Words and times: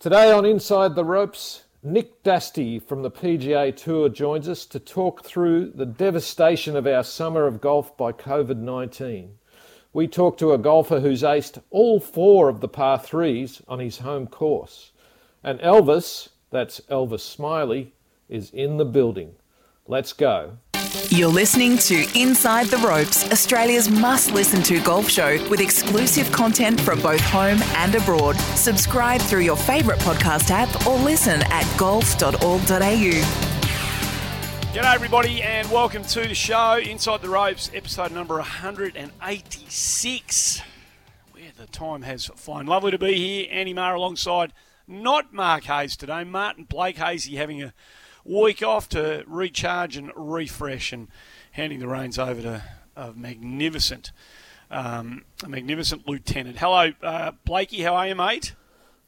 Today 0.00 0.32
on 0.32 0.46
Inside 0.46 0.94
the 0.94 1.04
Ropes, 1.04 1.64
Nick 1.82 2.22
Dastey 2.22 2.82
from 2.82 3.02
the 3.02 3.10
PGA 3.10 3.76
Tour 3.76 4.08
joins 4.08 4.48
us 4.48 4.64
to 4.64 4.80
talk 4.80 5.22
through 5.22 5.72
the 5.74 5.84
devastation 5.84 6.74
of 6.74 6.86
our 6.86 7.04
summer 7.04 7.46
of 7.46 7.60
golf 7.60 7.94
by 7.98 8.10
COVID 8.10 8.56
19. 8.56 9.36
We 9.92 10.08
talk 10.08 10.38
to 10.38 10.54
a 10.54 10.58
golfer 10.58 11.00
who's 11.00 11.20
aced 11.20 11.62
all 11.68 12.00
four 12.00 12.48
of 12.48 12.62
the 12.62 12.66
par 12.68 12.98
threes 12.98 13.60
on 13.68 13.78
his 13.78 13.98
home 13.98 14.26
course. 14.26 14.92
And 15.44 15.60
Elvis, 15.60 16.30
that's 16.48 16.80
Elvis 16.88 17.36
Smylie, 17.36 17.90
is 18.26 18.50
in 18.52 18.78
the 18.78 18.86
building. 18.86 19.34
Let's 19.86 20.14
go. 20.14 20.56
You're 21.10 21.28
listening 21.28 21.78
to 21.78 22.04
Inside 22.18 22.66
the 22.66 22.78
Ropes, 22.78 23.30
Australia's 23.30 23.88
must 23.88 24.32
listen 24.32 24.60
to 24.64 24.80
golf 24.80 25.08
show 25.08 25.38
with 25.48 25.60
exclusive 25.60 26.32
content 26.32 26.80
from 26.80 27.00
both 27.00 27.20
home 27.20 27.62
and 27.76 27.94
abroad. 27.94 28.34
Subscribe 28.56 29.20
through 29.20 29.42
your 29.42 29.56
favourite 29.56 30.00
podcast 30.00 30.50
app 30.50 30.88
or 30.88 30.98
listen 30.98 31.42
at 31.52 31.62
golf.org.au. 31.78 32.40
G'day, 34.72 34.94
everybody, 34.94 35.42
and 35.42 35.70
welcome 35.70 36.02
to 36.02 36.22
the 36.22 36.34
show, 36.34 36.78
Inside 36.78 37.22
the 37.22 37.28
Ropes, 37.28 37.70
episode 37.72 38.10
number 38.10 38.34
186. 38.34 40.62
Where 41.30 41.52
the 41.56 41.66
time 41.66 42.02
has 42.02 42.26
flown. 42.34 42.66
Lovely 42.66 42.90
to 42.90 42.98
be 42.98 43.14
here. 43.14 43.46
Andy 43.52 43.74
Maher 43.74 43.94
alongside, 43.94 44.52
not 44.88 45.32
Mark 45.32 45.62
Hayes 45.64 45.96
today, 45.96 46.24
Martin 46.24 46.64
Blake 46.64 46.98
Hazy 46.98 47.36
having 47.36 47.62
a 47.62 47.72
week 48.30 48.62
off 48.62 48.88
to 48.90 49.24
recharge 49.26 49.96
and 49.96 50.12
refresh 50.14 50.92
and 50.92 51.08
handing 51.52 51.80
the 51.80 51.88
reins 51.88 52.18
over 52.18 52.40
to 52.42 52.62
a 52.96 53.12
magnificent, 53.12 54.12
um, 54.70 55.24
a 55.42 55.48
magnificent 55.48 56.06
lieutenant. 56.06 56.58
Hello, 56.58 56.92
uh, 57.02 57.32
Blakey. 57.44 57.82
How 57.82 57.94
are 57.96 58.06
you, 58.06 58.14
mate? 58.14 58.54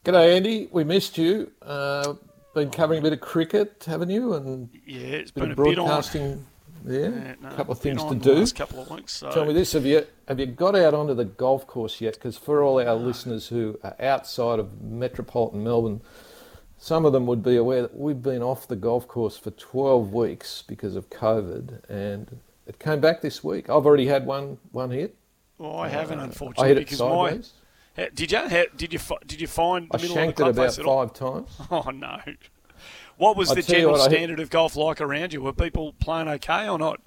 G'day, 0.05 0.37
Andy. 0.37 0.69
We 0.73 0.83
missed 0.85 1.17
you. 1.19 1.53
Uh, 1.63 2.15
been 2.55 2.71
covering 2.71 2.99
a 2.99 3.03
bit 3.03 3.13
of 3.13 3.21
cricket, 3.21 3.85
haven't 3.87 4.11
you? 4.11 4.35
And 4.35 4.69
yeah, 4.85 5.01
it's 5.01 5.31
been, 5.31 5.45
been 5.45 5.53
a 5.53 5.55
broadcasting. 5.55 6.29
Bit 6.31 6.35
on. 6.35 6.47
Yeah, 6.85 7.35
no, 7.41 7.49
a 7.51 7.55
couple 7.55 7.73
of 7.73 7.79
things 7.79 8.03
to 8.03 8.17
do. 8.17 8.35
Last 8.35 8.57
couple 8.57 8.83
of 8.83 8.91
weeks. 8.91 9.13
So. 9.13 9.31
Tell 9.31 9.45
me 9.45 9.53
this: 9.53 9.73
Have 9.73 9.87
you 9.87 10.05
have 10.27 10.41
you 10.41 10.47
got 10.47 10.75
out 10.75 10.95
onto 10.95 11.15
the 11.15 11.25
golf 11.25 11.65
course 11.69 12.01
yet? 12.01 12.15
Because 12.15 12.37
for 12.37 12.61
all 12.65 12.81
our 12.81 12.97
listeners 12.97 13.47
who 13.47 13.79
are 13.85 13.95
outside 14.01 14.59
of 14.59 14.83
metropolitan 14.83 15.63
Melbourne, 15.63 16.01
some 16.85 17.05
of 17.05 17.13
them 17.13 17.27
would 17.29 17.45
be 17.45 17.55
aware 17.55 17.83
that 17.83 17.97
we've 17.97 18.21
been 18.21 18.43
off 18.43 18.67
the 18.67 18.75
golf 18.75 19.07
course 19.07 19.37
for 19.37 19.53
12 19.53 20.13
weeks 20.13 20.65
because 20.67 20.97
of 20.97 21.09
COVID, 21.11 21.89
and 21.89 22.41
it 22.67 22.81
came 22.81 22.99
back 23.01 23.21
this 23.21 23.45
week. 23.45 23.71
I've 23.71 23.87
already 23.87 24.07
had 24.09 24.27
one 24.27 24.59
one 24.73 24.91
hit. 24.91 25.15
Well, 25.59 25.77
I 25.77 25.87
haven't, 25.89 26.19
Uh, 26.19 26.25
unfortunately, 26.25 26.65
I 26.65 26.69
hit 26.69 26.79
it 26.79 26.81
because 26.87 26.99
sideways. 26.99 27.53
my. 27.97 28.09
Did 28.15 28.33
you? 28.33 28.39
ha- 28.39 28.65
Did 28.77 28.93
you? 28.93 28.99
Did 29.27 29.41
you 29.41 29.47
find 29.47 29.89
the 29.91 29.99
I 29.99 30.03
middle 30.03 30.17
shanked 30.17 30.41
of 30.41 30.49
it 30.49 30.55
the 30.55 30.63
about 30.63 30.79
at 30.81 30.85
all? 30.85 31.07
five 31.07 31.15
times. 31.15 31.49
Oh 31.71 31.91
no! 31.91 32.19
What 33.17 33.37
was 33.37 33.53
I 33.53 33.55
the 33.55 33.63
general 33.63 33.93
what, 33.93 34.01
I 34.01 34.05
hit- 34.05 34.17
standard 34.17 34.41
of 34.41 34.51
golf 34.51 34.75
like 34.75 35.01
around 35.01 35.33
you? 35.33 35.41
Were 35.41 35.53
people 35.53 35.93
playing 36.01 36.27
okay 36.27 36.69
or 36.69 36.79
not? 36.81 37.01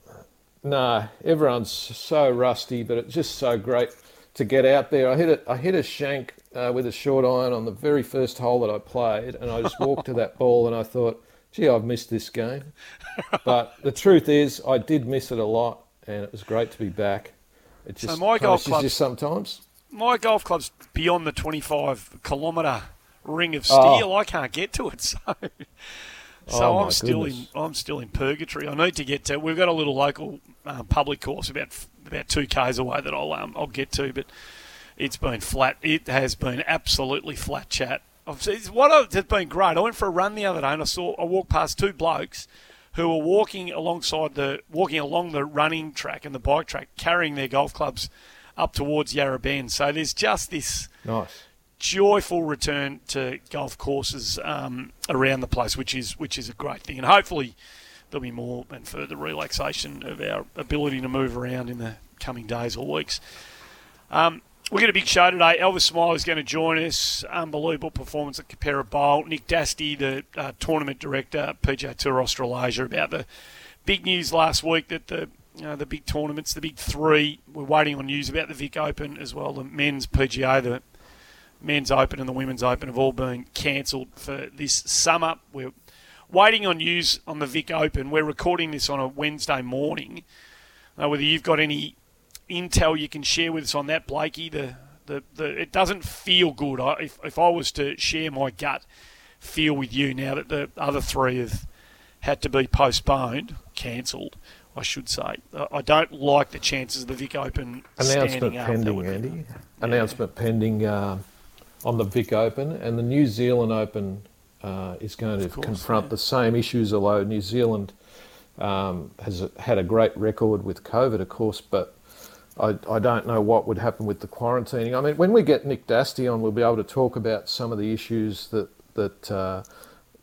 No, 0.64 1.08
everyone's 1.24 1.70
so 1.72 2.30
rusty, 2.30 2.82
but 2.84 2.98
it's 2.98 3.14
just 3.14 3.36
so 3.36 3.58
great 3.58 3.90
to 4.36 4.46
get 4.46 4.66
out 4.66 4.90
there. 4.90 5.10
I 5.10 5.18
hit 5.18 5.28
it. 5.30 5.44
I 5.50 5.58
hit 5.58 5.76
a 5.76 5.84
shank 5.84 6.34
uh, 6.56 6.72
with 6.74 6.86
a 6.86 6.92
short 6.92 7.26
iron 7.26 7.54
on 7.54 7.66
the 7.66 7.72
very 7.72 8.04
first 8.04 8.38
hole 8.38 8.60
that 8.62 8.70
I 8.74 8.80
played, 8.80 9.36
and 9.36 9.50
I 9.52 9.62
just 9.62 9.80
walked 9.80 10.06
to 10.08 10.14
that 10.14 10.38
ball, 10.40 10.68
and 10.68 10.76
I 10.76 10.84
thought, 10.84 11.24
"Gee, 11.52 11.68
I've 11.68 11.84
missed 11.84 12.10
this 12.10 12.30
game." 12.30 12.64
But 13.44 13.76
the 13.82 13.92
truth 13.92 14.30
is, 14.30 14.62
I 14.68 14.78
did 14.78 15.06
miss 15.08 15.32
it 15.32 15.40
a 15.40 15.46
lot, 15.46 15.84
and 16.08 16.24
it 16.24 16.32
was 16.32 16.44
great 16.44 16.72
to 16.72 16.78
be 16.78 16.90
back. 16.90 17.34
It 17.86 18.00
So 18.00 18.16
my 18.18 18.38
golf 18.38 18.68
you 18.68 18.90
sometimes. 18.90 19.62
My 19.92 20.18
golf 20.18 20.44
club's 20.44 20.72
beyond 20.94 21.26
the 21.28 21.32
25 21.32 22.20
kilometre 22.24 22.82
ring 23.24 23.56
of 23.56 23.66
Oh. 23.70 23.96
steel. 23.98 24.14
I 24.14 24.24
can't 24.24 24.52
get 24.52 24.74
to 24.74 24.90
it, 24.90 25.02
so 25.02 25.18
so 26.48 26.64
Oh, 26.64 26.80
I'm 26.80 26.92
still 26.92 27.24
goodness. 27.24 27.48
in 27.56 27.62
I'm 27.62 27.74
still 27.74 28.00
in 28.00 28.10
purgatory. 28.10 28.68
I 28.68 28.74
need 28.76 28.96
to 28.98 29.06
get 29.06 29.24
to. 29.26 29.38
We've 29.40 29.56
got 29.58 29.68
a 29.68 29.74
little 29.74 29.96
local 29.96 30.40
uh, 30.66 30.84
public 30.84 31.22
course 31.22 31.50
about 31.50 31.70
about 32.06 32.28
two 32.28 32.46
k's 32.48 32.78
away 32.78 33.02
that 33.02 33.14
I'll 33.14 33.32
um, 33.34 33.54
I'll 33.56 33.68
get 33.68 33.92
to, 33.94 34.12
but 34.14 34.26
it's 34.98 35.18
been 35.18 35.42
flat. 35.42 35.78
It 35.82 36.08
has 36.08 36.36
been 36.36 36.64
absolutely 36.68 37.36
flat 37.36 37.70
chat. 37.70 38.02
It's 38.28 38.70
what 38.70 38.92
I- 38.92 39.04
it's 39.18 39.28
been 39.28 39.48
great. 39.48 39.78
I 39.78 39.82
went 39.82 39.96
for 39.96 40.08
a 40.08 40.12
run 40.12 40.36
the 40.36 40.46
other 40.46 40.62
day 40.62 40.68
and 40.74 40.82
I 40.82 40.86
saw 40.86 41.16
I 41.22 41.26
walked 41.26 41.50
past 41.50 41.78
two 41.78 41.94
blokes 41.94 42.48
who 42.94 43.10
were 43.10 43.24
walking 43.24 43.72
alongside 43.72 44.36
the 44.36 44.62
walking 44.72 45.00
along 45.00 45.32
the 45.32 45.46
running 45.46 45.92
track 45.94 46.26
and 46.26 46.34
the 46.34 46.40
bike 46.40 46.66
track, 46.68 46.88
carrying 46.98 47.36
their 47.36 47.48
golf 47.48 47.74
clubs 47.74 48.10
up 48.58 48.74
towards 48.74 49.14
Yarra 49.14 49.38
Bend. 49.38 49.72
So 49.72 49.92
there's 49.92 50.14
just 50.14 50.50
this 50.50 50.88
Nice. 51.04 51.44
joyful 51.78 52.44
return 52.44 53.02
to 53.10 53.40
golf 53.52 53.78
courses 53.78 54.40
um, 54.44 54.94
around 55.10 55.42
the 55.42 55.48
place, 55.48 55.76
which 55.78 55.94
is 55.94 56.18
which 56.18 56.38
is 56.38 56.50
a 56.50 56.54
great 56.54 56.82
thing, 56.82 56.98
and 56.98 57.06
hopefully 57.06 57.56
there'll 58.10 58.22
be 58.24 58.32
more 58.32 58.66
and 58.72 58.88
further 58.88 59.16
relaxation 59.18 60.02
of 60.04 60.22
our 60.22 60.46
ability 60.56 61.02
to 61.02 61.10
move 61.10 61.36
around 61.38 61.70
in 61.70 61.78
the 61.80 61.98
coming 62.20 62.48
days 62.48 62.78
or 62.78 62.88
weeks. 62.88 63.20
Um, 64.10 64.42
We've 64.72 64.82
got 64.82 64.90
a 64.90 64.94
big 64.94 65.06
show 65.06 65.30
today. 65.30 65.58
Elvis 65.62 65.92
Smylie 65.92 66.16
is 66.16 66.24
going 66.24 66.38
to 66.38 66.44
join 66.44 66.80
us. 66.80 67.24
Unbelievable 67.26 67.92
performance 67.92 68.40
at 68.40 68.48
Capera 68.48 68.90
Bowl. 68.90 69.24
Nick 69.26 69.46
Dastey, 69.46 69.96
the 69.96 70.24
uh, 70.36 70.54
tournament 70.60 70.98
director, 70.98 71.54
PGA 71.62 71.96
Tour 71.96 72.20
Australasia, 72.20 72.86
about 72.86 73.12
the 73.12 73.28
big 73.86 74.06
news 74.06 74.34
last 74.34 74.64
week 74.64 74.88
that 74.88 75.06
the 75.06 75.30
you 75.56 75.66
know, 75.66 75.76
the 75.76 75.86
big 75.86 76.08
tournaments, 76.08 76.56
the 76.56 76.62
big 76.62 76.78
three, 76.78 77.40
we're 77.54 77.64
waiting 77.64 77.96
on 77.98 78.08
news 78.08 78.28
about 78.28 78.48
the 78.48 78.56
Vic 78.56 78.76
Open 78.76 79.20
as 79.20 79.36
well, 79.36 79.54
the 79.54 79.64
men's 79.64 80.08
PGA, 80.08 80.64
the 80.64 80.82
men's 81.62 81.92
Open 81.92 82.20
and 82.20 82.28
the 82.28 82.34
women's 82.34 82.64
Open 82.64 82.90
have 82.90 82.98
all 82.98 83.14
been 83.14 83.46
cancelled 83.54 84.08
for 84.16 84.48
this 84.52 84.74
summer. 84.74 85.36
We're 85.54 85.74
waiting 86.32 86.66
on 86.66 86.78
news 86.78 87.20
on 87.28 87.38
the 87.38 87.46
Vic 87.46 87.70
Open. 87.70 88.10
We're 88.10 88.24
recording 88.24 88.72
this 88.72 88.90
on 88.90 89.00
a 89.00 89.08
Wednesday 89.08 89.62
morning. 89.62 90.24
Uh, 91.00 91.08
whether 91.08 91.24
you've 91.24 91.44
got 91.44 91.60
any 91.60 91.96
intel 92.50 92.98
you 93.00 93.10
can 93.10 93.24
share 93.24 93.52
with 93.52 93.64
us 93.66 93.76
on 93.76 93.88
that, 93.88 94.08
Blakey, 94.08 94.50
the, 94.50 94.76
the, 95.06 95.24
the 95.36 95.46
it 95.46 95.72
doesn't 95.72 96.04
feel 96.04 96.52
good. 96.52 96.80
I, 96.80 96.94
if, 97.02 97.20
if 97.24 97.40
I 97.40 97.50
was 97.50 97.72
to 97.74 97.98
share 97.98 98.32
my 98.32 98.52
gut 98.52 98.86
feel 99.40 99.74
with 99.74 99.94
you 99.94 100.14
now 100.14 100.36
that 100.36 100.50
the 100.50 100.70
other 100.78 101.02
three 101.02 101.38
have 101.38 101.66
had 102.22 102.42
to 102.42 102.50
be 102.50 102.66
postponed, 102.66 103.56
cancelled, 103.76 104.36
I 104.76 104.82
should 104.82 105.08
say. 105.08 105.38
I 105.72 105.82
don't 105.82 106.12
like 106.12 106.50
the 106.50 106.60
chances 106.60 107.04
of 107.04 107.08
the 107.08 107.14
Vic 107.14 107.36
Open 107.36 107.84
Announcement 107.98 108.32
standing 108.32 108.58
up. 108.58 108.68
That 108.68 108.76
pending, 108.76 109.06
Andy. 109.06 109.46
Announcement 109.82 110.36
pending 110.36 110.86
uh, 110.86 111.20
on 111.84 111.98
the 111.98 112.04
Vic 112.04 112.34
Open, 112.34 112.72
and 112.72 112.98
the 112.98 113.04
New 113.04 113.28
Zealand 113.28 113.72
Open 113.72 114.24
uh, 114.64 114.96
is 115.00 115.16
going 115.16 115.40
to 115.40 115.50
course, 115.50 115.66
confront 115.66 116.06
yeah. 116.06 116.10
the 116.10 116.18
same 116.18 116.56
issues. 116.56 116.94
Although 116.94 117.24
New 117.24 117.42
Zealand 117.42 117.94
um, 118.58 119.12
has 119.20 119.48
had 119.58 119.78
a 119.78 119.84
great 119.84 120.16
record 120.18 120.66
with 120.66 120.84
COVID, 120.84 121.22
of 121.22 121.30
course, 121.30 121.62
but 121.62 121.95
I, 122.58 122.78
I 122.90 123.00
don't 123.00 123.28
know 123.28 123.42
what 123.42 123.68
would 123.68 123.78
happen 123.78 124.06
with 124.06 124.22
the 124.22 124.28
quarantining. 124.28 124.98
I 124.98 125.02
mean, 125.02 125.18
when 125.18 125.34
we 125.34 125.44
get 125.44 125.66
Nick 125.66 125.88
Dastey 125.88 126.32
on, 126.32 126.42
we'll 126.42 126.52
be 126.54 126.62
able 126.62 126.78
to 126.78 126.84
talk 126.84 127.16
about 127.16 127.50
some 127.50 127.72
of 127.72 127.78
the 127.78 127.92
issues 127.92 128.48
that 128.48 128.70
that 128.94 129.30
uh, 129.32 129.64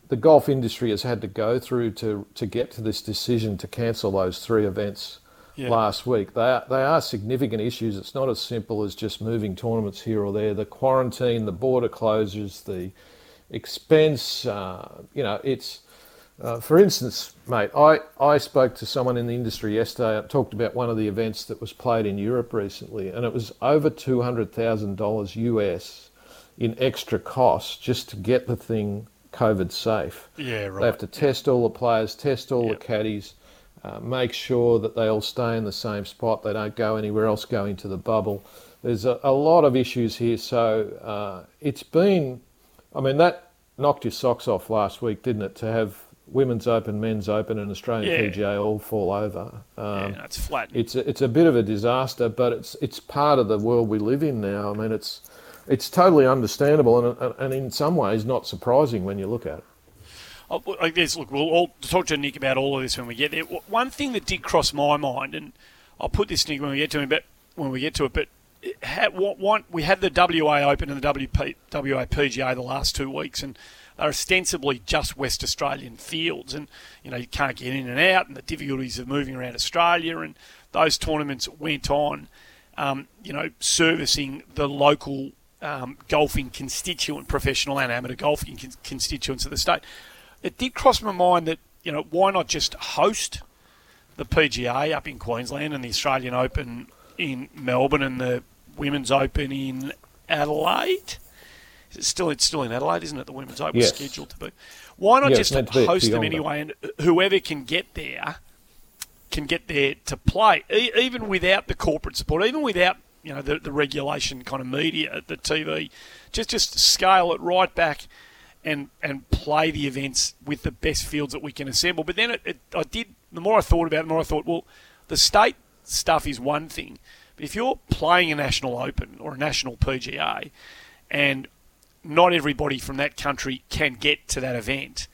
the 0.09 0.17
golf 0.17 0.49
industry 0.49 0.89
has 0.91 1.03
had 1.03 1.21
to 1.21 1.27
go 1.27 1.59
through 1.59 1.91
to 1.93 2.27
to 2.35 2.47
get 2.47 2.71
to 2.73 2.81
this 2.81 3.03
decision 3.03 3.59
to 3.59 3.69
cancel 3.69 4.13
those 4.13 4.39
three 4.45 4.65
events 4.67 5.19
Yeah. 5.57 5.69
last 5.69 6.07
week. 6.07 6.33
They 6.33 6.41
are, 6.41 6.65
they 6.71 6.83
are 6.83 7.03
significant 7.03 7.61
issues. 7.61 7.99
It's 7.99 8.15
not 8.15 8.31
as 8.31 8.41
simple 8.41 8.83
as 8.83 8.95
just 8.95 9.21
moving 9.21 9.55
tournaments 9.55 10.01
here 10.01 10.25
or 10.25 10.33
there. 10.33 10.55
The 10.55 10.65
quarantine, 10.65 11.45
the 11.45 11.53
border 11.53 11.91
closures, 11.91 12.65
the 12.65 12.93
expense. 13.51 14.47
Uh, 14.47 15.03
you 15.15 15.23
know, 15.23 15.39
it's. 15.45 15.81
Uh, 16.41 16.59
for 16.59 16.79
instance, 16.79 17.35
mate, 17.47 17.71
I, 17.77 18.01
I 18.19 18.39
spoke 18.39 18.75
to 18.77 18.87
someone 18.87 19.17
in 19.17 19.27
the 19.27 19.35
industry 19.35 19.75
yesterday. 19.77 20.19
I 20.19 20.23
talked 20.23 20.55
about 20.55 20.75
one 20.75 20.91
of 20.91 20.97
the 20.97 21.07
events 21.07 21.45
that 21.45 21.61
was 21.61 21.73
played 21.73 22.05
in 22.07 22.19
Europe 22.19 22.53
recently, 22.53 23.11
and 23.11 23.25
it 23.25 23.33
was 23.33 23.53
over 23.63 23.91
two 23.91 24.23
hundred 24.23 24.53
thousand 24.53 24.97
dollars 24.97 25.37
US 25.37 26.11
in 26.59 26.75
extra 26.79 27.19
costs 27.19 27.77
just 27.77 28.09
to 28.11 28.17
get 28.17 28.47
the 28.47 28.57
thing 28.57 29.07
COVID 29.33 29.71
safe. 29.73 30.29
Yeah, 30.37 30.67
right. 30.67 30.81
They 30.81 30.87
have 30.87 30.99
to 30.99 31.07
test 31.07 31.49
all 31.49 31.63
the 31.63 31.79
players, 31.79 32.15
test 32.15 32.51
all 32.51 32.67
Yep. 32.69 32.81
the 32.81 32.87
caddies, 32.87 33.35
uh, 33.85 34.01
make 34.01 34.33
sure 34.33 34.79
that 34.81 34.95
they 34.97 35.07
all 35.09 35.21
stay 35.23 35.57
in 35.57 35.65
the 35.65 35.73
same 35.73 36.05
spot. 36.05 36.43
They 36.43 36.53
don't 36.53 36.75
go 36.77 36.97
anywhere 36.97 37.27
else, 37.27 37.45
go 37.45 37.65
into 37.67 37.89
the 37.89 37.97
bubble. 37.97 38.43
There's 38.83 39.05
a, 39.05 39.21
a 39.23 39.33
lot 39.33 39.65
of 39.65 39.77
issues 39.77 40.17
here. 40.17 40.37
So 40.39 40.89
uh, 41.03 41.47
it's 41.61 41.83
been, 41.85 42.41
I 42.95 43.01
mean, 43.01 43.17
that 43.19 43.51
knocked 43.79 44.05
your 44.05 44.13
socks 44.13 44.49
off 44.49 44.71
last 44.71 45.03
week, 45.03 45.23
didn't 45.23 45.43
it? 45.43 45.55
To 45.57 45.67
have 45.67 46.03
Women's 46.29 46.67
Open, 46.67 47.01
Men's 47.01 47.29
Open, 47.29 47.59
and 47.59 47.71
Australian 47.71 48.11
Yeah. 48.13 48.31
PGA 48.31 48.65
all 48.65 48.79
fall 48.79 49.13
over. 49.13 49.63
yeah, 49.77 49.83
Um, 49.83 50.13
that's 50.13 50.39
flat. 50.39 50.71
it's 50.73 50.95
a, 50.95 51.09
it's 51.09 51.21
a 51.21 51.29
bit 51.29 51.47
of 51.47 51.57
a 51.57 51.63
disaster, 51.63 52.29
but 52.29 52.53
it's 52.53 52.77
it's 52.81 53.01
part 53.01 53.39
of 53.39 53.49
the 53.49 53.59
world 53.59 53.89
we 53.89 53.99
live 53.99 54.23
in 54.23 54.41
now. 54.41 54.71
I 54.71 54.75
mean, 54.75 54.93
it's 54.93 55.21
it's 55.69 55.91
totally 55.91 56.27
understandable 56.27 57.17
and, 57.21 57.35
and 57.39 57.53
in 57.55 57.71
some 57.71 57.97
ways 57.97 58.25
not 58.25 58.47
surprising 58.47 59.05
when 59.05 59.19
you 59.19 59.27
look 59.27 59.47
at 59.47 59.59
it. 59.59 59.65
Oh, 60.51 60.63
I 60.81 60.91
guess, 60.91 61.17
look, 61.17 61.31
we'll 61.31 61.43
all 61.49 61.73
talk 61.81 62.07
to 62.09 62.17
Nick 62.17 62.37
about 62.37 62.57
all 62.59 62.77
of 62.77 62.83
this 62.83 62.99
when 62.99 63.07
we 63.07 63.15
get 63.15 63.31
there. 63.31 63.43
One 63.45 63.89
thing 63.91 64.13
that 64.13 64.27
did 64.27 64.43
cross 64.43 64.73
my 64.75 64.97
mind, 64.99 65.35
and 65.35 65.53
I'll 66.01 66.11
put 66.11 66.29
this, 66.29 66.47
Nick, 66.47 66.61
when 66.61 66.71
we 66.73 66.77
get 66.79 66.91
to 66.91 67.01
him, 67.01 67.09
but 67.09 67.25
when 67.55 67.71
we 67.71 67.81
get 67.81 67.95
to 67.95 68.05
it, 68.05 68.13
but 68.13 68.29
had, 68.83 69.17
one, 69.17 69.65
we 69.71 69.83
had 69.85 70.03
the 70.03 70.11
WA 70.15 70.59
Open 70.71 70.91
and 70.91 71.01
the 71.01 71.13
WP, 71.15 71.55
WA 71.73 72.05
PGA 72.05 72.55
the 72.55 72.61
last 72.63 72.95
two 72.95 73.09
weeks, 73.09 73.43
and 73.43 73.59
they're 73.97 74.09
ostensibly 74.09 74.83
just 74.87 75.17
West 75.17 75.43
Australian 75.43 75.97
fields, 75.97 76.55
and 76.55 76.69
you 77.03 77.11
know 77.11 77.17
you 77.17 77.27
can't 77.27 77.57
get 77.57 77.75
in 77.75 77.89
and 77.89 78.01
out, 78.01 78.29
and 78.29 78.37
the 78.37 78.43
difficulties 78.43 78.99
of 78.99 79.09
moving 79.09 79.37
around 79.37 79.55
Australia, 79.55 80.19
and 80.19 80.37
those 80.73 80.99
tournaments 80.99 81.49
went 81.49 81.91
on, 81.91 82.29
um, 82.77 83.09
you 83.23 83.33
know, 83.33 83.51
servicing 83.61 84.43
the 84.55 84.69
local 84.69 85.33
um, 85.61 85.97
golfing 86.09 86.51
constituent, 86.51 87.29
professional 87.29 87.79
and 87.79 87.93
amateur 87.93 88.17
golfing 88.17 88.57
con- 88.57 88.73
constituents 88.83 89.45
of 89.45 89.51
the 89.51 89.57
state. 89.57 89.81
It 90.43 90.59
did 90.59 90.75
cross 90.75 91.01
my 91.01 91.13
mind 91.13 91.47
that 91.47 91.59
you 91.83 91.93
know 91.93 92.07
why 92.11 92.31
not 92.31 92.49
just 92.49 92.75
host 92.75 93.43
the 94.17 94.25
PGA 94.25 94.95
up 94.95 95.09
in 95.09 95.19
Queensland 95.19 95.73
and 95.73 95.83
the 95.83 95.89
Australian 95.89 96.35
Open 96.35 96.89
in 97.17 97.49
Melbourne 97.55 98.03
and 98.03 98.21
the 98.21 98.43
Women's 98.77 99.11
Open 99.11 99.53
in 99.53 99.93
Adelaide. 100.29 101.17
It's 101.95 102.09
still 102.09 102.31
it's 102.31 102.45
still 102.45 102.63
in 102.63 102.73
Adelaide, 102.73 103.05
isn't 103.05 103.19
it? 103.19 103.27
The 103.27 103.33
Women's 103.33 103.61
Open 103.61 103.81
yes. 103.81 103.95
scheduled 103.95 104.31
to 104.31 104.39
be. 104.39 104.51
Why 104.97 105.21
not 105.21 105.33
just 105.33 105.53
host 105.53 106.11
them 106.11 106.25
anyway, 106.25 106.61
and 106.61 106.75
whoever 107.01 107.39
can 107.41 107.65
get 107.65 107.95
there 107.95 108.37
can 109.33 109.47
get 109.47 109.67
there 109.67 109.95
to 110.05 110.17
play, 110.17 110.63
e- 110.71 110.91
even 110.97 111.27
without 111.29 111.67
the 111.67 111.75
corporate 111.75 112.17
support, 112.17 112.45
even 112.45 112.63
without 112.63 112.99
you 113.23 113.35
know 113.35 113.43
the, 113.43 113.59
the 113.59 113.73
regulation 113.73 114.45
kind 114.45 114.61
of 114.61 114.67
media, 114.69 115.23
the 115.27 115.37
TV, 115.37 115.91
just 116.31 116.51
just 116.51 116.79
scale 116.79 117.33
it 117.33 117.41
right 117.41 117.75
back 117.75 118.07
and 118.65 118.91
and 119.03 119.29
play 119.31 119.71
the 119.71 119.87
events 119.87 120.35
with 120.45 120.63
the 120.63 120.71
best 120.71 121.05
fields 121.05 121.33
that 121.33 121.43
we 121.43 121.51
can 121.51 121.67
assemble. 121.67 122.05
But 122.05 122.17
then 122.17 122.31
it, 122.31 122.41
it, 122.45 122.59
I 122.75 122.83
did. 122.83 123.15
The 123.33 123.41
more 123.41 123.59
I 123.59 123.63
thought 123.63 123.87
about 123.87 124.01
it, 124.01 124.03
the 124.03 124.09
more 124.09 124.21
I 124.21 124.25
thought, 124.25 124.47
well, 124.47 124.65
the 125.09 125.17
state 125.17 125.57
stuff 125.85 126.27
is 126.27 126.39
one 126.39 126.69
thing, 126.69 126.99
but 127.35 127.45
if 127.45 127.57
you're 127.57 127.79
playing 127.91 128.31
a 128.31 128.37
national 128.37 128.79
open 128.79 129.17
or 129.19 129.35
a 129.35 129.39
national 129.39 129.77
PGA, 129.77 130.51
and 131.11 131.49
not 132.05 132.33
everybody 132.33 132.79
from 132.79 132.97
that 132.97 133.17
country 133.17 133.63
can 133.69 133.95
get 133.95 134.29
to 134.29 134.41
that 134.41 134.57
event, 134.57 135.09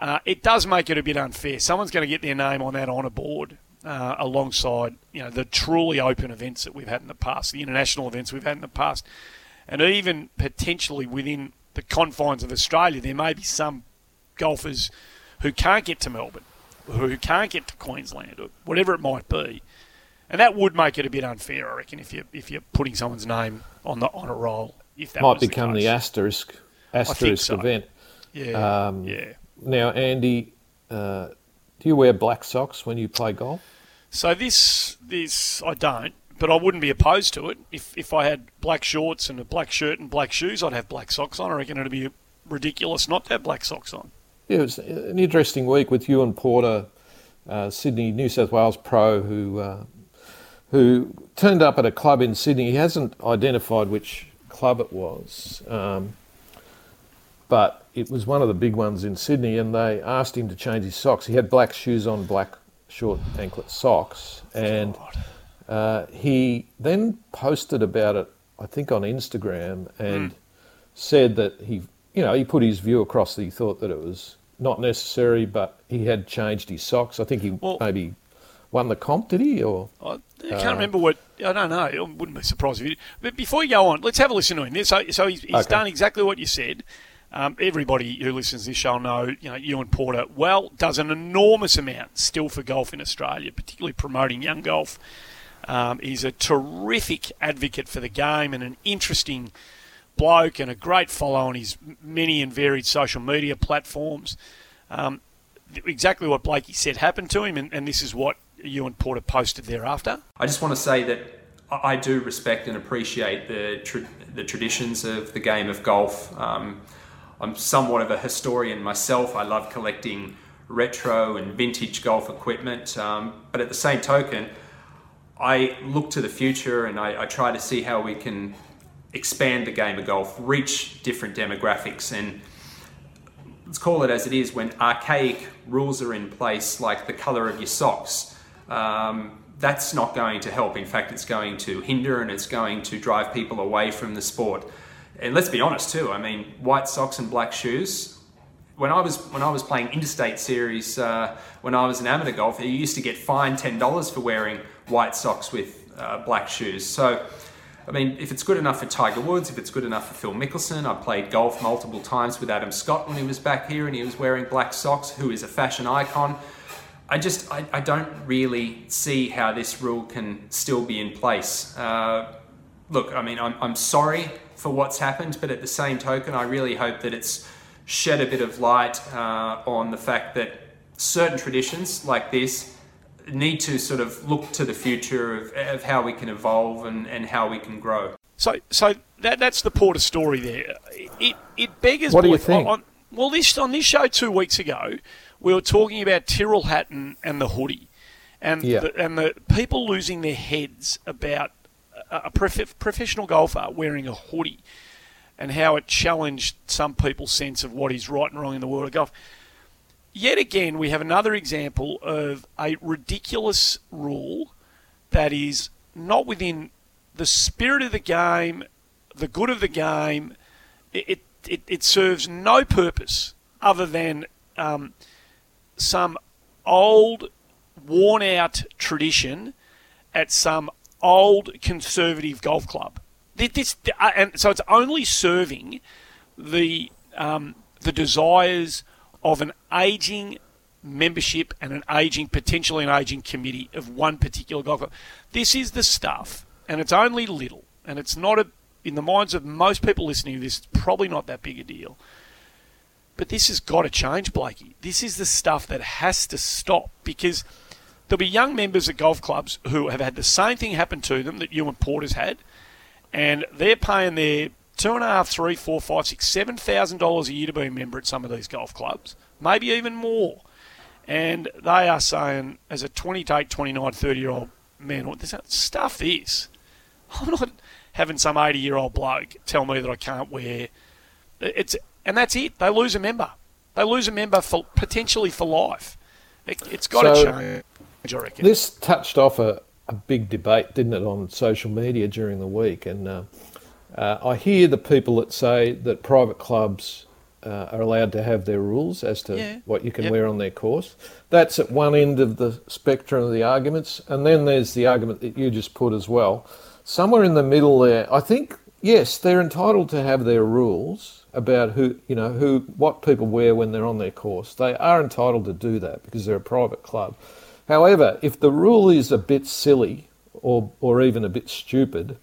uh, 0.00 0.18
it 0.24 0.42
does 0.42 0.66
make 0.66 0.90
it 0.90 0.98
a 0.98 1.02
bit 1.02 1.16
unfair. 1.16 1.58
Someone's 1.58 1.90
going 1.90 2.02
to 2.02 2.08
get 2.08 2.22
their 2.22 2.34
name 2.34 2.60
on 2.60 2.74
that 2.74 2.88
honour 2.88 3.10
board 3.10 3.58
uh, 3.84 4.16
alongside 4.18 4.96
you 5.12 5.22
know 5.22 5.30
the 5.30 5.44
truly 5.44 6.00
open 6.00 6.30
events 6.30 6.64
that 6.64 6.74
we've 6.74 6.88
had 6.88 7.00
in 7.00 7.08
the 7.08 7.14
past, 7.14 7.52
the 7.52 7.62
international 7.62 8.08
events 8.08 8.32
we've 8.32 8.44
had 8.44 8.56
in 8.56 8.60
the 8.60 8.68
past, 8.68 9.06
and 9.68 9.80
even 9.80 10.28
potentially 10.36 11.06
within 11.06 11.52
the 11.74 11.82
confines 11.82 12.42
of 12.42 12.50
Australia, 12.50 13.00
there 13.00 13.14
may 13.14 13.32
be 13.32 13.42
some 13.42 13.84
golfers 14.36 14.90
who 15.42 15.52
can't 15.52 15.84
get 15.84 16.00
to 16.00 16.10
Melbourne, 16.10 16.44
who 16.86 17.16
can't 17.16 17.50
get 17.50 17.68
to 17.68 17.76
Queensland, 17.76 18.40
or 18.40 18.48
whatever 18.64 18.92
it 18.92 19.00
might 19.00 19.28
be, 19.28 19.62
and 20.28 20.40
that 20.40 20.56
would 20.56 20.74
make 20.74 20.98
it 20.98 21.06
a 21.06 21.10
bit 21.10 21.24
unfair, 21.24 21.70
I 21.70 21.76
reckon, 21.76 22.00
if 22.00 22.12
you 22.12 22.24
if 22.32 22.50
you're 22.50 22.64
putting 22.72 22.94
someone's 22.94 23.26
name 23.26 23.62
on 23.84 24.00
the 24.00 24.08
on 24.08 24.28
a 24.28 24.34
roll. 24.34 24.74
If 24.96 25.12
that 25.12 25.22
might 25.22 25.40
become 25.40 25.72
the, 25.72 25.80
the, 25.80 25.88
asterisk 25.88 26.54
asterisk 26.92 27.44
so. 27.44 27.58
event. 27.58 27.84
Yeah, 28.32 28.86
um, 28.86 29.04
yeah. 29.04 29.34
Now, 29.60 29.90
Andy, 29.90 30.54
uh, 30.90 31.28
do 31.80 31.88
you 31.88 31.96
wear 31.96 32.12
black 32.12 32.44
socks 32.44 32.84
when 32.86 32.98
you 32.98 33.08
play 33.08 33.32
golf? 33.32 33.62
So 34.10 34.34
this 34.34 34.96
this 35.00 35.62
I 35.62 35.74
don't 35.74 36.14
but 36.38 36.50
I 36.50 36.56
wouldn't 36.56 36.80
be 36.80 36.90
opposed 36.90 37.34
to 37.34 37.48
it. 37.50 37.58
If 37.72 37.96
if 37.96 38.12
I 38.12 38.24
had 38.24 38.48
black 38.60 38.84
shorts 38.84 39.30
and 39.30 39.40
a 39.40 39.44
black 39.44 39.70
shirt 39.70 39.98
and 39.98 40.10
black 40.10 40.32
shoes, 40.32 40.62
I'd 40.62 40.72
have 40.72 40.88
black 40.88 41.10
socks 41.10 41.40
on. 41.40 41.50
I 41.50 41.54
reckon 41.54 41.78
it'd 41.78 41.90
be 41.90 42.10
ridiculous 42.48 43.08
not 43.08 43.24
to 43.26 43.34
have 43.34 43.42
black 43.42 43.64
socks 43.64 43.94
on. 43.94 44.10
Yeah, 44.48 44.58
it 44.58 44.62
was 44.62 44.78
an 44.78 45.18
interesting 45.18 45.66
week 45.66 45.90
with 45.90 46.08
Ewan 46.08 46.34
Porter, 46.34 46.86
uh, 47.48 47.70
Sydney, 47.70 48.12
New 48.12 48.28
South 48.28 48.52
Wales 48.52 48.76
pro, 48.76 49.22
who 49.22 49.58
uh, 49.58 49.84
who 50.70 51.14
turned 51.36 51.62
up 51.62 51.78
at 51.78 51.86
a 51.86 51.92
club 51.92 52.20
in 52.20 52.34
Sydney. 52.34 52.70
He 52.70 52.76
hasn't 52.76 53.14
identified 53.24 53.88
which 53.88 54.28
club 54.56 54.80
it 54.80 54.92
was, 54.92 55.62
um, 55.68 56.14
but 57.48 57.86
it 57.94 58.10
was 58.10 58.26
one 58.26 58.42
of 58.42 58.48
the 58.48 58.54
big 58.54 58.74
ones 58.74 59.04
in 59.04 59.16
Sydney, 59.16 59.58
and 59.58 59.74
they 59.74 60.00
asked 60.02 60.36
him 60.36 60.48
to 60.48 60.56
change 60.56 60.84
his 60.84 60.96
socks. 60.96 61.26
He 61.26 61.34
had 61.34 61.48
black 61.48 61.72
shoes 61.72 62.06
on, 62.06 62.24
black 62.24 62.56
short 62.88 63.20
anklet 63.38 63.70
socks, 63.70 64.42
and. 64.54 64.96
Uh, 65.68 66.06
he 66.12 66.66
then 66.78 67.18
posted 67.32 67.82
about 67.82 68.16
it, 68.16 68.30
I 68.58 68.66
think, 68.66 68.92
on 68.92 69.02
Instagram, 69.02 69.88
and 69.98 70.30
mm. 70.30 70.34
said 70.94 71.36
that 71.36 71.60
he, 71.60 71.82
you 72.14 72.22
know, 72.22 72.34
he 72.34 72.44
put 72.44 72.62
his 72.62 72.78
view 72.78 73.00
across 73.00 73.34
that 73.34 73.42
he 73.42 73.50
thought 73.50 73.80
that 73.80 73.90
it 73.90 73.98
was 73.98 74.36
not 74.58 74.80
necessary, 74.80 75.44
but 75.44 75.80
he 75.88 76.06
had 76.06 76.26
changed 76.26 76.70
his 76.70 76.82
socks. 76.82 77.20
I 77.20 77.24
think 77.24 77.42
he 77.42 77.50
well, 77.50 77.78
maybe 77.80 78.14
won 78.70 78.88
the 78.88 78.96
comp, 78.96 79.28
did 79.28 79.40
he? 79.40 79.62
Or 79.62 79.90
I 80.02 80.18
can't 80.40 80.66
uh, 80.66 80.72
remember 80.72 80.98
what. 80.98 81.18
I 81.44 81.52
don't 81.52 81.70
know. 81.70 81.80
I 81.80 82.00
wouldn't 82.00 82.36
be 82.36 82.42
surprised 82.42 82.80
if 82.80 82.84
he. 82.84 82.88
Did. 82.90 82.98
But 83.20 83.36
before 83.36 83.64
you 83.64 83.70
go 83.70 83.86
on, 83.88 84.00
let's 84.00 84.18
have 84.18 84.30
a 84.30 84.34
listen 84.34 84.56
to 84.56 84.64
him. 84.64 84.84
So, 84.84 85.02
so 85.10 85.26
he's, 85.26 85.42
he's 85.42 85.54
okay. 85.54 85.68
done 85.68 85.86
exactly 85.86 86.22
what 86.22 86.38
you 86.38 86.46
said. 86.46 86.82
Um, 87.32 87.56
everybody 87.60 88.22
who 88.22 88.32
listens 88.32 88.62
to 88.62 88.70
this 88.70 88.76
show 88.76 88.98
know, 88.98 89.34
you 89.40 89.50
know, 89.50 89.56
Ewan 89.56 89.88
Porter 89.88 90.24
well 90.34 90.70
does 90.78 90.98
an 90.98 91.10
enormous 91.10 91.76
amount 91.76 92.18
still 92.18 92.48
for 92.48 92.62
golf 92.62 92.94
in 92.94 93.00
Australia, 93.00 93.52
particularly 93.52 93.92
promoting 93.92 94.42
young 94.42 94.62
golf. 94.62 94.98
Um, 95.68 95.98
he's 95.98 96.24
a 96.24 96.32
terrific 96.32 97.32
advocate 97.40 97.88
for 97.88 98.00
the 98.00 98.08
game 98.08 98.54
and 98.54 98.62
an 98.62 98.76
interesting 98.84 99.52
bloke 100.16 100.58
and 100.58 100.70
a 100.70 100.74
great 100.74 101.10
follow 101.10 101.40
on 101.40 101.56
his 101.56 101.76
many 102.02 102.40
and 102.40 102.52
varied 102.52 102.86
social 102.86 103.20
media 103.20 103.56
platforms. 103.56 104.36
Um, 104.90 105.20
exactly 105.84 106.28
what 106.28 106.42
Blakey 106.42 106.72
said 106.72 106.98
happened 106.98 107.30
to 107.30 107.44
him, 107.44 107.56
and, 107.56 107.72
and 107.72 107.86
this 107.86 108.02
is 108.02 108.14
what 108.14 108.36
Ewan 108.62 108.94
Porter 108.94 109.20
posted 109.20 109.64
thereafter. 109.66 110.20
I 110.38 110.46
just 110.46 110.62
want 110.62 110.72
to 110.72 110.80
say 110.80 111.02
that 111.04 111.18
I 111.70 111.96
do 111.96 112.20
respect 112.20 112.68
and 112.68 112.76
appreciate 112.76 113.48
the 113.48 113.80
tra- 113.84 114.06
the 114.34 114.44
traditions 114.44 115.04
of 115.04 115.32
the 115.32 115.40
game 115.40 115.68
of 115.68 115.82
golf. 115.82 116.38
Um, 116.38 116.80
I'm 117.40 117.54
somewhat 117.56 118.02
of 118.02 118.10
a 118.10 118.18
historian 118.18 118.82
myself. 118.82 119.34
I 119.34 119.42
love 119.42 119.70
collecting 119.70 120.36
retro 120.68 121.36
and 121.36 121.54
vintage 121.54 122.02
golf 122.02 122.28
equipment, 122.28 122.96
um, 122.98 123.46
but 123.52 123.60
at 123.60 123.68
the 123.68 123.74
same 123.74 124.00
token, 124.00 124.48
I 125.38 125.76
look 125.82 126.10
to 126.10 126.20
the 126.20 126.28
future 126.28 126.86
and 126.86 126.98
I, 126.98 127.22
I, 127.22 127.26
try 127.26 127.52
to 127.52 127.60
see 127.60 127.82
how 127.82 128.00
we 128.00 128.14
can 128.14 128.54
expand 129.12 129.66
the 129.66 129.70
game 129.70 129.98
of 129.98 130.06
golf, 130.06 130.34
reach 130.40 131.02
different 131.02 131.36
demographics, 131.36 132.12
and 132.12 132.40
let's 133.66 133.78
call 133.78 134.02
it 134.02 134.10
as 134.10 134.26
it 134.26 134.32
is 134.32 134.54
when 134.54 134.72
archaic 134.80 135.46
rules 135.66 136.00
are 136.00 136.14
in 136.14 136.30
place, 136.30 136.80
like 136.80 137.06
the 137.06 137.12
color 137.12 137.48
of 137.48 137.58
your 137.58 137.66
socks. 137.66 138.35
Um, 138.68 139.42
that's 139.58 139.94
not 139.94 140.14
going 140.14 140.40
to 140.40 140.50
help. 140.50 140.76
In 140.76 140.84
fact, 140.84 141.12
it's 141.12 141.24
going 141.24 141.56
to 141.58 141.80
hinder 141.80 142.20
and 142.20 142.30
it's 142.30 142.46
going 142.46 142.82
to 142.82 143.00
drive 143.00 143.32
people 143.32 143.60
away 143.60 143.90
from 143.90 144.14
the 144.14 144.22
sport. 144.22 144.70
And 145.18 145.34
let's 145.34 145.48
be 145.48 145.60
honest 145.60 145.90
too. 145.90 146.12
I 146.12 146.18
mean, 146.18 146.44
white 146.60 146.88
socks 146.88 147.18
and 147.18 147.30
black 147.30 147.52
shoes. 147.52 148.18
When 148.76 148.92
I 148.92 149.00
was 149.00 149.16
when 149.32 149.42
I 149.42 149.48
was 149.48 149.62
playing 149.62 149.88
interstate 149.88 150.38
series, 150.38 150.98
uh, 150.98 151.34
when 151.62 151.74
I 151.74 151.86
was 151.86 152.00
an 152.00 152.06
amateur 152.06 152.32
golfer, 152.32 152.62
you 152.62 152.68
used 152.70 152.94
to 152.96 153.00
get 153.00 153.16
fined 153.16 153.56
ten 153.56 153.78
dollars 153.78 154.10
for 154.10 154.20
wearing 154.20 154.60
white 154.88 155.16
socks 155.16 155.50
with 155.50 155.90
uh, 155.96 156.18
black 156.26 156.46
shoes. 156.46 156.84
So, 156.84 157.24
I 157.88 157.90
mean, 157.92 158.18
if 158.20 158.30
it's 158.30 158.42
good 158.42 158.58
enough 158.58 158.80
for 158.80 158.86
Tiger 158.86 159.22
Woods, 159.22 159.48
if 159.48 159.56
it's 159.56 159.70
good 159.70 159.84
enough 159.84 160.08
for 160.08 160.14
Phil 160.14 160.34
Mickelson, 160.34 160.84
I 160.84 161.02
played 161.02 161.30
golf 161.30 161.62
multiple 161.62 162.00
times 162.00 162.38
with 162.38 162.50
Adam 162.50 162.70
Scott 162.70 163.08
when 163.08 163.16
he 163.16 163.22
was 163.22 163.38
back 163.38 163.70
here 163.70 163.86
and 163.86 163.96
he 163.96 164.02
was 164.02 164.18
wearing 164.18 164.44
black 164.44 164.74
socks, 164.74 165.08
who 165.10 165.30
is 165.30 165.42
a 165.42 165.48
fashion 165.48 165.86
icon. 165.86 166.38
I 167.08 167.18
just, 167.18 167.50
I, 167.52 167.64
I 167.72 167.80
don't 167.80 168.08
really 168.26 168.84
see 168.88 169.28
how 169.28 169.52
this 169.52 169.80
rule 169.80 170.02
can 170.04 170.50
still 170.50 170.84
be 170.84 171.00
in 171.00 171.12
place. 171.12 171.76
Uh, 171.76 172.34
look, 172.90 173.14
I 173.14 173.22
mean, 173.22 173.38
I'm, 173.38 173.54
I'm 173.60 173.76
sorry 173.76 174.30
for 174.56 174.70
what's 174.70 174.98
happened, 174.98 175.38
but 175.40 175.50
at 175.50 175.60
the 175.60 175.66
same 175.66 175.98
token, 175.98 176.34
I 176.34 176.42
really 176.42 176.74
hope 176.74 177.00
that 177.00 177.14
it's 177.14 177.48
shed 177.84 178.20
a 178.20 178.26
bit 178.26 178.40
of 178.40 178.58
light 178.58 179.00
uh, 179.14 179.62
on 179.66 179.90
the 179.90 179.96
fact 179.96 180.34
that 180.34 180.60
certain 180.96 181.38
traditions 181.38 182.04
like 182.04 182.32
this 182.32 182.76
need 183.32 183.60
to 183.60 183.78
sort 183.78 184.00
of 184.00 184.28
look 184.28 184.50
to 184.52 184.64
the 184.64 184.74
future 184.74 185.36
of, 185.36 185.52
of 185.52 185.82
how 185.82 186.02
we 186.02 186.12
can 186.12 186.28
evolve 186.28 186.86
and, 186.86 187.06
and 187.06 187.26
how 187.26 187.48
we 187.48 187.58
can 187.58 187.80
grow. 187.80 188.14
So, 188.36 188.56
so 188.70 188.94
that 189.20 189.38
that's 189.38 189.62
the 189.62 189.70
Porter 189.70 189.98
story 190.00 190.40
there. 190.40 190.76
It 191.18 191.36
it 191.56 191.80
beggars. 191.80 192.12
What 192.12 192.22
do 192.22 192.28
you 192.28 192.38
think? 192.38 192.68
On, 192.68 192.82
well, 193.10 193.30
this 193.30 193.56
on 193.56 193.72
this 193.72 193.84
show 193.84 194.06
two 194.06 194.30
weeks 194.30 194.58
ago, 194.58 194.94
we 195.46 195.54
were 195.54 195.60
talking 195.60 196.02
about 196.02 196.26
Tyrrell 196.26 196.64
Hatton 196.64 197.16
and 197.22 197.40
the 197.40 197.50
hoodie, 197.50 197.86
and 198.40 198.64
yeah. 198.64 198.80
the, 198.80 198.96
and 198.96 199.16
the 199.16 199.32
people 199.48 199.86
losing 199.86 200.20
their 200.20 200.34
heads 200.34 200.98
about 201.06 201.52
a, 202.10 202.22
a 202.24 202.30
prof- 202.32 202.76
professional 202.80 203.28
golfer 203.28 203.68
wearing 203.72 204.08
a 204.08 204.14
hoodie, 204.14 204.58
and 205.38 205.52
how 205.52 205.76
it 205.76 205.86
challenged 205.86 206.56
some 206.66 206.96
people's 206.96 207.30
sense 207.30 207.62
of 207.62 207.72
what 207.72 207.92
is 207.92 208.08
right 208.08 208.28
and 208.28 208.40
wrong 208.40 208.56
in 208.56 208.60
the 208.60 208.66
world 208.66 208.86
of 208.86 208.90
golf 208.90 209.12
yet 210.16 210.36
again, 210.36 210.78
we 210.78 210.90
have 210.90 211.00
another 211.00 211.32
example 211.32 211.98
of 212.02 212.46
a 212.58 212.76
ridiculous 212.80 213.78
rule 213.92 214.54
that 215.10 215.32
is 215.32 215.68
not 215.94 216.26
within 216.26 216.70
the 217.14 217.26
spirit 217.26 217.82
of 217.82 217.92
the 217.92 218.00
game, 218.00 218.64
the 219.14 219.28
good 219.28 219.50
of 219.50 219.60
the 219.60 219.68
game. 219.68 220.34
It, 220.92 221.20
it, 221.46 221.62
it 221.68 221.82
serves 221.84 222.28
no 222.28 222.64
purpose 222.64 223.34
other 223.60 223.86
than 223.86 224.24
um, 224.56 224.94
some 225.76 226.16
old, 226.64 227.30
worn 227.86 228.22
out 228.22 228.64
tradition 228.78 229.54
at 230.14 230.30
some 230.30 230.70
old 231.02 231.60
conservative 231.60 232.40
golf 232.42 232.66
club. 232.66 233.00
This, 233.36 233.76
uh, 234.00 234.10
and 234.16 234.40
so 234.40 234.50
it's 234.50 234.62
only 234.66 235.04
serving 235.04 235.80
the 236.38 236.90
um, 237.16 237.54
the 237.80 237.92
desires 237.92 238.82
of 239.22 239.42
an 239.42 239.52
aging 239.72 240.38
membership 240.82 241.52
and 241.60 241.72
an 241.72 241.82
aging, 241.90 242.28
potentially 242.28 242.84
an 242.84 242.90
aging 242.90 243.22
committee 243.22 243.68
of 243.74 243.88
one 243.90 244.16
particular 244.16 244.62
golf 244.62 244.80
club. 244.80 244.92
This 245.32 245.54
is 245.54 245.72
the 245.72 245.82
stuff, 245.82 246.46
and 246.68 246.80
it's 246.80 246.92
only 246.92 247.26
little, 247.26 247.64
and 247.84 247.98
it's 247.98 248.16
not 248.16 248.38
a 248.38 248.46
in 248.84 248.94
the 248.94 249.02
minds 249.02 249.34
of 249.34 249.44
most 249.44 249.82
people 249.82 250.06
listening 250.06 250.36
to 250.36 250.40
this. 250.40 250.58
It's 250.58 250.68
probably 250.72 251.08
not 251.08 251.26
that 251.26 251.42
big 251.42 251.58
a 251.58 251.64
deal. 251.64 251.98
But 253.16 253.28
this 253.30 253.48
has 253.48 253.60
got 253.60 253.82
to 253.82 253.90
change, 253.90 254.32
Blakey. 254.32 254.76
This 254.82 255.02
is 255.02 255.16
the 255.16 255.24
stuff 255.24 255.66
that 255.68 255.80
has 255.80 256.26
to 256.28 256.38
stop 256.38 256.90
because 257.02 257.44
there'll 258.08 258.18
be 258.18 258.26
young 258.26 258.54
members 258.54 258.88
of 258.88 258.96
golf 258.96 259.20
clubs 259.20 259.58
who 259.68 259.88
have 259.88 260.00
had 260.00 260.16
the 260.16 260.22
same 260.22 260.56
thing 260.56 260.72
happen 260.72 261.00
to 261.02 261.22
them 261.22 261.38
that 261.38 261.52
Ewan 261.52 261.76
Porter's 261.76 262.12
had, 262.12 262.38
and 263.12 263.46
they're 263.52 263.76
paying 263.76 264.14
their 264.16 264.50
two 264.76 264.92
and 264.92 265.02
a 265.02 265.06
half, 265.06 265.28
three, 265.28 265.54
four, 265.54 265.80
five, 265.80 266.06
six, 266.06 266.28
seven 266.28 266.56
thousand 266.56 266.98
dollars 266.98 267.28
a 267.28 267.32
year 267.32 267.46
to 267.46 267.52
be 267.52 267.62
a 267.62 267.70
member 267.70 267.98
at 267.98 268.06
some 268.06 268.24
of 268.24 268.30
these 268.30 268.48
golf 268.48 268.74
clubs, 268.74 269.16
maybe 269.40 269.68
even 269.68 269.94
more. 269.94 270.42
And 271.08 271.48
they 271.62 271.88
are 271.88 272.00
saying, 272.00 272.58
as 272.68 272.82
a 272.82 272.88
28, 272.88 273.48
29, 273.48 273.92
30 273.92 274.20
year 274.20 274.30
old 274.30 274.50
man, 274.78 275.06
what 275.06 275.20
this 275.20 275.34
stuff 275.44 276.02
is. 276.02 276.48
I'm 277.20 277.30
not 277.30 277.50
having 277.92 278.18
some 278.18 278.36
80 278.36 278.58
year 278.58 278.76
old 278.76 278.92
bloke 278.92 279.36
tell 279.46 279.64
me 279.64 279.80
that 279.80 279.90
I 279.90 279.96
can't 279.96 280.30
wear. 280.30 280.68
It's 281.40 281.76
and 282.06 282.16
that's 282.16 282.34
it. 282.36 282.58
They 282.58 282.70
lose 282.70 282.94
a 282.94 282.98
member. 282.98 283.32
They 283.74 283.84
lose 283.84 284.08
a 284.08 284.12
member 284.12 284.40
for 284.40 284.64
potentially 284.76 285.28
for 285.28 285.46
life. 285.46 285.98
It, 286.46 286.60
has 286.60 286.86
got 286.86 287.16
so, 287.16 287.24
to 287.24 287.32
change. 287.32 288.14
I 288.14 288.18
reckon. 288.18 288.44
This 288.44 288.70
touched 288.70 289.18
off 289.18 289.38
a, 289.40 289.60
a 289.88 289.92
big 289.92 290.28
debate, 290.28 290.74
didn't 290.74 290.94
it, 290.94 291.02
on 291.02 291.28
social 291.28 291.70
media 291.70 292.06
during 292.06 292.38
the 292.38 292.46
week? 292.46 292.86
And 292.86 293.08
uh, 293.08 293.22
uh, 293.96 294.18
I 294.24 294.36
hear 294.36 294.68
the 294.68 294.78
people 294.78 295.16
that 295.16 295.32
say 295.32 295.72
that 295.72 296.04
private 296.04 296.38
clubs 296.38 297.06
uh, 297.42 297.68
are 297.72 297.80
allowed 297.80 298.12
to 298.12 298.22
have 298.22 298.44
their 298.44 298.60
rules 298.60 299.02
as 299.02 299.22
to 299.22 299.36
yeah. 299.36 299.58
what 299.64 299.84
you 299.84 299.90
can 299.90 300.04
yep. 300.04 300.12
wear 300.12 300.26
on 300.26 300.38
their 300.38 300.50
course. 300.50 300.94
That's 301.30 301.58
at 301.58 301.70
one 301.70 301.96
end 301.96 302.20
of 302.20 302.36
the 302.36 302.60
spectrum 302.68 303.24
of 303.24 303.32
the 303.32 303.42
arguments. 303.42 304.00
And 304.06 304.24
then 304.24 304.44
there's 304.44 304.74
the 304.74 304.86
argument 304.86 305.20
that 305.20 305.36
you 305.36 305.50
just 305.50 305.74
put 305.74 305.92
as 305.92 306.08
well. 306.08 306.46
Somewhere 306.84 307.24
in 307.24 307.34
the 307.34 307.42
middle 307.42 307.80
there, 307.80 308.12
I 308.12 308.20
think, 308.20 308.56
yes, 308.80 309.18
they're 309.18 309.40
entitled 309.40 309.88
to 309.90 310.02
have 310.02 310.24
their 310.24 310.44
rules 310.44 311.25
about 311.36 311.72
who, 311.72 311.96
you 312.08 312.16
know, 312.16 312.32
who, 312.32 312.60
what 312.76 313.02
people 313.02 313.26
wear 313.26 313.54
when 313.54 313.70
they're 313.70 313.86
on 313.86 313.98
their 313.98 314.10
course. 314.10 314.54
They 314.54 314.74
are 314.76 315.00
entitled 315.00 315.44
to 315.44 315.52
do 315.52 315.78
that 315.78 316.02
because 316.02 316.26
they're 316.26 316.36
a 316.36 316.40
private 316.40 316.82
club. 316.82 317.14
However, 317.68 318.18
if 318.22 318.40
the 318.40 318.50
rule 318.50 318.90
is 318.90 319.12
a 319.12 319.18
bit 319.18 319.46
silly 319.46 320.08
or, 320.32 320.72
or 320.80 321.02
even 321.02 321.24
a 321.24 321.28
bit 321.28 321.48
stupid, 321.48 322.16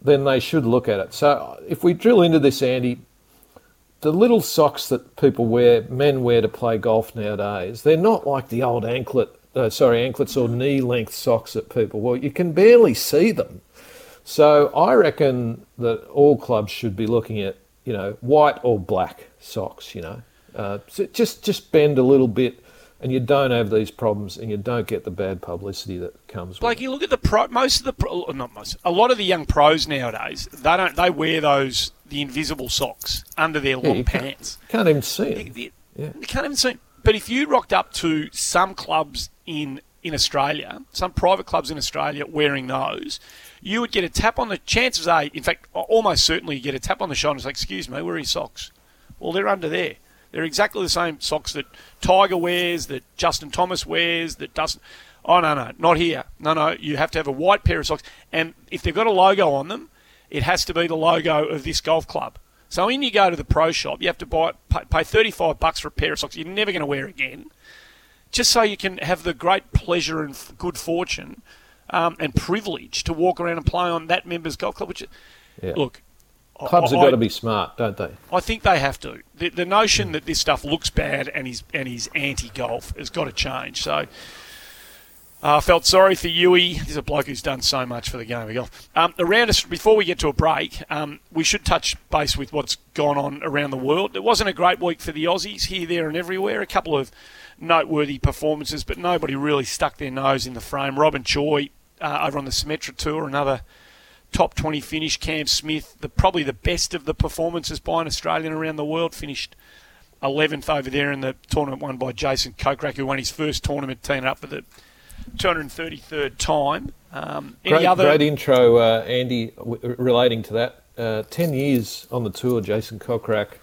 then 0.00 0.24
they 0.24 0.38
should 0.38 0.66
look 0.66 0.88
at 0.88 1.00
it. 1.00 1.14
So 1.14 1.62
if 1.68 1.82
we 1.82 1.94
drill 1.94 2.22
into 2.22 2.38
this, 2.38 2.62
Andy, 2.62 3.00
the 4.02 4.12
little 4.12 4.42
socks 4.42 4.88
that 4.90 5.16
people 5.16 5.46
wear, 5.46 5.82
men 5.88 6.22
wear 6.22 6.42
to 6.42 6.48
play 6.48 6.76
golf 6.76 7.16
nowadays, 7.16 7.82
they're 7.82 7.96
not 7.96 8.26
like 8.26 8.48
the 8.50 8.62
old 8.62 8.84
anklet, 8.84 9.30
uh, 9.54 9.70
sorry, 9.70 10.04
anklets 10.04 10.36
or 10.36 10.48
knee 10.48 10.82
length 10.82 11.14
socks 11.14 11.54
that 11.54 11.70
people 11.70 12.00
wear. 12.00 12.16
You 12.16 12.30
can 12.30 12.52
barely 12.52 12.92
see 12.94 13.32
them. 13.32 13.62
So 14.24 14.68
I 14.74 14.94
reckon 14.94 15.66
that 15.78 16.06
all 16.08 16.36
clubs 16.36 16.70
should 16.70 16.96
be 16.96 17.06
looking 17.06 17.40
at, 17.40 17.56
you 17.84 17.92
know, 17.92 18.16
white 18.20 18.58
or 18.62 18.78
black 18.78 19.30
socks. 19.38 19.94
You 19.94 20.02
know, 20.02 20.22
uh, 20.54 20.78
so 20.88 21.06
just 21.06 21.44
just 21.44 21.72
bend 21.72 21.98
a 21.98 22.02
little 22.02 22.28
bit 22.28 22.64
and 23.04 23.12
you 23.12 23.20
don't 23.20 23.50
have 23.50 23.70
these 23.70 23.90
problems 23.90 24.36
and 24.38 24.50
you 24.50 24.56
don't 24.56 24.86
get 24.86 25.04
the 25.04 25.10
bad 25.10 25.42
publicity 25.42 25.98
that 25.98 26.26
comes 26.26 26.60
like 26.62 26.80
you 26.80 26.90
look 26.90 27.02
at 27.02 27.10
the 27.10 27.18
pro 27.18 27.46
most 27.48 27.80
of 27.80 27.84
the 27.84 27.92
pro, 27.92 28.24
not 28.34 28.52
most 28.54 28.76
a 28.84 28.90
lot 28.90 29.10
of 29.10 29.18
the 29.18 29.24
young 29.24 29.44
pros 29.44 29.86
nowadays 29.86 30.48
they 30.52 30.76
don't 30.76 30.96
they 30.96 31.10
wear 31.10 31.40
those 31.40 31.92
the 32.06 32.22
invisible 32.22 32.68
socks 32.68 33.22
under 33.36 33.60
their 33.60 33.76
long 33.76 33.98
yeah, 33.98 34.02
pants 34.06 34.56
can't, 34.68 34.70
can't, 34.70 34.88
even 34.88 35.02
see 35.02 35.24
it 35.24 35.56
you, 35.56 35.70
yeah. 35.96 36.12
you 36.18 36.26
can't 36.26 36.44
even 36.44 36.56
see 36.56 36.70
it 36.70 36.78
but 37.02 37.14
if 37.14 37.28
you 37.28 37.46
rocked 37.46 37.72
up 37.72 37.92
to 37.92 38.28
some 38.32 38.74
clubs 38.74 39.30
in 39.46 39.80
in 40.02 40.14
Australia 40.14 40.80
some 40.92 41.12
private 41.12 41.46
clubs 41.46 41.70
in 41.70 41.76
Australia 41.76 42.24
wearing 42.26 42.66
those 42.68 43.20
you 43.64 43.80
would 43.80 43.90
get 43.90 44.04
a 44.04 44.08
tap 44.08 44.38
on 44.38 44.48
the 44.48 44.58
chances 44.58 45.08
are 45.08 45.24
in 45.24 45.42
fact 45.42 45.68
almost 45.72 46.24
certainly 46.24 46.56
you 46.56 46.62
get 46.62 46.74
a 46.74 46.78
tap 46.78 47.02
on 47.02 47.08
the 47.08 47.14
shoulder 47.14 47.36
and 47.36 47.42
say 47.42 47.50
excuse 47.50 47.88
me 47.88 48.00
where 48.02 48.14
are 48.14 48.18
your 48.18 48.24
socks 48.24 48.70
well 49.18 49.32
they're 49.32 49.48
under 49.48 49.68
there 49.68 49.96
they're 50.34 50.42
exactly 50.42 50.82
the 50.82 50.88
same 50.88 51.20
socks 51.20 51.52
that 51.52 51.66
Tiger 52.00 52.36
wears, 52.36 52.86
that 52.86 53.04
Justin 53.16 53.52
Thomas 53.52 53.86
wears, 53.86 54.34
that 54.36 54.52
doesn't. 54.52 54.82
Oh 55.24 55.38
no, 55.38 55.54
no, 55.54 55.70
not 55.78 55.96
here. 55.96 56.24
No, 56.40 56.54
no. 56.54 56.70
You 56.72 56.96
have 56.96 57.12
to 57.12 57.20
have 57.20 57.28
a 57.28 57.32
white 57.32 57.62
pair 57.62 57.78
of 57.78 57.86
socks, 57.86 58.02
and 58.32 58.54
if 58.68 58.82
they've 58.82 58.92
got 58.92 59.06
a 59.06 59.12
logo 59.12 59.52
on 59.52 59.68
them, 59.68 59.90
it 60.30 60.42
has 60.42 60.64
to 60.64 60.74
be 60.74 60.88
the 60.88 60.96
logo 60.96 61.44
of 61.44 61.62
this 61.62 61.80
golf 61.80 62.08
club. 62.08 62.36
So 62.68 62.86
when 62.86 63.04
you 63.04 63.12
go 63.12 63.30
to 63.30 63.36
the 63.36 63.44
pro 63.44 63.70
shop, 63.70 64.02
you 64.02 64.08
have 64.08 64.18
to 64.18 64.26
buy 64.26 64.54
pay 64.90 65.04
35 65.04 65.60
bucks 65.60 65.78
for 65.78 65.86
a 65.86 65.92
pair 65.92 66.14
of 66.14 66.18
socks 66.18 66.36
you're 66.36 66.48
never 66.48 66.72
going 66.72 66.80
to 66.80 66.86
wear 66.86 67.06
again, 67.06 67.46
just 68.32 68.50
so 68.50 68.62
you 68.62 68.76
can 68.76 68.98
have 68.98 69.22
the 69.22 69.34
great 69.34 69.72
pleasure 69.72 70.24
and 70.24 70.36
good 70.58 70.76
fortune 70.76 71.42
um, 71.90 72.16
and 72.18 72.34
privilege 72.34 73.04
to 73.04 73.12
walk 73.12 73.40
around 73.40 73.58
and 73.58 73.66
play 73.66 73.88
on 73.88 74.06
that 74.08 74.26
member's 74.26 74.56
golf 74.56 74.76
club. 74.76 74.88
Which, 74.88 75.04
yeah. 75.62 75.72
look, 75.76 76.02
Clubs 76.58 76.92
have 76.92 77.00
got 77.00 77.10
to 77.10 77.16
be 77.16 77.28
smart, 77.28 77.76
don't 77.76 77.96
they? 77.96 78.10
I 78.32 78.40
think 78.40 78.62
they 78.62 78.78
have 78.78 79.00
to. 79.00 79.20
The, 79.34 79.48
the 79.48 79.64
notion 79.64 80.12
that 80.12 80.24
this 80.24 80.38
stuff 80.38 80.64
looks 80.64 80.88
bad 80.88 81.28
and 81.28 81.48
is 81.48 81.64
and 81.74 81.88
is 81.88 82.08
anti-golf 82.14 82.96
has 82.96 83.10
got 83.10 83.24
to 83.24 83.32
change. 83.32 83.82
So. 83.82 84.06
I 85.42 85.58
uh, 85.58 85.60
felt 85.60 85.84
sorry 85.84 86.14
for 86.14 86.28
Yui. 86.28 86.72
He's 86.72 86.96
a 86.96 87.02
bloke 87.02 87.26
who's 87.26 87.42
done 87.42 87.60
so 87.60 87.84
much 87.84 88.08
for 88.08 88.16
the 88.16 88.24
game 88.24 88.48
of 88.48 88.54
golf. 88.54 88.88
Um, 88.96 89.12
around 89.18 89.50
us, 89.50 89.62
before 89.62 89.94
we 89.94 90.06
get 90.06 90.18
to 90.20 90.28
a 90.28 90.32
break, 90.32 90.82
um, 90.88 91.20
we 91.30 91.44
should 91.44 91.66
touch 91.66 91.96
base 92.08 92.34
with 92.34 92.54
what's 92.54 92.76
gone 92.94 93.18
on 93.18 93.42
around 93.42 93.70
the 93.70 93.76
world. 93.76 94.16
It 94.16 94.24
wasn't 94.24 94.48
a 94.48 94.54
great 94.54 94.80
week 94.80 95.02
for 95.02 95.12
the 95.12 95.24
Aussies 95.24 95.64
here, 95.64 95.86
there, 95.86 96.08
and 96.08 96.16
everywhere. 96.16 96.62
A 96.62 96.66
couple 96.66 96.96
of 96.96 97.10
noteworthy 97.60 98.18
performances, 98.18 98.84
but 98.84 98.98
nobody 98.98 99.34
really 99.34 99.64
stuck 99.64 99.96
their 99.96 100.10
nose 100.10 100.46
in 100.46 100.54
the 100.54 100.60
frame. 100.60 100.98
Robyn 100.98 101.24
Choi 101.24 101.70
uh, 102.00 102.20
over 102.22 102.38
on 102.38 102.44
the 102.44 102.50
Symetra 102.50 102.96
Tour, 102.96 103.26
another 103.26 103.62
top 104.32 104.54
20 104.54 104.80
finish. 104.80 105.16
Cam 105.16 105.46
Smith, 105.46 105.96
the 106.00 106.08
probably 106.08 106.42
the 106.42 106.52
best 106.52 106.94
of 106.94 107.04
the 107.04 107.14
performances 107.14 107.80
by 107.80 108.00
an 108.00 108.06
Australian 108.06 108.52
around 108.52 108.76
the 108.76 108.84
world, 108.84 109.14
finished 109.14 109.56
11th 110.22 110.74
over 110.74 110.90
there 110.90 111.12
in 111.12 111.20
the 111.20 111.36
tournament 111.48 111.82
won 111.82 111.96
by 111.96 112.12
Jason 112.12 112.54
Kokrak, 112.54 112.96
who 112.96 113.06
won 113.06 113.18
his 113.18 113.30
first 113.30 113.62
tournament 113.62 114.02
teaming 114.02 114.24
up 114.24 114.38
for 114.38 114.46
the 114.46 114.64
233rd 115.36 116.38
time. 116.38 116.92
Um, 117.12 117.56
great, 117.64 117.86
other... 117.86 118.04
great 118.04 118.22
intro, 118.22 118.76
uh, 118.76 119.04
Andy, 119.06 119.52
w- 119.56 119.94
relating 119.98 120.42
to 120.44 120.52
that. 120.54 120.82
Uh, 120.96 121.22
10 121.30 121.54
years 121.54 122.06
on 122.10 122.24
the 122.24 122.30
tour, 122.30 122.60
Jason 122.60 122.98
Kokrak. 122.98 123.58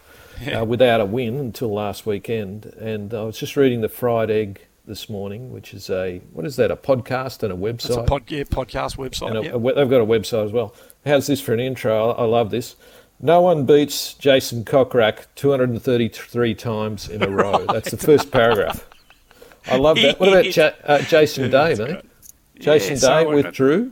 Uh, 0.47 0.65
without 0.67 1.01
a 1.01 1.05
win 1.05 1.37
until 1.37 1.73
last 1.73 2.05
weekend. 2.05 2.65
And 2.65 3.13
I 3.13 3.23
was 3.23 3.37
just 3.37 3.55
reading 3.55 3.81
the 3.81 3.89
Fried 3.89 4.31
Egg 4.31 4.61
this 4.85 5.09
morning, 5.09 5.51
which 5.51 5.73
is 5.73 5.89
a 5.89 6.21
what 6.33 6.45
is 6.45 6.55
that? 6.55 6.71
A 6.71 6.75
podcast 6.75 7.43
and 7.43 7.53
a 7.53 7.55
website. 7.55 7.85
It's 7.85 7.95
a 7.97 8.03
pod, 8.03 8.23
yeah, 8.27 8.43
podcast 8.43 8.97
website. 8.97 9.39
A, 9.39 9.43
yep. 9.43 9.75
they've 9.75 9.89
got 9.89 10.01
a 10.01 10.05
website 10.05 10.45
as 10.45 10.51
well. 10.51 10.75
How's 11.05 11.27
this 11.27 11.41
for 11.41 11.53
an 11.53 11.59
intro? 11.59 12.11
I, 12.11 12.23
I 12.23 12.25
love 12.25 12.51
this. 12.51 12.75
No 13.19 13.41
one 13.41 13.65
beats 13.65 14.15
Jason 14.15 14.65
Kokrak 14.65 15.27
233 15.35 16.55
times 16.55 17.07
in 17.07 17.21
a 17.21 17.29
row. 17.29 17.51
right. 17.51 17.67
That's 17.67 17.91
the 17.91 17.97
first 17.97 18.31
paragraph. 18.31 18.87
I 19.67 19.77
love 19.77 19.97
that. 20.01 20.19
What 20.19 20.29
about 20.29 20.55
ja- 20.55 20.71
uh, 20.83 21.01
Jason 21.03 21.51
Day, 21.51 21.75
mate? 21.75 22.01
Jason 22.59 22.95
yeah, 22.95 23.19
Day 23.19 23.23
so 23.23 23.29
withdrew. 23.29 23.91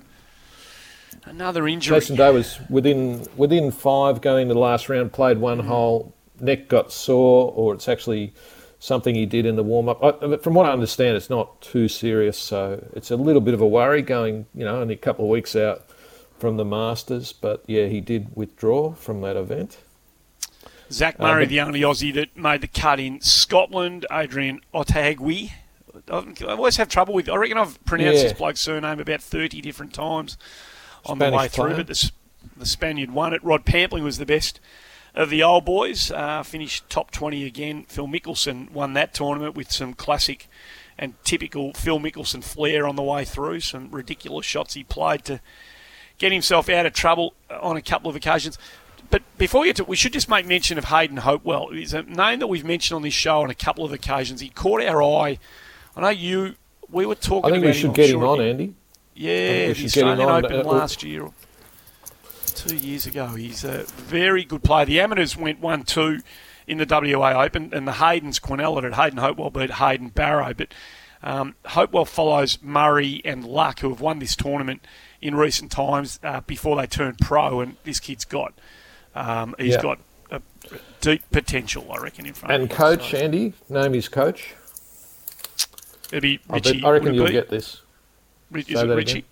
Another 1.26 1.68
injury. 1.68 2.00
Jason 2.00 2.16
Day 2.16 2.32
was 2.32 2.60
within 2.70 3.28
within 3.36 3.72
five 3.72 4.22
going 4.22 4.48
to 4.48 4.54
the 4.54 4.60
last 4.60 4.90
round. 4.90 5.14
Played 5.14 5.38
one 5.38 5.62
mm. 5.62 5.66
hole. 5.66 6.16
Neck 6.42 6.68
got 6.68 6.92
sore, 6.92 7.52
or 7.56 7.74
it's 7.74 7.88
actually 7.88 8.34
something 8.80 9.14
he 9.14 9.26
did 9.26 9.46
in 9.46 9.56
the 9.56 9.64
warm 9.64 9.90
up. 9.90 10.44
From 10.44 10.54
what 10.54 10.66
I 10.66 10.72
understand, 10.72 11.18
it's 11.18 11.30
not 11.30 11.62
too 11.62 11.88
serious, 11.88 12.38
so 12.38 12.84
it's 12.94 13.12
a 13.12 13.18
little 13.18 13.42
bit 13.42 13.54
of 13.54 13.62
a 13.62 13.68
worry 13.68 14.02
going, 14.02 14.46
you 14.56 14.64
know, 14.64 14.82
only 14.82 14.94
a 14.94 14.98
couple 14.98 15.26
of 15.26 15.32
weeks 15.32 15.56
out 15.56 15.86
from 16.38 16.58
the 16.58 16.66
Masters. 16.66 17.34
But 17.34 17.64
yeah, 17.68 17.86
he 17.88 18.02
did 18.02 18.36
withdraw 18.36 18.94
from 18.94 19.22
that 19.22 19.36
event. 19.36 19.80
Zach 20.92 21.20
Murray, 21.20 21.44
um, 21.44 21.50
the 21.50 21.62
only 21.62 21.82
Aussie 21.82 22.14
that 22.16 22.36
made 22.36 22.62
the 22.62 22.68
cut 22.68 23.00
in 23.00 23.22
Scotland, 23.22 24.06
Adrian 24.12 24.62
Otaegui. 24.74 25.52
I 26.10 26.24
always 26.48 26.78
have 26.78 26.88
trouble 26.88 27.14
with. 27.14 27.30
I 27.30 27.36
reckon 27.36 27.58
I've 27.58 27.84
pronounced 27.86 28.18
yeah. 28.18 28.24
this 28.30 28.34
bloke's 28.34 28.62
surname 28.62 29.00
about 29.00 29.22
thirty 29.22 29.62
different 29.62 29.94
times 29.94 30.38
on 31.06 31.18
Spanish 31.18 31.32
the 31.32 31.38
way 31.38 31.48
through. 31.48 31.76
But 31.76 31.88
the, 31.88 32.12
the 32.58 32.66
Spaniard 32.66 33.12
won 33.12 33.34
it. 33.34 33.44
Rod 33.44 33.66
Pampling 33.66 34.04
was 34.04 34.18
the 34.18 34.26
best 34.26 34.60
of 35.16 35.30
the 35.30 35.44
old 35.44 35.66
boys. 35.66 36.12
Uh, 36.12 36.44
finished 36.44 36.90
top 36.90 37.12
20 37.12 37.46
again. 37.46 37.86
Phil 37.88 38.08
Mickelson 38.08 38.72
won 38.72 38.94
that 38.94 39.14
tournament 39.14 39.56
with 39.56 39.72
some 39.72 39.94
classic 39.94 40.48
and 40.98 41.14
typical 41.24 41.74
Phil 41.74 42.00
Mickelson 42.00 42.44
flair 42.44 42.88
on 42.88 42.96
the 42.96 43.04
way 43.04 43.26
through. 43.26 43.62
Some 43.62 43.90
ridiculous 43.92 44.46
shots 44.46 44.74
he 44.74 44.84
played 44.84 45.24
to 45.26 45.40
get 46.18 46.32
himself 46.32 46.70
out 46.70 46.86
of 46.86 46.94
trouble 46.94 47.34
on 47.50 47.78
a 47.78 47.82
couple 47.82 48.10
of 48.10 48.16
occasions. 48.16 48.58
But 49.10 49.24
before 49.38 49.62
we 49.62 49.68
get 49.68 49.78
to 49.78 49.86
we 49.86 49.96
should 49.96 50.14
just 50.14 50.30
make 50.30 50.46
mention 50.46 50.78
of 50.78 50.86
Hayden 50.86 51.18
Hopewell. 51.18 51.70
He's 51.72 51.94
a 51.94 52.04
name 52.04 52.40
that 52.40 52.48
we've 52.48 52.66
mentioned 52.66 52.98
on 52.98 53.02
this 53.02 53.14
show 53.14 53.42
on 53.42 53.50
a 53.50 53.56
couple 53.56 53.84
of 53.84 53.92
occasions. 53.92 54.42
He 54.42 54.50
caught 54.50 54.84
our 54.84 55.02
eye. 55.02 55.40
I 55.96 56.02
know 56.02 56.10
you. 56.10 56.56
We 56.92 57.06
were 57.06 57.16
talking. 57.16 57.50
I 57.50 57.54
think 57.54 57.66
we 57.66 57.74
should 57.74 57.94
get 57.94 58.10
him 58.10 58.24
on, 58.24 58.42
Andy. 58.42 58.74
Yeah, 59.16 59.74
the 59.74 59.86
Australian 59.86 60.30
Open 60.30 60.62
uh, 60.62 60.64
last 60.64 61.04
year, 61.04 61.30
two 62.62 62.76
years 62.76 63.06
ago. 63.06 63.28
He's 63.28 63.64
a 63.64 63.84
very 63.84 64.44
good 64.44 64.64
player. 64.64 64.86
The 64.86 65.00
amateurs 65.00 65.38
went 65.38 65.60
one 65.60 65.84
two 65.84 66.20
in 66.68 66.78
the 66.78 66.86
WA 67.18 67.44
Open, 67.44 67.72
and 67.74 67.88
the 67.88 67.94
Hayden's 67.94 68.40
Quinella 68.40 68.84
at 68.84 68.94
Hayden 68.94 69.20
Hopewell 69.20 69.50
beat 69.50 69.72
Hayden 69.72 70.10
Barrow, 70.10 70.54
but. 70.54 70.74
Um, 71.22 71.56
Hopewell 71.66 72.06
follows 72.06 72.60
Murray 72.62 73.22
and 73.26 73.44
Luck, 73.44 73.82
who 73.82 73.90
have 73.90 74.00
won 74.00 74.20
this 74.20 74.38
tournament 74.38 74.88
in 75.22 75.36
recent 75.36 75.70
times 75.70 76.18
uh, 76.24 76.40
before 76.40 76.78
they 76.78 76.88
turned 76.88 77.18
pro, 77.20 77.60
and 77.60 77.76
this 77.84 78.00
kid's 78.00 78.24
got 78.24 78.54
um, 79.16 79.56
he's 79.58 79.74
yeah. 79.74 79.82
got 79.82 80.00
a 80.32 80.42
deep 81.02 81.24
potential, 81.32 81.92
I 81.92 81.98
reckon, 81.98 82.26
in 82.26 82.34
front. 82.34 82.54
And 82.54 82.70
coach 82.70 83.12
so. 83.12 83.18
Andy, 83.18 83.54
name 83.70 83.94
his 83.94 84.08
coach. 84.08 84.54
It'd 86.12 86.22
be 86.22 86.40
Richie. 86.50 86.84
I, 86.84 86.88
I 86.88 86.92
reckon 86.92 87.14
you'll 87.14 87.28
be? 87.28 87.32
get 87.32 87.50
this. 87.50 87.82
Rich, 88.52 88.70
is 88.72 88.82
it 88.82 88.88
Richie? 88.88 89.20
Again? 89.20 89.30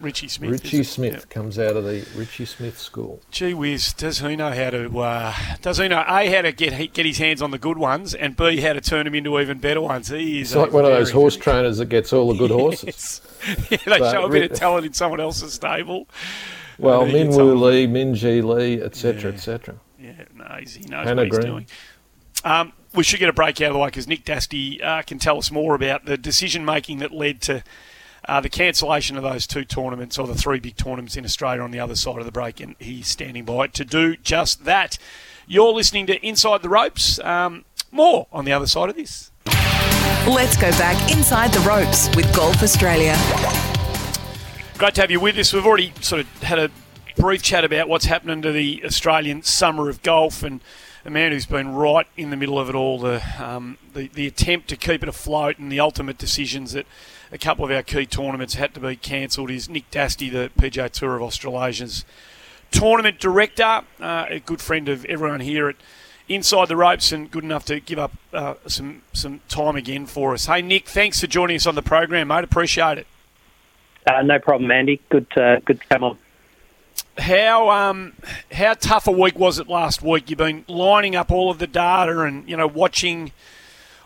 Ritchie 0.00 0.28
Smith. 0.28 0.50
Ritchie 0.50 0.84
Smith 0.84 1.12
yep. 1.12 1.30
comes 1.30 1.58
out 1.58 1.76
of 1.76 1.84
the 1.84 2.06
Ritchie 2.16 2.46
Smith 2.46 2.78
school. 2.78 3.20
Gee 3.30 3.52
whiz, 3.52 3.92
does 3.92 4.20
he 4.20 4.34
know 4.34 4.50
how 4.50 4.70
to? 4.70 4.98
Uh, 4.98 5.34
does 5.60 5.78
he 5.78 5.88
know 5.88 6.02
a 6.06 6.30
how 6.30 6.42
to 6.42 6.52
get 6.52 6.92
get 6.92 7.04
his 7.04 7.18
hands 7.18 7.42
on 7.42 7.50
the 7.50 7.58
good 7.58 7.76
ones, 7.76 8.14
and 8.14 8.36
b 8.36 8.60
how 8.60 8.72
to 8.72 8.80
turn 8.80 9.04
them 9.04 9.14
into 9.14 9.38
even 9.38 9.58
better 9.58 9.80
ones? 9.80 10.08
He 10.08 10.40
is. 10.40 10.52
It's 10.52 10.56
like 10.56 10.72
one 10.72 10.84
of 10.84 10.90
those 10.90 11.10
horse 11.10 11.36
trainers 11.36 11.78
that 11.78 11.86
gets 11.86 12.12
all 12.12 12.32
the 12.32 12.38
good 12.38 12.50
horses. 12.60 13.20
yeah, 13.70 13.78
they 13.84 13.98
but 13.98 14.12
show 14.12 14.24
a 14.24 14.30
bit 14.30 14.50
of 14.50 14.58
talent 14.58 14.86
in 14.86 14.92
someone 14.94 15.20
else's 15.20 15.52
stable. 15.52 16.08
Well, 16.78 17.04
Min 17.04 17.28
Woo 17.28 17.54
Lee, 17.54 17.86
Minjee 17.86 18.42
Lee, 18.42 18.80
etc., 18.80 19.32
etc. 19.32 19.76
Yeah, 19.98 20.24
no, 20.34 20.44
he 20.66 20.80
knows 20.86 21.06
Hannah 21.06 21.16
what 21.16 21.26
he's 21.26 21.38
Green. 21.38 21.46
doing. 21.46 21.66
Um, 22.42 22.72
we 22.94 23.04
should 23.04 23.20
get 23.20 23.28
a 23.28 23.34
break 23.34 23.60
out 23.60 23.68
of 23.68 23.74
the 23.74 23.78
way 23.78 23.88
because 23.88 24.08
Nick 24.08 24.24
Dastey 24.24 24.82
uh, 24.82 25.02
can 25.02 25.18
tell 25.18 25.36
us 25.36 25.50
more 25.50 25.74
about 25.74 26.06
the 26.06 26.16
decision 26.16 26.64
making 26.64 26.98
that 26.98 27.12
led 27.12 27.42
to 27.42 27.62
uh, 28.26 28.40
the 28.40 28.48
cancellation 28.48 29.16
of 29.16 29.22
those 29.22 29.46
two 29.46 29.64
tournaments 29.64 30.18
or 30.18 30.26
the 30.26 30.34
three 30.34 30.60
big 30.60 30.76
tournaments 30.76 31.16
in 31.16 31.24
Australia 31.24 31.62
on 31.62 31.70
the 31.70 31.80
other 31.80 31.96
side 31.96 32.18
of 32.18 32.24
the 32.24 32.32
break, 32.32 32.60
and 32.60 32.76
he's 32.78 33.08
standing 33.08 33.44
by 33.44 33.66
to 33.68 33.84
do 33.84 34.16
just 34.16 34.64
that. 34.64 34.98
You're 35.46 35.72
listening 35.72 36.06
to 36.06 36.24
Inside 36.24 36.62
the 36.62 36.68
Ropes. 36.68 37.18
Um, 37.20 37.64
more 37.92 38.26
on 38.32 38.44
the 38.44 38.52
other 38.52 38.66
side 38.66 38.88
of 38.88 38.96
this. 38.96 39.30
Let's 40.28 40.56
go 40.56 40.70
back 40.72 41.10
inside 41.10 41.52
the 41.52 41.60
ropes 41.60 42.14
with 42.14 42.32
Golf 42.34 42.62
Australia. 42.62 43.16
Great 44.78 44.94
to 44.94 45.00
have 45.00 45.10
you 45.10 45.18
with 45.18 45.36
us. 45.38 45.52
We've 45.52 45.66
already 45.66 45.92
sort 46.00 46.22
of 46.22 46.42
had 46.42 46.58
a 46.58 46.70
brief 47.16 47.42
chat 47.42 47.64
about 47.64 47.88
what's 47.88 48.04
happening 48.04 48.42
to 48.42 48.52
the 48.52 48.82
Australian 48.84 49.42
summer 49.42 49.88
of 49.88 50.02
golf 50.02 50.42
and 50.42 50.60
a 51.04 51.10
man 51.10 51.32
who's 51.32 51.46
been 51.46 51.74
right 51.74 52.06
in 52.16 52.30
the 52.30 52.36
middle 52.36 52.58
of 52.58 52.68
it 52.68 52.74
all, 52.74 52.98
the, 52.98 53.22
um, 53.38 53.78
the, 53.94 54.08
the 54.08 54.26
attempt 54.26 54.68
to 54.68 54.76
keep 54.76 55.02
it 55.02 55.08
afloat 55.08 55.58
and 55.58 55.72
the 55.72 55.80
ultimate 55.80 56.18
decisions 56.18 56.72
that 56.72 56.86
a 57.32 57.38
couple 57.38 57.64
of 57.64 57.70
our 57.70 57.82
key 57.82 58.06
tournaments 58.06 58.54
had 58.54 58.74
to 58.74 58.80
be 58.80 58.96
cancelled 58.96 59.50
is 59.50 59.68
Nick 59.68 59.90
Dastey, 59.90 60.30
the 60.30 60.50
PGA 60.58 60.90
Tour 60.90 61.16
of 61.16 61.22
Australasia's 61.22 62.04
tournament 62.70 63.18
director, 63.18 63.82
uh, 64.00 64.26
a 64.28 64.40
good 64.40 64.60
friend 64.60 64.88
of 64.88 65.04
everyone 65.06 65.40
here 65.40 65.68
at 65.68 65.76
Inside 66.28 66.68
the 66.68 66.76
Ropes 66.76 67.10
and 67.10 67.28
good 67.28 67.42
enough 67.42 67.64
to 67.64 67.80
give 67.80 67.98
up 67.98 68.12
uh, 68.32 68.54
some 68.68 69.02
some 69.12 69.40
time 69.48 69.74
again 69.74 70.06
for 70.06 70.32
us. 70.32 70.46
Hey 70.46 70.62
Nick, 70.62 70.86
thanks 70.86 71.20
for 71.20 71.26
joining 71.26 71.56
us 71.56 71.66
on 71.66 71.74
the 71.74 71.82
program, 71.82 72.28
mate. 72.28 72.44
Appreciate 72.44 72.98
it. 72.98 73.06
Uh, 74.06 74.22
no 74.22 74.38
problem, 74.38 74.70
Andy. 74.70 75.00
Good, 75.08 75.26
uh, 75.36 75.58
good 75.64 75.80
to 75.80 75.86
come 75.88 76.04
on. 76.04 76.18
How 77.18 77.70
um 77.70 78.12
how 78.52 78.74
tough 78.74 79.08
a 79.08 79.12
week 79.12 79.38
was 79.38 79.58
it 79.58 79.68
last 79.68 80.02
week? 80.02 80.30
You've 80.30 80.38
been 80.38 80.64
lining 80.68 81.16
up 81.16 81.32
all 81.32 81.50
of 81.50 81.58
the 81.58 81.66
data 81.66 82.20
and 82.20 82.48
you 82.48 82.56
know 82.56 82.68
watching 82.68 83.32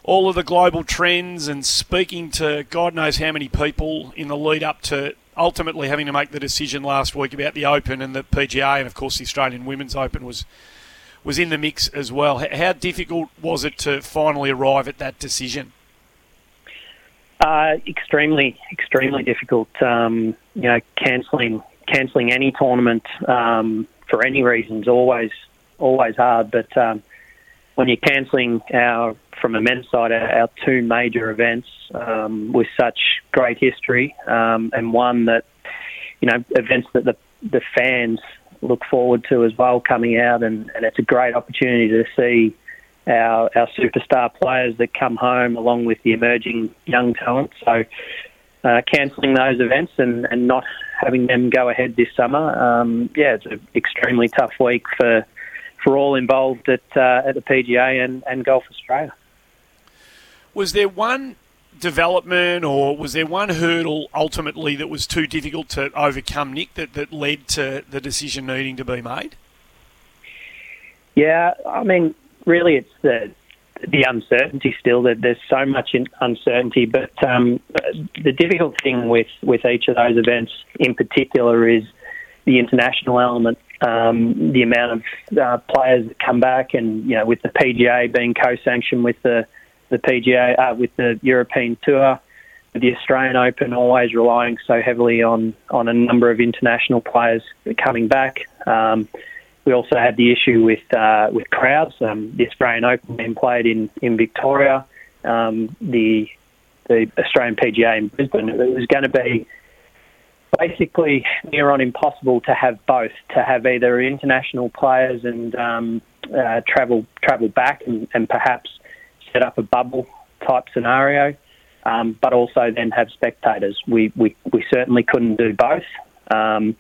all 0.05 0.29
of 0.29 0.35
the 0.35 0.45
global 0.45 0.85
trends 0.85 1.49
and 1.49 1.65
speaking 1.65 2.31
to 2.31 2.65
God 2.69 2.95
knows 2.95 3.17
how 3.17 3.33
many 3.33 3.49
people 3.49 4.13
in 4.17 4.29
the 4.29 4.37
lead 4.37 4.63
up 4.63 4.83
to 4.83 5.15
ultimately 5.37 5.89
having 5.89 6.07
to 6.07 6.13
make 6.13 6.31
the 6.31 6.39
decision 6.39 6.83
last 6.83 7.15
week 7.15 7.35
about 7.35 7.55
the 7.55 7.65
Open 7.65 8.01
and 8.01 8.15
the 8.15 8.23
PGA, 8.23 8.79
and 8.79 8.87
of 8.87 8.95
course 8.95 9.19
the 9.19 9.25
Australian 9.25 9.65
Women's 9.65 9.97
Open 9.97 10.25
was 10.25 10.45
was 11.25 11.39
in 11.39 11.49
the 11.49 11.57
mix 11.57 11.89
as 11.89 12.13
well. 12.13 12.39
How 12.39 12.75
difficult 12.75 13.31
was 13.41 13.65
it 13.65 13.79
to 13.79 14.03
finally 14.03 14.51
arrive 14.51 14.87
at 14.89 14.99
that 14.99 15.19
decision? 15.19 15.73
Uh, 17.41 17.79
extremely, 17.87 18.61
extremely 18.71 19.23
difficult. 19.23 19.69
Um, 19.83 20.37
you 20.55 20.63
know, 20.63 20.81
cancelling 20.97 21.63
cancelling 21.87 22.31
any 22.31 22.53
tournament 22.53 23.07
um, 23.27 23.87
for 24.07 24.25
any 24.25 24.43
reasons 24.43 24.87
always 24.87 25.33
always 25.79 26.17
hard. 26.17 26.51
But 26.51 26.77
um, 26.77 27.03
when 27.75 27.89
you're 27.89 27.97
cancelling 27.97 28.63
our 28.73 29.17
from 29.41 29.55
a 29.55 29.61
men's 29.61 29.89
side 29.91 30.13
our, 30.13 30.49
two 30.65 30.83
major 30.83 31.31
events 31.31 31.69
um, 31.95 32.53
with 32.53 32.69
such 32.79 32.99
great 33.33 33.59
history 33.59 34.15
um, 34.27 34.71
and 34.73 34.93
one 34.93 35.27
that 35.27 35.45
you 36.21 36.29
know 36.29 36.45
events 36.51 36.89
that 36.93 37.05
the 37.05 37.17
the 37.43 37.61
fans 37.77 38.21
look 38.63 38.83
forward 38.91 39.25
to 39.29 39.45
as 39.45 39.57
well 39.59 39.81
coming 39.81 40.19
out 40.19 40.43
and, 40.43 40.71
and 40.75 40.85
it's 40.85 40.99
a 40.99 41.03
great 41.03 41.35
opportunity 41.35 41.89
to 41.89 42.05
see 42.17 42.57
our 43.07 43.51
our 43.55 43.69
superstar 43.79 44.33
players 44.35 44.77
that 44.79 44.95
come 44.95 45.17
home 45.17 45.57
along 45.57 45.85
with 45.85 46.03
the 46.03 46.13
emerging 46.13 46.75
young 46.87 47.15
talent. 47.15 47.51
So 47.65 47.85
uh, 48.65 48.81
cancelling 48.91 49.35
those 49.35 49.61
events 49.61 49.93
and, 49.99 50.27
and 50.31 50.47
not 50.47 50.65
having 51.01 51.27
them 51.27 51.51
go 51.51 51.69
ahead 51.69 51.97
this 51.97 52.09
summer, 52.17 52.59
um, 52.59 53.11
yeah, 53.15 53.35
it's 53.35 53.47
an 53.47 53.67
extremely 53.75 54.29
tough 54.29 54.53
week 54.59 54.87
for 54.97 55.27
for 55.85 55.97
all 55.97 56.17
involved 56.17 56.69
at 56.69 56.83
uh, 56.97 57.23
at 57.29 57.35
the 57.35 57.43
PGA 57.43 58.03
and, 58.03 58.25
and 58.27 58.45
Golf 58.45 58.65
Australia. 58.71 59.15
Was 60.55 60.73
there 60.73 60.89
one 60.89 61.37
development 61.79 62.65
or 62.65 62.97
was 62.97 63.13
there 63.13 63.27
one 63.27 63.51
hurdle 63.51 64.09
ultimately 64.15 64.77
that 64.77 64.89
was 64.89 65.07
too 65.07 65.27
difficult 65.27 65.69
to 65.69 65.93
overcome, 65.93 66.53
Nick, 66.53 66.75
that, 66.75 66.95
that 66.95 67.13
led 67.13 67.49
to 67.49 67.85
the 67.91 68.01
decision 68.01 68.47
needing 68.47 68.77
to 68.77 68.85
be 68.85 69.03
made? 69.03 69.37
Yeah, 71.15 71.55
I 71.69 71.85
mean, 71.85 72.15
really, 72.47 72.77
it's 72.77 72.93
the 73.03 73.31
the 73.87 74.05
uncertainty 74.05 74.75
still. 74.81 75.03
That 75.03 75.21
there's 75.21 75.39
so 75.49 75.65
much 75.67 75.95
uncertainty, 76.21 76.87
but 76.87 77.11
um, 77.23 77.61
the 78.23 78.33
difficult 78.33 78.81
thing 78.81 79.09
with 79.09 79.29
with 79.43 79.65
each 79.65 79.89
of 79.89 79.97
those 79.97 80.17
events 80.17 80.53
in 80.81 80.95
particular 80.95 81.69
is 81.69 81.85
the 82.47 82.59
international 82.59 83.21
element. 83.21 83.59
Um, 83.85 84.53
the 84.53 84.63
amount 84.63 84.93
of 84.93 85.39
uh, 85.39 85.59
players 85.59 86.09
that 86.09 86.19
come 86.19 86.41
back, 86.41 86.73
and 86.73 87.05
you 87.05 87.17
know, 87.17 87.27
with 87.27 87.43
the 87.43 87.51
PGA 87.51 88.11
being 88.11 88.33
co-sanctioned 88.33 89.05
with 89.05 89.21
the 89.23 89.47
the 89.91 89.99
PGA 89.99 90.59
uh, 90.59 90.75
with 90.75 90.95
the 90.97 91.21
European 91.23 91.77
Tour, 91.83 92.19
the 92.73 92.97
Australian 92.97 93.37
Open 93.37 93.75
always 93.75 94.15
relying 94.15 94.57
so 94.67 94.81
heavily 94.81 95.23
on 95.23 95.55
on 95.71 95.89
a 95.89 95.93
number 95.93 96.31
of 96.31 96.41
international 96.41 97.03
players 97.03 97.43
coming 97.77 98.09
back. 98.09 98.49
Um, 98.67 99.07
we 99.65 99.73
also 99.73 99.97
had 99.97 100.17
the 100.17 100.33
issue 100.33 100.65
with 100.65 100.95
uh, 100.95 101.29
with 101.33 101.51
crowds. 101.51 101.95
Um, 102.01 102.35
the 102.37 102.49
Australian 102.49 102.85
Open 102.85 103.17
being 103.17 103.35
played 103.35 103.67
in 103.67 103.91
in 104.03 104.17
Victoria, 104.17 104.87
um, 105.25 105.77
the 105.81 106.31
the 106.89 107.11
Australian 107.19 107.57
PGA 107.57 107.99
in 107.99 108.09
Brisbane. 108.09 108.49
It 108.49 108.75
was 108.75 108.87
going 108.87 109.05
to 109.05 109.09
be 109.09 109.47
basically 110.59 111.25
near 111.51 111.71
on 111.71 111.81
impossible 111.81 112.41
to 112.43 112.55
have 112.55 112.85
both. 112.87 113.13
To 113.35 113.43
have 113.43 113.67
either 113.67 114.01
international 114.01 114.69
players 114.69 115.25
and 115.25 115.55
um, 115.55 116.03
uh, 116.25 116.61
travel 116.67 117.07
travel 117.23 117.49
back 117.49 117.83
and, 117.87 118.09
and 118.15 118.29
perhaps 118.29 118.71
set 119.33 119.43
up 119.43 119.59
a 119.59 119.63
bubble 119.63 120.07
type 120.47 120.65
scenario, 120.73 121.35
um, 121.85 122.17
but 122.21 122.33
also 122.33 122.71
then 122.71 122.91
have 122.91 123.11
spectators. 123.11 123.81
We, 123.87 124.13
we, 124.17 124.37
we 124.53 124.65
certainly 124.73 125.03
couldn't 125.03 125.37
do 125.37 125.53
both. 125.53 125.85
Um, 126.31 126.77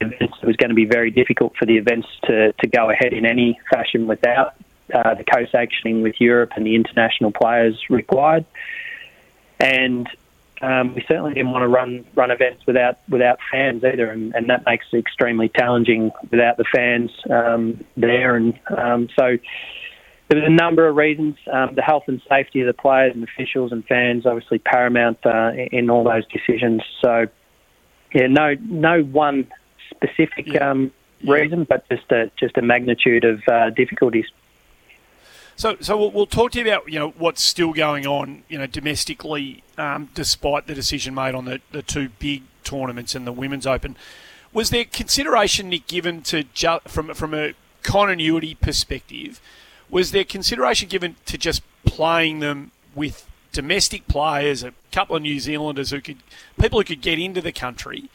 it 0.00 0.30
was 0.44 0.56
going 0.56 0.68
to 0.68 0.74
be 0.76 0.84
very 0.84 1.10
difficult 1.10 1.56
for 1.56 1.66
the 1.66 1.76
events 1.76 2.06
to, 2.24 2.52
to 2.52 2.66
go 2.68 2.90
ahead 2.90 3.12
in 3.12 3.26
any 3.26 3.58
fashion 3.68 4.06
without 4.06 4.54
uh, 4.94 5.14
the 5.14 5.24
co-sanctioning 5.24 6.02
with 6.02 6.20
Europe 6.20 6.52
and 6.56 6.64
the 6.64 6.76
international 6.76 7.32
players 7.32 7.76
required. 7.90 8.44
And 9.58 10.08
um, 10.60 10.94
we 10.94 11.04
certainly 11.08 11.34
didn't 11.34 11.50
want 11.50 11.62
to 11.62 11.68
run 11.68 12.04
run 12.14 12.30
events 12.30 12.66
without 12.66 12.98
without 13.08 13.38
fans 13.50 13.82
either, 13.84 14.10
and, 14.10 14.34
and 14.34 14.50
that 14.50 14.64
makes 14.66 14.86
it 14.92 14.98
extremely 14.98 15.48
challenging 15.48 16.10
without 16.30 16.56
the 16.56 16.64
fans 16.74 17.10
um, 17.30 17.84
there. 17.96 18.36
And 18.36 18.58
um, 18.76 19.08
so 19.18 19.38
there 20.28 20.40
was 20.40 20.46
a 20.46 20.50
number 20.50 20.88
of 20.88 20.96
reasons. 20.96 21.36
Um, 21.52 21.74
the 21.74 21.82
health 21.82 22.04
and 22.06 22.20
safety 22.28 22.60
of 22.60 22.66
the 22.66 22.74
players 22.74 23.14
and 23.14 23.24
officials 23.24 23.72
and 23.72 23.84
fans, 23.86 24.26
obviously 24.26 24.58
paramount 24.58 25.18
uh, 25.24 25.52
in 25.54 25.90
all 25.90 26.04
those 26.04 26.24
decisions. 26.26 26.82
So, 27.02 27.26
yeah, 28.14 28.26
no, 28.28 28.54
no 28.60 29.02
one 29.02 29.48
specific. 29.90 30.60
Um, 30.60 30.92
reason, 31.26 31.64
but 31.64 31.88
just 31.88 32.10
a 32.12 32.30
just 32.38 32.56
a 32.56 32.62
magnitude 32.62 33.24
of 33.24 33.42
uh, 33.48 33.70
difficulties. 33.70 34.26
So, 35.58 35.76
so 35.80 35.98
we'll, 35.98 36.12
we'll, 36.12 36.26
talk 36.26 36.52
to 36.52 36.60
you 36.60 36.66
about 36.66 36.90
you 36.90 36.98
know 36.98 37.10
what's 37.18 37.42
still 37.42 37.72
going 37.72 38.06
on, 38.06 38.44
you 38.48 38.56
know, 38.56 38.66
domestically, 38.66 39.62
um, 39.76 40.08
despite 40.14 40.66
the 40.66 40.74
decision 40.74 41.14
made 41.14 41.34
on 41.34 41.44
the, 41.44 41.60
the 41.72 41.82
two 41.82 42.08
big 42.18 42.44
tournaments 42.64 43.14
and 43.14 43.26
the 43.26 43.32
Women's 43.32 43.66
Open. 43.66 43.96
Was 44.52 44.70
there 44.70 44.84
consideration, 44.84 45.68
Nick, 45.68 45.86
given 45.88 46.22
to 46.22 46.44
ju- 46.44 46.80
from 46.86 47.12
from 47.12 47.34
a 47.34 47.52
continuity 47.82 48.54
perspective? 48.54 49.40
was 49.90 50.10
there 50.10 50.24
consideration 50.24 50.88
given 50.88 51.16
to 51.26 51.38
just 51.38 51.62
playing 51.84 52.40
them 52.40 52.70
with 52.94 53.26
domestic 53.52 54.06
players, 54.08 54.62
a 54.62 54.72
couple 54.92 55.16
of 55.16 55.22
New 55.22 55.40
Zealanders 55.40 55.90
who 55.90 56.00
could, 56.00 56.18
people 56.60 56.78
who 56.78 56.84
could 56.84 57.00
get 57.00 57.18
into 57.18 57.40
the 57.40 57.52
country, 57.52 58.10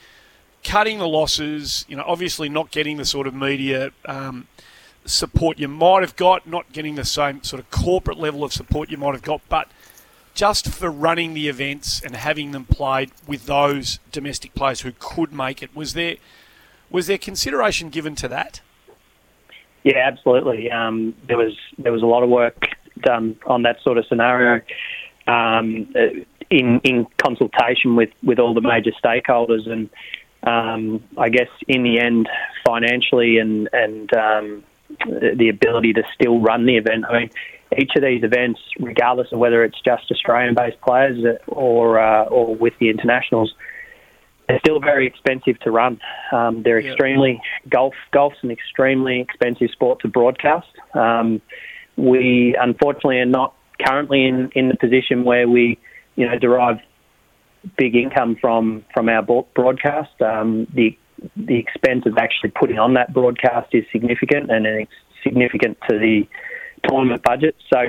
cutting 0.64 1.00
the 1.00 1.08
losses. 1.08 1.86
You 1.88 1.98
know, 1.98 2.04
obviously 2.06 2.50
not 2.50 2.72
getting 2.72 2.98
the 2.98 3.06
sort 3.06 3.28
of 3.28 3.34
media 3.34 3.92
um, 4.06 4.48
support 5.06 5.60
you 5.60 5.68
might 5.68 6.02
have 6.02 6.16
got, 6.16 6.48
not 6.48 6.72
getting 6.72 6.96
the 6.96 7.06
same 7.06 7.44
sort 7.44 7.60
of 7.60 7.70
corporate 7.70 8.18
level 8.18 8.44
of 8.44 8.54
support 8.54 8.90
you 8.90 8.98
might 8.98 9.14
have 9.14 9.22
got, 9.22 9.42
but 9.50 9.70
just 10.34 10.68
for 10.70 10.90
running 10.90 11.34
the 11.34 11.48
events 11.48 12.02
and 12.02 12.16
having 12.16 12.52
them 12.52 12.66
played 12.66 13.12
with 13.28 13.46
those 13.46 14.00
domestic 14.12 14.56
players 14.56 14.82
who 14.82 14.92
could 15.00 15.32
make 15.32 15.62
it. 15.62 15.76
Was 15.76 15.94
there 15.94 16.16
was 16.90 17.08
there 17.08 17.18
consideration 17.18 17.90
given 17.90 18.16
to 18.16 18.28
that? 18.28 18.62
Yeah, 19.84 19.98
absolutely. 19.98 20.72
Um, 20.72 21.16
there 21.28 21.38
was 21.38 21.58
there 21.78 21.92
was 21.92 22.02
a 22.02 22.06
lot 22.06 22.24
of 22.24 22.30
work 22.30 22.68
done 23.00 23.38
on 23.46 23.64
that 23.64 23.82
sort 23.82 23.98
of 23.98 24.06
scenario 24.08 24.62
um, 25.28 25.94
in 26.50 26.80
in 26.84 27.08
consultation 27.18 27.96
with, 27.96 28.12
with 28.24 28.40
all 28.40 28.54
the 28.54 28.62
major 28.62 28.92
stakeholders, 29.04 29.70
and 29.70 29.90
um, 30.44 31.04
I 31.18 31.30
guess 31.30 31.50
in 31.68 31.84
the 31.84 32.00
end, 32.00 32.30
financially 32.66 33.38
and 33.38 33.70
and 33.74 34.14
um, 34.16 34.64
the 35.06 35.50
ability 35.50 35.94
to 35.94 36.04
still 36.14 36.40
run 36.40 36.66
the 36.66 36.78
event. 36.78 37.06
I 37.10 37.20
mean, 37.20 37.30
each 37.78 37.92
of 37.96 38.04
these 38.04 38.24
events, 38.24 38.60
regardless 38.80 39.32
of 39.32 39.40
whether 39.40 39.64
it's 39.64 39.80
just 39.82 40.12
Australian-based 40.12 40.82
players 40.82 41.38
or 41.48 42.00
uh, 42.00 42.26
or 42.26 42.56
with 42.56 42.74
the 42.80 42.90
internationals, 42.90 43.54
they're 44.48 44.60
still 44.60 44.80
very 44.80 45.08
expensive 45.08 45.60
to 45.62 45.72
run. 45.72 46.00
Um, 46.32 46.64
they're 46.64 46.80
extremely 46.80 47.42
golf. 47.70 47.94
Golf's 48.12 48.38
an 48.42 48.52
extremely 48.52 49.22
expensive 49.22 49.70
sport 49.72 50.02
to 50.02 50.08
broadcast. 50.08 50.68
Um, 50.94 51.42
we 51.96 52.56
unfortunately 52.60 53.20
are 53.20 53.26
not 53.26 53.56
currently 53.80 54.26
in, 54.26 54.52
in 54.56 54.70
the 54.70 54.76
position 54.76 55.24
where 55.24 55.48
we, 55.48 55.78
you 56.16 56.28
know, 56.28 56.38
derive 56.38 56.78
big 57.78 57.96
income 57.96 58.36
from 58.40 58.84
from 58.94 59.10
our 59.10 59.22
broadcast. 59.24 60.22
Um, 60.22 60.68
the 60.74 60.98
the 61.36 61.58
expense 61.58 62.06
of 62.06 62.18
actually 62.18 62.52
putting 62.52 62.80
on 62.80 62.94
that 62.96 63.14
broadcast 63.14 63.70
is 63.74 63.84
significant, 63.92 64.52
and 64.52 64.66
it's 64.66 64.92
significant 65.24 65.78
to 65.90 65.98
the 65.98 66.28
tournament 66.88 67.24
budget. 67.24 67.56
So, 67.74 67.82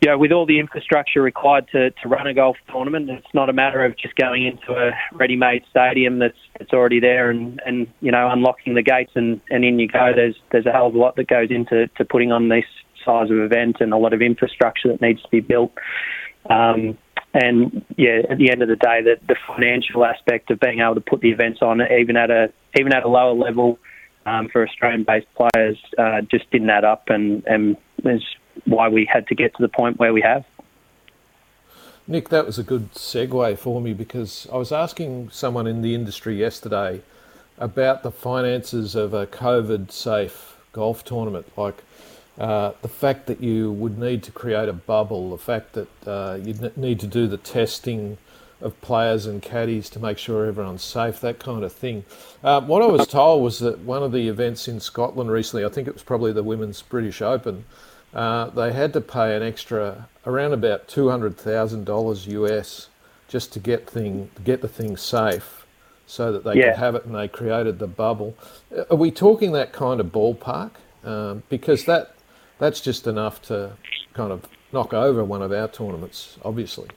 you 0.00 0.10
know, 0.10 0.18
with 0.18 0.32
all 0.32 0.46
the 0.46 0.58
infrastructure 0.58 1.22
required 1.22 1.68
to, 1.72 1.90
to 1.90 2.08
run 2.08 2.26
a 2.26 2.34
golf 2.34 2.56
tournament, 2.72 3.08
it's 3.08 3.34
not 3.34 3.48
a 3.48 3.52
matter 3.52 3.84
of 3.84 3.96
just 3.96 4.16
going 4.16 4.46
into 4.46 4.72
a 4.72 4.90
ready-made 5.12 5.62
stadium 5.70 6.18
that's 6.18 6.38
that's 6.58 6.72
already 6.72 6.98
there 6.98 7.30
and, 7.30 7.60
and 7.64 7.86
you 8.00 8.10
know 8.10 8.28
unlocking 8.30 8.74
the 8.74 8.82
gates 8.82 9.12
and, 9.14 9.40
and 9.50 9.64
in 9.64 9.78
you 9.78 9.86
go. 9.86 10.12
There's 10.14 10.34
there's 10.50 10.66
a 10.66 10.72
hell 10.72 10.88
of 10.88 10.94
a 10.94 10.98
lot 10.98 11.16
that 11.16 11.28
goes 11.28 11.48
into 11.50 11.86
to 11.98 12.04
putting 12.04 12.32
on 12.32 12.48
this 12.48 12.64
size 13.04 13.30
of 13.30 13.38
event 13.38 13.76
and 13.80 13.92
a 13.92 13.96
lot 13.96 14.12
of 14.12 14.22
infrastructure 14.22 14.88
that 14.88 15.00
needs 15.00 15.22
to 15.22 15.28
be 15.28 15.40
built. 15.40 15.72
Um, 16.50 16.98
and 17.34 17.84
yeah, 17.96 18.22
at 18.28 18.38
the 18.38 18.50
end 18.50 18.62
of 18.62 18.68
the 18.68 18.76
day, 18.76 19.02
the, 19.02 19.18
the 19.26 19.36
financial 19.46 20.04
aspect 20.04 20.50
of 20.50 20.60
being 20.60 20.80
able 20.80 20.94
to 20.94 21.00
put 21.00 21.20
the 21.20 21.30
events 21.30 21.62
on, 21.62 21.80
even 21.80 22.16
at 22.16 22.30
a 22.30 22.52
even 22.78 22.92
at 22.92 23.04
a 23.04 23.08
lower 23.08 23.32
level, 23.32 23.78
um, 24.26 24.48
for 24.48 24.66
Australian-based 24.66 25.28
players, 25.34 25.78
uh, 25.98 26.20
just 26.22 26.50
didn't 26.50 26.70
add 26.70 26.84
up, 26.84 27.08
and 27.08 27.44
and 27.46 27.76
is 28.04 28.22
why 28.64 28.88
we 28.88 29.04
had 29.04 29.26
to 29.28 29.34
get 29.34 29.54
to 29.54 29.62
the 29.62 29.68
point 29.68 29.98
where 29.98 30.12
we 30.12 30.20
have. 30.20 30.44
Nick, 32.06 32.28
that 32.30 32.44
was 32.44 32.58
a 32.58 32.64
good 32.64 32.92
segue 32.92 33.58
for 33.58 33.80
me 33.80 33.92
because 33.92 34.48
I 34.52 34.56
was 34.56 34.72
asking 34.72 35.30
someone 35.30 35.66
in 35.66 35.82
the 35.82 35.94
industry 35.94 36.36
yesterday 36.36 37.00
about 37.58 38.02
the 38.02 38.10
finances 38.10 38.96
of 38.96 39.14
a 39.14 39.26
COVID-safe 39.26 40.56
golf 40.72 41.04
tournament, 41.04 41.46
like 41.56 41.82
uh, 42.38 42.72
the 42.82 42.88
fact 42.88 43.26
that 43.26 43.40
you 43.40 43.72
would 43.72 43.98
need 43.98 44.22
to 44.24 44.32
create 44.32 44.68
a 44.68 44.72
bubble, 44.72 45.30
the 45.30 45.38
fact 45.38 45.74
that 45.74 45.88
uh, 46.06 46.38
you 46.42 46.54
need 46.76 46.98
to 47.00 47.06
do 47.06 47.26
the 47.26 47.36
testing 47.36 48.18
of 48.60 48.80
players 48.80 49.26
and 49.26 49.42
caddies 49.42 49.90
to 49.90 49.98
make 49.98 50.18
sure 50.18 50.46
everyone's 50.46 50.84
safe, 50.84 51.20
that 51.20 51.38
kind 51.38 51.64
of 51.64 51.72
thing. 51.72 52.04
Uh, 52.42 52.60
what 52.60 52.80
I 52.80 52.86
was 52.86 53.06
told 53.06 53.42
was 53.42 53.58
that 53.58 53.80
one 53.80 54.02
of 54.02 54.12
the 54.12 54.28
events 54.28 54.68
in 54.68 54.80
Scotland 54.80 55.30
recently, 55.30 55.64
I 55.64 55.68
think 55.68 55.88
it 55.88 55.94
was 55.94 56.02
probably 56.02 56.32
the 56.32 56.42
Women's 56.42 56.80
British 56.80 57.20
Open, 57.20 57.64
uh, 58.14 58.46
they 58.50 58.72
had 58.72 58.92
to 58.92 59.00
pay 59.00 59.36
an 59.36 59.42
extra 59.42 60.08
around 60.26 60.52
about 60.52 60.86
two 60.86 61.08
hundred 61.08 61.36
thousand 61.36 61.84
dollars 61.84 62.26
US 62.26 62.88
just 63.26 63.52
to 63.54 63.58
get 63.58 63.88
thing 63.88 64.30
get 64.44 64.60
the 64.60 64.68
thing 64.68 64.96
safe, 64.96 65.66
so 66.06 66.30
that 66.30 66.44
they 66.44 66.54
yeah. 66.54 66.72
could 66.72 66.78
have 66.78 66.94
it, 66.94 67.04
and 67.06 67.14
they 67.14 67.26
created 67.26 67.78
the 67.78 67.86
bubble. 67.86 68.36
Are 68.90 68.96
we 68.96 69.10
talking 69.10 69.52
that 69.52 69.72
kind 69.72 69.98
of 69.98 70.08
ballpark? 70.08 70.72
Um, 71.04 71.42
because 71.48 71.86
that 71.86 72.14
that's 72.58 72.80
just 72.80 73.06
enough 73.06 73.42
to 73.42 73.72
kind 74.14 74.32
of 74.32 74.46
knock 74.72 74.94
over 74.94 75.24
one 75.24 75.42
of 75.42 75.52
our 75.52 75.68
tournaments, 75.68 76.38
obviously. 76.44 76.88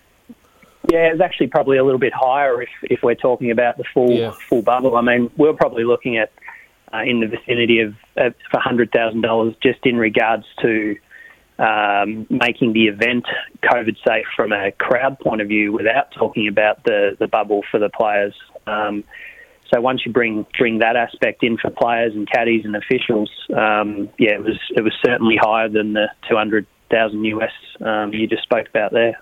Yeah, 0.92 1.12
it's 1.12 1.22
actually 1.22 1.48
probably 1.48 1.78
a 1.78 1.84
little 1.84 2.00
bit 2.00 2.14
higher 2.14 2.62
if, 2.62 2.70
if 2.84 3.02
we're 3.02 3.16
talking 3.16 3.52
about 3.52 3.78
the 3.78 3.84
full 3.94 4.12
yeah. 4.12 4.34
full 4.50 4.62
bubble. 4.62 4.96
I 4.98 5.02
mean, 5.02 5.32
we're 5.36 5.54
probably 5.54 5.84
looking 5.84 6.18
at 6.18 6.32
uh, 6.94 7.02
in 7.02 7.20
the 7.20 7.28
vicinity 7.28 7.80
of, 7.80 7.96
of 8.18 8.36
hundred 8.54 8.92
thousand 8.92 9.22
dollars 9.22 9.56
just 9.64 9.80
in 9.86 9.98
regards 9.98 10.46
to 10.62 10.96
um, 11.58 12.28
making 12.30 12.74
the 12.74 12.88
event 12.88 13.26
COVID 13.64 13.96
safe 14.06 14.26
from 14.36 14.52
a 14.52 14.72
crowd 14.74 15.20
point 15.20 15.42
of 15.42 15.48
view, 15.48 15.72
without 15.72 16.12
talking 16.12 16.48
about 16.48 16.84
the 16.84 17.16
the 17.20 17.28
bubble 17.28 17.64
for 17.72 17.80
the 17.80 17.90
players. 17.90 18.36
Um, 18.68 19.04
so 19.74 19.82
once 19.82 20.06
you 20.06 20.12
bring 20.12 20.46
bring 20.58 20.80
that 20.80 20.96
aspect 20.96 21.44
in 21.44 21.58
for 21.58 21.70
players 21.72 22.14
and 22.14 22.30
caddies 22.30 22.66
and 22.66 22.76
officials, 22.76 23.32
um, 23.56 24.10
yeah, 24.20 24.32
it 24.32 24.44
was 24.44 24.60
it 24.76 24.82
was 24.82 24.94
certainly 25.04 25.38
higher 25.38 25.70
than 25.70 25.94
the 25.94 26.08
two 26.30 26.36
hundred 26.36 26.68
thousand 26.90 27.24
US 27.26 27.52
um, 27.82 28.14
you 28.14 28.28
just 28.28 28.44
spoke 28.44 28.68
about 28.68 28.92
there. 28.92 29.20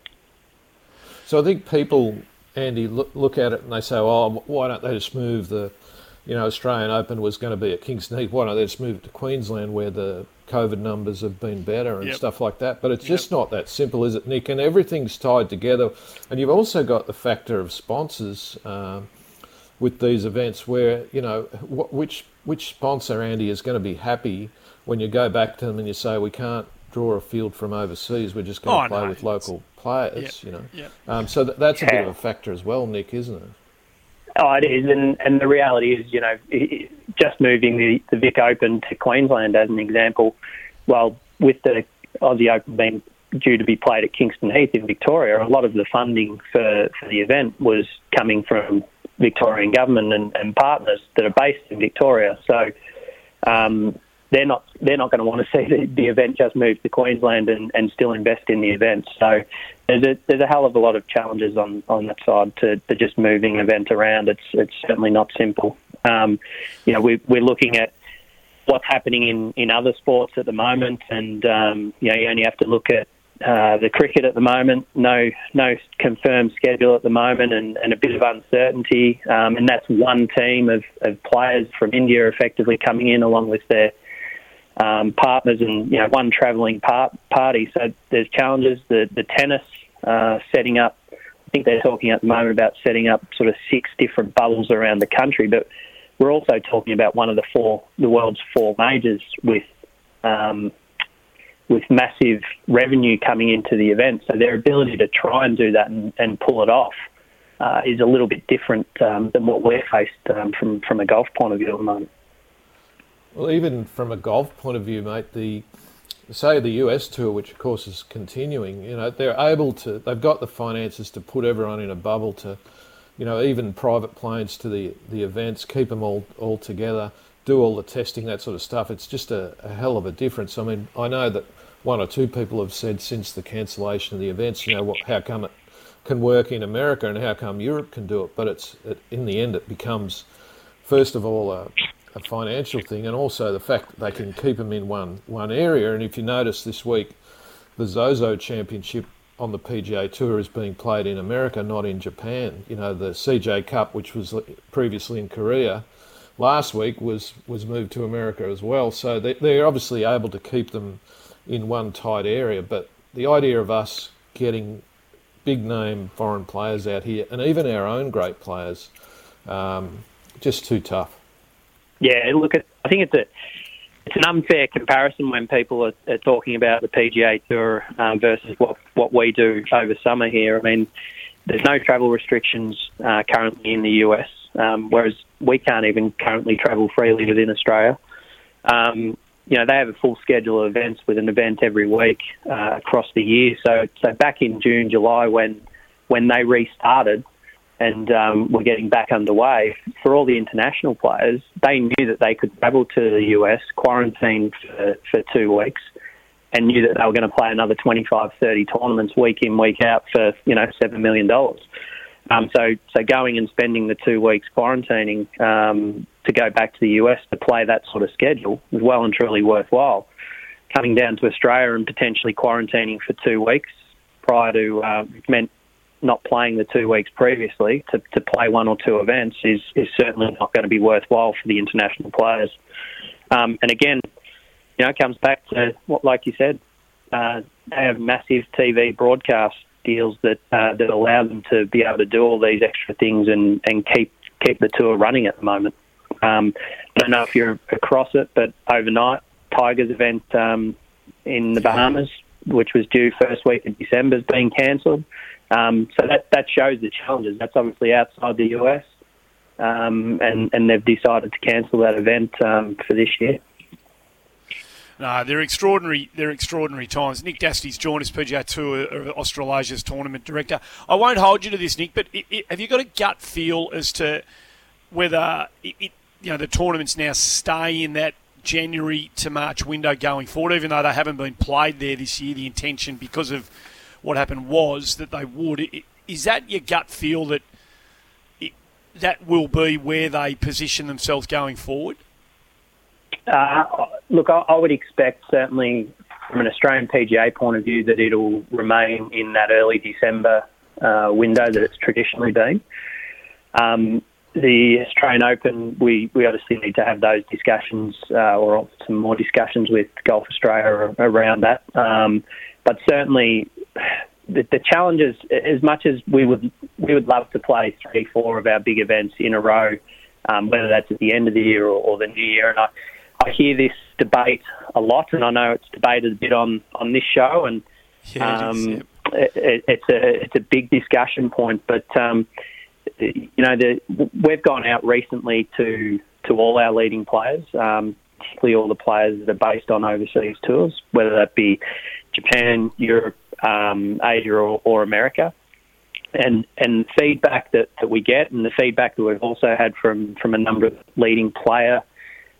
So 1.25 1.39
I 1.39 1.43
think 1.43 1.69
people, 1.69 2.17
Andy, 2.55 2.87
look, 2.87 3.11
look 3.15 3.37
at 3.37 3.53
it 3.53 3.63
and 3.63 3.71
they 3.71 3.81
say, 3.81 3.97
"Oh, 3.97 4.43
why 4.47 4.67
don't 4.67 4.81
they 4.81 4.93
just 4.93 5.15
move 5.15 5.49
the, 5.49 5.71
you 6.25 6.35
know, 6.35 6.45
Australian 6.45 6.91
Open 6.91 7.21
was 7.21 7.37
going 7.37 7.51
to 7.51 7.57
be 7.57 7.71
at 7.71 7.81
Kingston 7.81 8.17
Heath. 8.19 8.31
Why 8.31 8.45
don't 8.45 8.55
they 8.55 8.65
just 8.65 8.79
move 8.79 8.97
it 8.97 9.03
to 9.03 9.09
Queensland 9.09 9.73
where 9.73 9.89
the 9.89 10.25
COVID 10.49 10.79
numbers 10.79 11.21
have 11.21 11.39
been 11.39 11.63
better 11.63 11.99
and 11.99 12.09
yep. 12.09 12.17
stuff 12.17 12.41
like 12.41 12.59
that?" 12.59 12.81
But 12.81 12.91
it's 12.91 13.05
just 13.05 13.31
yep. 13.31 13.39
not 13.39 13.49
that 13.51 13.69
simple, 13.69 14.03
is 14.03 14.15
it, 14.15 14.27
Nick? 14.27 14.49
And 14.49 14.59
everything's 14.59 15.17
tied 15.17 15.49
together. 15.49 15.91
And 16.29 16.39
you've 16.39 16.49
also 16.49 16.83
got 16.83 17.07
the 17.07 17.13
factor 17.13 17.59
of 17.59 17.71
sponsors. 17.71 18.57
Um, 18.65 19.07
with 19.83 19.99
these 19.99 20.23
events 20.23 20.65
where 20.65 21.05
you 21.11 21.21
know 21.21 21.41
which 21.67 22.23
which 22.45 22.69
sponsor 22.69 23.21
Andy 23.21 23.49
is 23.49 23.61
going 23.61 23.75
to 23.75 23.81
be 23.81 23.95
happy 23.95 24.49
when 24.85 25.01
you 25.01 25.09
go 25.09 25.27
back 25.27 25.57
to 25.57 25.65
them 25.65 25.77
and 25.77 25.85
you 25.85 25.93
say 25.93 26.17
we 26.17 26.31
can't 26.31 26.65
draw 26.93 27.11
a 27.11 27.21
field 27.21 27.53
from 27.53 27.73
overseas 27.73 28.33
we're 28.33 28.43
just 28.43 28.61
going 28.61 28.79
to 28.79 28.85
oh, 28.85 28.87
play 28.87 29.03
no, 29.03 29.09
with 29.09 29.23
local 29.23 29.61
players 29.75 30.41
you 30.41 30.51
know? 30.51 30.63
um, 31.09 31.27
so 31.27 31.43
that, 31.43 31.59
that's 31.59 31.81
a 31.81 31.85
bit 31.85 32.01
of 32.01 32.07
a 32.07 32.13
factor 32.13 32.53
as 32.53 32.63
well 32.63 32.87
Nick 32.87 33.13
isn't 33.13 33.35
it? 33.35 33.49
Oh, 34.35 34.53
it 34.53 34.65
is, 34.65 34.89
and 34.89 35.15
and 35.19 35.39
the 35.39 35.47
reality 35.47 35.93
is, 35.93 36.11
you 36.11 36.19
know, 36.19 36.39
just 37.21 37.39
moving 37.39 37.77
the, 37.77 38.01
the 38.09 38.17
Vic 38.17 38.39
Open 38.39 38.81
to 38.89 38.95
Queensland 38.95 39.55
as 39.55 39.69
an 39.69 39.77
example, 39.77 40.35
well, 40.87 41.19
with 41.39 41.61
the 41.61 41.85
Aussie 42.19 42.51
Open 42.51 42.75
being 42.75 43.03
due 43.37 43.59
to 43.59 43.63
be 43.63 43.75
played 43.75 44.03
at 44.03 44.11
Kingston 44.11 44.49
Heath 44.49 44.71
in 44.73 44.87
Victoria, 44.87 45.45
a 45.45 45.45
lot 45.45 45.65
of 45.65 45.73
the 45.73 45.85
funding 45.91 46.39
for, 46.51 46.89
for 46.99 47.09
the 47.09 47.21
event 47.21 47.61
was 47.61 47.85
coming 48.17 48.41
from 48.41 48.83
Victorian 49.19 49.71
government 49.71 50.13
and, 50.13 50.35
and 50.35 50.55
partners 50.55 51.01
that 51.15 51.25
are 51.25 51.33
based 51.37 51.63
in 51.69 51.79
Victoria. 51.79 52.39
So 52.47 52.71
um, 53.45 53.99
they're 54.31 54.45
not 54.45 54.65
they're 54.81 54.97
not 54.97 55.11
going 55.11 55.19
to 55.19 55.25
want 55.25 55.45
to 55.45 55.57
see 55.57 55.65
the, 55.69 55.85
the 55.85 56.07
event 56.07 56.37
just 56.37 56.55
move 56.55 56.81
to 56.81 56.89
Queensland 56.89 57.49
and, 57.49 57.71
and 57.75 57.91
still 57.91 58.13
invest 58.13 58.49
in 58.49 58.61
the 58.61 58.71
event. 58.71 59.07
So 59.19 59.43
there's 59.87 60.03
a 60.03 60.17
there's 60.27 60.41
a 60.41 60.47
hell 60.47 60.65
of 60.65 60.75
a 60.75 60.79
lot 60.79 60.95
of 60.95 61.07
challenges 61.07 61.55
on, 61.55 61.83
on 61.87 62.07
that 62.07 62.17
side 62.25 62.55
to, 62.57 62.77
to 62.77 62.95
just 62.95 63.17
moving 63.17 63.55
an 63.55 63.61
event 63.61 63.91
around. 63.91 64.29
It's 64.29 64.41
it's 64.53 64.73
certainly 64.87 65.11
not 65.11 65.31
simple. 65.37 65.77
Um, 66.03 66.39
you 66.85 66.93
know, 66.93 66.99
we, 66.99 67.21
we're 67.27 67.43
looking 67.43 67.77
at 67.77 67.93
what's 68.65 68.85
happening 68.85 69.27
in, 69.27 69.53
in 69.55 69.71
other 69.71 69.93
sports 69.93 70.33
at 70.37 70.45
the 70.45 70.51
moment, 70.51 71.01
and 71.09 71.45
um, 71.45 71.93
you 71.99 72.09
know, 72.09 72.15
you 72.15 72.27
only 72.27 72.43
have 72.43 72.57
to 72.57 72.67
look 72.67 72.89
at 72.89 73.07
uh, 73.45 73.77
the 73.77 73.89
cricket 73.89 74.23
at 74.25 74.35
the 74.35 74.41
moment, 74.41 74.87
no 74.95 75.29
no 75.53 75.75
confirmed 75.99 76.53
schedule 76.55 76.95
at 76.95 77.03
the 77.03 77.09
moment, 77.09 77.51
and, 77.53 77.77
and 77.77 77.91
a 77.91 77.97
bit 77.97 78.15
of 78.15 78.21
uncertainty. 78.21 79.21
Um, 79.29 79.57
and 79.57 79.67
that's 79.67 79.87
one 79.89 80.27
team 80.37 80.69
of, 80.69 80.83
of 81.01 81.21
players 81.23 81.67
from 81.77 81.93
India 81.93 82.27
effectively 82.27 82.77
coming 82.77 83.09
in 83.09 83.21
along 83.21 83.49
with 83.49 83.61
their 83.67 83.91
um, 84.77 85.11
partners, 85.11 85.59
and 85.61 85.91
you 85.91 85.97
know 85.97 86.07
one 86.09 86.31
travelling 86.31 86.79
part, 86.79 87.17
party. 87.29 87.69
So 87.73 87.91
there's 88.09 88.29
challenges. 88.29 88.79
The 88.87 89.09
the 89.13 89.23
tennis 89.23 89.63
uh, 90.03 90.39
setting 90.55 90.77
up. 90.77 90.97
I 91.11 91.49
think 91.51 91.65
they're 91.65 91.81
talking 91.81 92.09
at 92.09 92.21
the 92.21 92.27
moment 92.27 92.51
about 92.51 92.73
setting 92.83 93.07
up 93.07 93.25
sort 93.35 93.49
of 93.49 93.55
six 93.69 93.89
different 93.99 94.33
bubbles 94.33 94.71
around 94.71 94.99
the 94.99 95.07
country, 95.07 95.47
but 95.47 95.67
we're 96.17 96.31
also 96.31 96.59
talking 96.59 96.93
about 96.93 97.13
one 97.13 97.29
of 97.29 97.35
the 97.35 97.43
four, 97.53 97.83
the 97.99 98.09
world's 98.09 98.39
four 98.55 98.75
majors 98.79 99.21
with 99.43 99.63
um, 100.23 100.71
with 101.69 101.83
massive 101.89 102.41
revenue 102.67 103.17
coming 103.17 103.49
into 103.49 103.77
the 103.77 103.89
event. 103.89 104.23
So 104.29 104.37
their 104.37 104.55
ability 104.55 104.97
to 104.97 105.07
try 105.07 105.45
and 105.45 105.57
do 105.57 105.71
that 105.71 105.89
and, 105.89 106.13
and 106.17 106.39
pull 106.39 106.61
it 106.63 106.69
off 106.69 106.93
uh, 107.59 107.81
is 107.85 107.99
a 107.99 108.05
little 108.05 108.27
bit 108.27 108.45
different 108.47 108.87
um, 109.01 109.31
than 109.33 109.45
what 109.45 109.63
we're 109.63 109.83
faced 109.91 110.11
um, 110.35 110.51
from 110.59 110.81
from 110.81 110.99
a 110.99 111.05
golf 111.05 111.27
point 111.39 111.53
of 111.53 111.59
view 111.59 111.71
at 111.71 111.77
the 111.77 111.83
moment. 111.83 112.09
Well, 113.33 113.49
even 113.49 113.85
from 113.85 114.11
a 114.11 114.17
golf 114.17 114.55
point 114.57 114.77
of 114.77 114.83
view, 114.83 115.01
mate, 115.01 115.33
the 115.33 115.63
say 116.31 116.59
the 116.59 116.69
US 116.69 117.07
tour, 117.07 117.31
which 117.31 117.51
of 117.51 117.57
course 117.57 117.87
is 117.87 118.03
continuing, 118.03 118.83
you 118.83 118.95
know, 118.95 119.09
they're 119.09 119.35
able 119.37 119.73
to, 119.73 119.99
they've 119.99 120.21
got 120.21 120.39
the 120.39 120.47
finances 120.47 121.09
to 121.11 121.21
put 121.21 121.45
everyone 121.45 121.79
in 121.79 121.89
a 121.89 121.95
bubble 121.95 122.33
to, 122.33 122.57
you 123.17 123.25
know, 123.25 123.41
even 123.41 123.73
private 123.73 124.15
planes 124.15 124.57
to 124.57 124.69
the, 124.69 124.93
the 125.09 125.23
events, 125.23 125.65
keep 125.65 125.89
them 125.89 126.01
all, 126.01 126.25
all 126.37 126.57
together, 126.57 127.11
do 127.45 127.61
all 127.61 127.75
the 127.75 127.83
testing, 127.83 128.25
that 128.25 128.41
sort 128.41 128.55
of 128.55 128.61
stuff. 128.61 128.89
It's 128.89 129.07
just 129.07 129.31
a, 129.31 129.55
a 129.59 129.73
hell 129.73 129.97
of 129.97 130.05
a 130.05 130.11
difference. 130.11 130.57
I 130.57 130.63
mean, 130.63 130.87
I 130.97 131.07
know 131.07 131.29
that 131.29 131.45
one 131.83 131.99
or 131.99 132.07
two 132.07 132.27
people 132.27 132.61
have 132.61 132.73
said 132.73 133.01
since 133.01 133.31
the 133.31 133.43
cancellation 133.43 134.15
of 134.15 134.21
the 134.21 134.29
events, 134.29 134.65
you 134.65 134.75
know, 134.75 134.83
what, 134.83 134.97
how 135.05 135.19
come 135.19 135.43
it 135.45 135.51
can 136.05 136.21
work 136.21 136.51
in 136.51 136.63
America 136.63 137.07
and 137.07 137.17
how 137.17 137.33
come 137.33 137.59
Europe 137.59 137.91
can 137.91 138.07
do 138.07 138.23
it? 138.23 138.35
But 138.35 138.47
it's 138.47 138.75
it, 138.85 138.99
in 139.11 139.25
the 139.25 139.39
end, 139.39 139.55
it 139.55 139.67
becomes 139.67 140.23
first 140.83 141.15
of 141.15 141.25
all 141.25 141.51
a, 141.51 141.69
a, 142.15 142.19
financial 142.21 142.81
thing, 142.81 143.05
and 143.05 143.15
also 143.15 143.51
the 143.51 143.59
fact 143.59 143.89
that 143.89 143.99
they 143.99 144.11
can 144.11 144.33
keep 144.33 144.57
them 144.57 144.71
in 144.71 144.87
one 144.87 145.21
one 145.27 145.51
area. 145.51 145.93
And 145.93 146.03
if 146.03 146.17
you 146.17 146.23
notice 146.23 146.63
this 146.63 146.85
week, 146.85 147.11
the 147.77 147.85
Zozo 147.85 148.35
Championship 148.35 149.05
on 149.39 149.51
the 149.51 149.59
PGA 149.59 150.11
Tour 150.11 150.39
is 150.39 150.47
being 150.47 150.75
played 150.75 151.07
in 151.07 151.17
America, 151.17 151.63
not 151.63 151.85
in 151.85 151.99
Japan. 151.99 152.63
You 152.69 152.75
know, 152.75 152.93
the 152.93 153.09
CJ 153.09 153.67
Cup, 153.67 153.93
which 153.93 154.13
was 154.13 154.33
previously 154.71 155.19
in 155.19 155.27
Korea, 155.27 155.83
last 156.37 156.73
week 156.73 156.99
was 156.99 157.33
was 157.47 157.65
moved 157.65 157.91
to 157.93 158.03
America 158.03 158.45
as 158.45 158.61
well. 158.61 158.91
So 158.91 159.19
they, 159.19 159.33
they're 159.33 159.65
obviously 159.65 160.03
able 160.03 160.29
to 160.29 160.39
keep 160.39 160.71
them 160.71 160.99
in 161.47 161.67
one 161.67 161.91
tight 161.91 162.25
area. 162.25 162.61
But 162.61 162.89
the 163.13 163.27
idea 163.27 163.59
of 163.59 163.69
us 163.69 164.09
getting 164.33 164.81
big 165.45 165.63
name 165.63 166.09
foreign 166.15 166.45
players 166.45 166.87
out 166.87 167.03
here, 167.03 167.25
and 167.31 167.41
even 167.41 167.67
our 167.67 167.85
own 167.85 168.09
great 168.09 168.39
players, 168.39 168.89
um, 169.47 169.99
just 170.39 170.65
too 170.65 170.79
tough. 170.79 171.17
Yeah, 171.99 172.31
look, 172.33 172.53
I 172.55 172.89
think 172.89 173.03
it's 173.03 173.13
a 173.13 173.25
it's 174.05 174.15
an 174.17 174.25
unfair 174.25 174.67
comparison 174.67 175.29
when 175.29 175.47
people 175.47 175.85
are, 175.85 175.93
are 176.07 176.17
talking 176.17 176.55
about 176.55 176.81
the 176.81 176.89
PGA 176.89 177.41
Tour 177.47 177.85
um, 177.97 178.19
versus 178.19 178.57
what 178.57 178.77
what 178.95 179.13
we 179.13 179.31
do 179.31 179.63
over 179.71 179.95
summer 180.03 180.29
here. 180.29 180.57
I 180.57 180.61
mean, 180.61 180.87
there's 181.45 181.63
no 181.63 181.79
travel 181.79 182.09
restrictions 182.09 182.91
uh, 183.03 183.23
currently 183.23 183.73
in 183.73 183.81
the 183.81 183.91
US, 184.05 184.27
um, 184.57 184.89
whereas 184.89 185.13
we 185.39 185.57
can't 185.59 185.85
even 185.85 186.11
currently 186.19 186.57
travel 186.57 186.89
freely 186.95 187.25
within 187.25 187.49
Australia. 187.49 187.97
Um, 188.63 189.17
you 189.45 189.57
know, 189.57 189.65
they 189.67 189.75
have 189.75 189.89
a 189.89 189.93
full 189.93 190.17
schedule 190.21 190.63
of 190.63 190.69
events 190.69 191.01
with 191.05 191.17
an 191.17 191.27
event 191.27 191.59
every 191.61 191.87
week 191.87 192.19
uh, 192.49 192.77
across 192.77 193.07
the 193.13 193.21
year. 193.21 193.57
So, 193.65 193.87
so 194.03 194.13
back 194.13 194.41
in 194.41 194.61
June, 194.61 194.89
July, 194.89 195.27
when 195.27 195.61
when 196.07 196.27
they 196.27 196.43
restarted 196.43 197.23
and 197.79 198.11
um, 198.11 198.51
were 198.51 198.63
getting 198.63 198.87
back 198.87 199.11
underway, 199.11 199.75
for 200.01 200.15
all 200.15 200.25
the 200.25 200.37
international 200.37 200.95
players, 200.95 201.41
they 201.65 201.79
knew 201.79 202.07
that 202.07 202.19
they 202.19 202.35
could 202.35 202.57
travel 202.59 202.85
to 202.85 203.09
the 203.09 203.23
US, 203.39 203.61
quarantine 203.75 204.51
for, 204.61 204.95
for 205.09 205.23
two 205.33 205.51
weeks, 205.51 205.81
and 206.53 206.67
knew 206.67 206.87
that 206.87 206.95
they 206.97 207.05
were 207.05 207.13
going 207.13 207.29
to 207.29 207.35
play 207.35 207.49
another 207.51 207.75
25, 207.75 208.31
30 208.39 208.65
tournaments 208.65 209.13
week 209.17 209.39
in, 209.41 209.57
week 209.57 209.81
out 209.83 210.05
for, 210.13 210.33
you 210.45 210.55
know, 210.55 210.67
$7 210.81 210.99
million. 210.99 211.27
Um, 212.29 212.49
so, 212.55 212.75
so 212.95 213.03
going 213.03 213.37
and 213.37 213.49
spending 213.49 213.87
the 213.87 213.95
two 213.95 214.21
weeks 214.21 214.47
quarantining 214.55 215.27
um, 215.41 216.07
to 216.25 216.33
go 216.33 216.49
back 216.49 216.73
to 216.73 216.79
the 216.79 216.89
US 216.91 217.19
to 217.31 217.37
play 217.37 217.65
that 217.65 217.83
sort 217.91 218.03
of 218.03 218.11
schedule 218.11 218.61
was 218.71 218.81
well 218.81 219.03
and 219.03 219.13
truly 219.13 219.41
worthwhile. 219.41 220.07
Coming 220.73 220.95
down 220.95 221.17
to 221.17 221.27
Australia 221.27 221.75
and 221.75 221.85
potentially 221.85 222.33
quarantining 222.33 222.99
for 223.05 223.13
two 223.23 223.41
weeks 223.41 223.69
prior 224.21 224.53
to 224.53 224.81
uh, 224.81 225.05
meant 225.27 225.51
not 226.01 226.23
playing 226.23 226.57
the 226.57 226.65
two 226.65 226.89
weeks 226.89 227.09
previously 227.15 227.83
to, 227.91 228.01
to 228.13 228.21
play 228.21 228.49
one 228.49 228.67
or 228.67 228.77
two 228.85 228.99
events 228.99 229.37
is, 229.43 229.61
is 229.75 229.87
certainly 229.97 230.35
not 230.39 230.53
going 230.53 230.63
to 230.63 230.69
be 230.69 230.79
worthwhile 230.79 231.33
for 231.33 231.47
the 231.47 231.57
international 231.57 232.11
players. 232.11 232.49
Um, 233.31 233.57
and 233.61 233.71
again, 233.71 234.01
you 234.77 234.85
know, 234.85 234.89
it 234.89 234.97
comes 234.97 235.17
back 235.17 235.47
to 235.49 235.73
what, 235.85 236.03
like 236.03 236.25
you 236.25 236.33
said, 236.37 236.59
uh, 237.11 237.41
they 237.69 237.83
have 237.83 237.99
massive 237.99 238.43
TV 238.57 238.95
broadcast 238.95 239.55
deals 239.83 240.17
that 240.21 240.39
uh, 240.51 240.73
that 240.75 240.89
allow 240.89 241.23
them 241.23 241.43
to 241.49 241.65
be 241.65 241.83
able 241.83 241.97
to 241.97 242.05
do 242.05 242.23
all 242.23 242.39
these 242.39 242.61
extra 242.61 242.95
things 242.95 243.27
and, 243.27 243.61
and 243.65 243.85
keep 243.85 244.11
keep 244.43 244.59
the 244.59 244.69
tour 244.69 244.97
running 244.97 245.27
at 245.27 245.37
the 245.37 245.43
moment. 245.43 245.75
Um, 246.21 246.53
don't 246.97 247.09
know 247.09 247.23
if 247.23 247.35
you're 247.35 247.59
across 247.69 248.09
it, 248.13 248.29
but 248.33 248.53
overnight, 248.71 249.21
Tiger's 249.57 249.89
event 249.89 250.23
um, 250.35 250.75
in 251.25 251.53
the 251.53 251.61
Bahamas, 251.61 252.09
which 252.45 252.69
was 252.73 252.85
due 252.87 253.11
first 253.21 253.45
week 253.45 253.65
of 253.65 253.77
December, 253.77 254.17
is 254.17 254.23
being 254.31 254.49
cancelled. 254.49 255.03
Um, 255.51 255.89
so 255.99 256.07
that 256.07 256.27
that 256.31 256.45
shows 256.49 256.81
the 256.81 256.89
challenges. 256.89 257.37
That's 257.37 257.55
obviously 257.55 257.93
outside 257.93 258.37
the 258.37 258.55
US, 258.57 258.85
um, 259.59 260.19
and 260.21 260.49
and 260.53 260.69
they've 260.69 260.83
decided 260.83 261.33
to 261.33 261.39
cancel 261.39 261.79
that 261.79 261.95
event 261.95 262.33
um, 262.43 262.75
for 262.87 262.93
this 262.93 263.09
year. 263.19 263.39
No, 264.99 265.23
they're 265.23 265.41
extraordinary. 265.41 266.09
They're 266.15 266.31
extraordinary 266.31 266.87
times. 266.87 267.23
Nick 267.23 267.39
Dastey's 267.39 267.77
joined 267.77 268.03
us, 268.03 268.11
PGA 268.11 268.43
Tour 268.43 269.09
Australasia's 269.11 269.83
tournament 269.83 270.23
director. 270.23 270.59
I 270.87 270.95
won't 270.95 271.17
hold 271.17 271.43
you 271.45 271.51
to 271.51 271.57
this, 271.57 271.77
Nick, 271.77 271.93
but 271.93 272.07
it, 272.13 272.25
it, 272.29 272.45
have 272.49 272.59
you 272.59 272.67
got 272.67 272.79
a 272.79 272.85
gut 272.85 273.21
feel 273.21 273.69
as 273.73 273.91
to 273.93 274.23
whether 274.91 275.47
it, 275.63 275.91
you 276.21 276.29
know 276.29 276.37
the 276.37 276.47
tournaments 276.47 276.95
now 276.95 277.11
stay 277.13 277.81
in 277.83 277.93
that 277.93 278.13
January 278.43 279.09
to 279.15 279.29
March 279.29 279.65
window 279.65 279.95
going 279.95 280.27
forward, 280.27 280.53
even 280.53 280.69
though 280.69 280.83
they 280.83 280.93
haven't 280.93 281.17
been 281.17 281.35
played 281.35 281.79
there 281.79 281.95
this 281.95 282.21
year? 282.21 282.35
The 282.35 282.45
intention, 282.45 282.95
because 282.95 283.31
of 283.31 283.49
what 284.01 284.15
happened, 284.15 284.47
was 284.47 284.95
that 284.95 285.11
they 285.11 285.25
would. 285.25 285.67
Is 286.07 286.25
that 286.25 286.49
your 286.49 286.59
gut 286.59 286.89
feel 286.89 287.25
that 287.27 287.41
that 288.95 289.25
will 289.25 289.47
be 289.47 289.77
where 289.77 290.09
they 290.09 290.35
position 290.35 290.87
themselves 290.87 291.25
going 291.25 291.55
forward? 291.55 291.97
Uh, 293.25 293.63
look, 294.13 294.29
I, 294.29 294.43
I, 294.47 294.57
would 294.57 294.71
expect 294.71 295.25
certainly 295.29 295.91
from 296.29 296.41
an 296.41 296.47
Australian 296.47 296.87
PGA 296.87 297.33
point 297.35 297.57
of 297.57 297.65
view 297.65 297.83
that 297.85 297.99
it'll 297.99 298.43
remain 298.51 299.09
in 299.11 299.33
that 299.33 299.51
early 299.51 299.79
December 299.79 300.43
uh, 300.81 301.09
window 301.11 301.51
that 301.51 301.61
it's 301.61 301.77
traditionally 301.77 302.31
been. 302.31 302.61
Um, 303.59 304.01
the 304.33 304.77
Australian 304.87 305.23
Open, 305.23 305.77
we, 305.79 306.09
we 306.13 306.25
obviously 306.25 306.57
need 306.57 306.75
to 306.75 306.85
have 306.85 307.01
those 307.01 307.23
discussions 307.29 307.95
uh, 308.11 308.37
or 308.37 308.67
some 308.87 308.95
more 308.95 309.15
discussions 309.15 309.69
with 309.69 309.87
Golf 310.05 310.25
Australia 310.29 310.95
around 310.97 311.43
that. 311.43 311.63
Um, 311.75 312.23
but 312.63 312.77
certainly, 312.89 313.49
the, 314.27 314.47
the 314.51 314.59
challenges, 314.63 315.15
as 315.29 315.61
much 315.61 315.85
as 315.85 315.99
we 316.11 316.25
would 316.25 316.51
we 316.79 316.93
would 316.93 317.07
love 317.07 317.29
to 317.31 317.39
play 317.39 317.75
three, 317.81 318.07
four 318.11 318.39
of 318.39 318.47
our 318.47 318.59
big 318.59 318.79
events 318.79 319.15
in 319.19 319.33
a 319.33 319.39
row, 319.39 319.77
um, 320.29 320.49
whether 320.49 320.67
that's 320.67 320.89
at 320.91 320.97
the 320.99 321.13
end 321.13 321.27
of 321.27 321.33
the 321.33 321.41
year 321.41 321.67
or, 321.67 321.79
or 321.79 321.97
the 321.97 322.07
new 322.07 322.23
year, 322.23 322.49
and 322.49 322.57
I, 322.57 322.69
I 323.23 323.31
hear 323.31 323.55
this 323.55 323.73
debate 323.97 324.41
a 324.75 324.81
lot, 324.81 325.13
and 325.13 325.23
I 325.23 325.31
know 325.31 325.51
it's 325.51 325.67
debated 325.71 326.13
a 326.13 326.15
bit 326.15 326.33
on, 326.33 326.61
on 326.75 326.93
this 326.93 327.03
show, 327.03 327.45
and 327.45 327.61
yeah, 328.13 328.49
um, 328.49 328.57
it 328.57 328.61
is, 328.61 328.81
yeah. 329.11 329.41
it, 329.41 329.65
it's 329.67 329.89
a 329.89 330.23
it's 330.23 330.35
a 330.35 330.39
big 330.39 330.69
discussion 330.69 331.29
point. 331.29 331.63
But 331.67 331.85
um, 331.97 332.27
you 332.97 333.29
know, 333.37 333.55
the, 333.55 333.79
we've 334.27 334.41
gone 334.41 334.65
out 334.65 334.85
recently 334.85 335.49
to 335.57 335.99
to 336.25 336.33
all 336.33 336.57
our 336.57 336.73
leading 336.73 337.05
players, 337.05 337.43
um, 337.53 337.95
particularly 338.19 338.55
all 338.55 338.67
the 338.67 338.75
players 338.75 339.19
that 339.19 339.29
are 339.29 339.53
based 339.53 339.69
on 339.71 339.83
overseas 339.83 340.37
tours, 340.43 340.81
whether 340.91 341.15
that 341.15 341.35
be 341.35 341.59
Japan, 342.13 342.71
Europe, 342.77 343.17
um, 343.45 343.99
Asia, 344.03 344.33
or, 344.33 344.61
or 344.63 344.83
America 344.83 345.33
and 346.13 346.45
and 346.57 346.85
feedback 346.97 347.51
that, 347.51 347.69
that 347.81 347.89
we 347.89 348.01
get, 348.01 348.31
and 348.31 348.45
the 348.45 348.51
feedback 348.59 348.95
that 348.95 349.03
we've 349.03 349.21
also 349.21 349.55
had 349.57 349.73
from 349.75 350.15
from 350.21 350.33
a 350.33 350.37
number 350.37 350.67
of 350.67 350.77
leading 350.95 351.31
player 351.31 351.81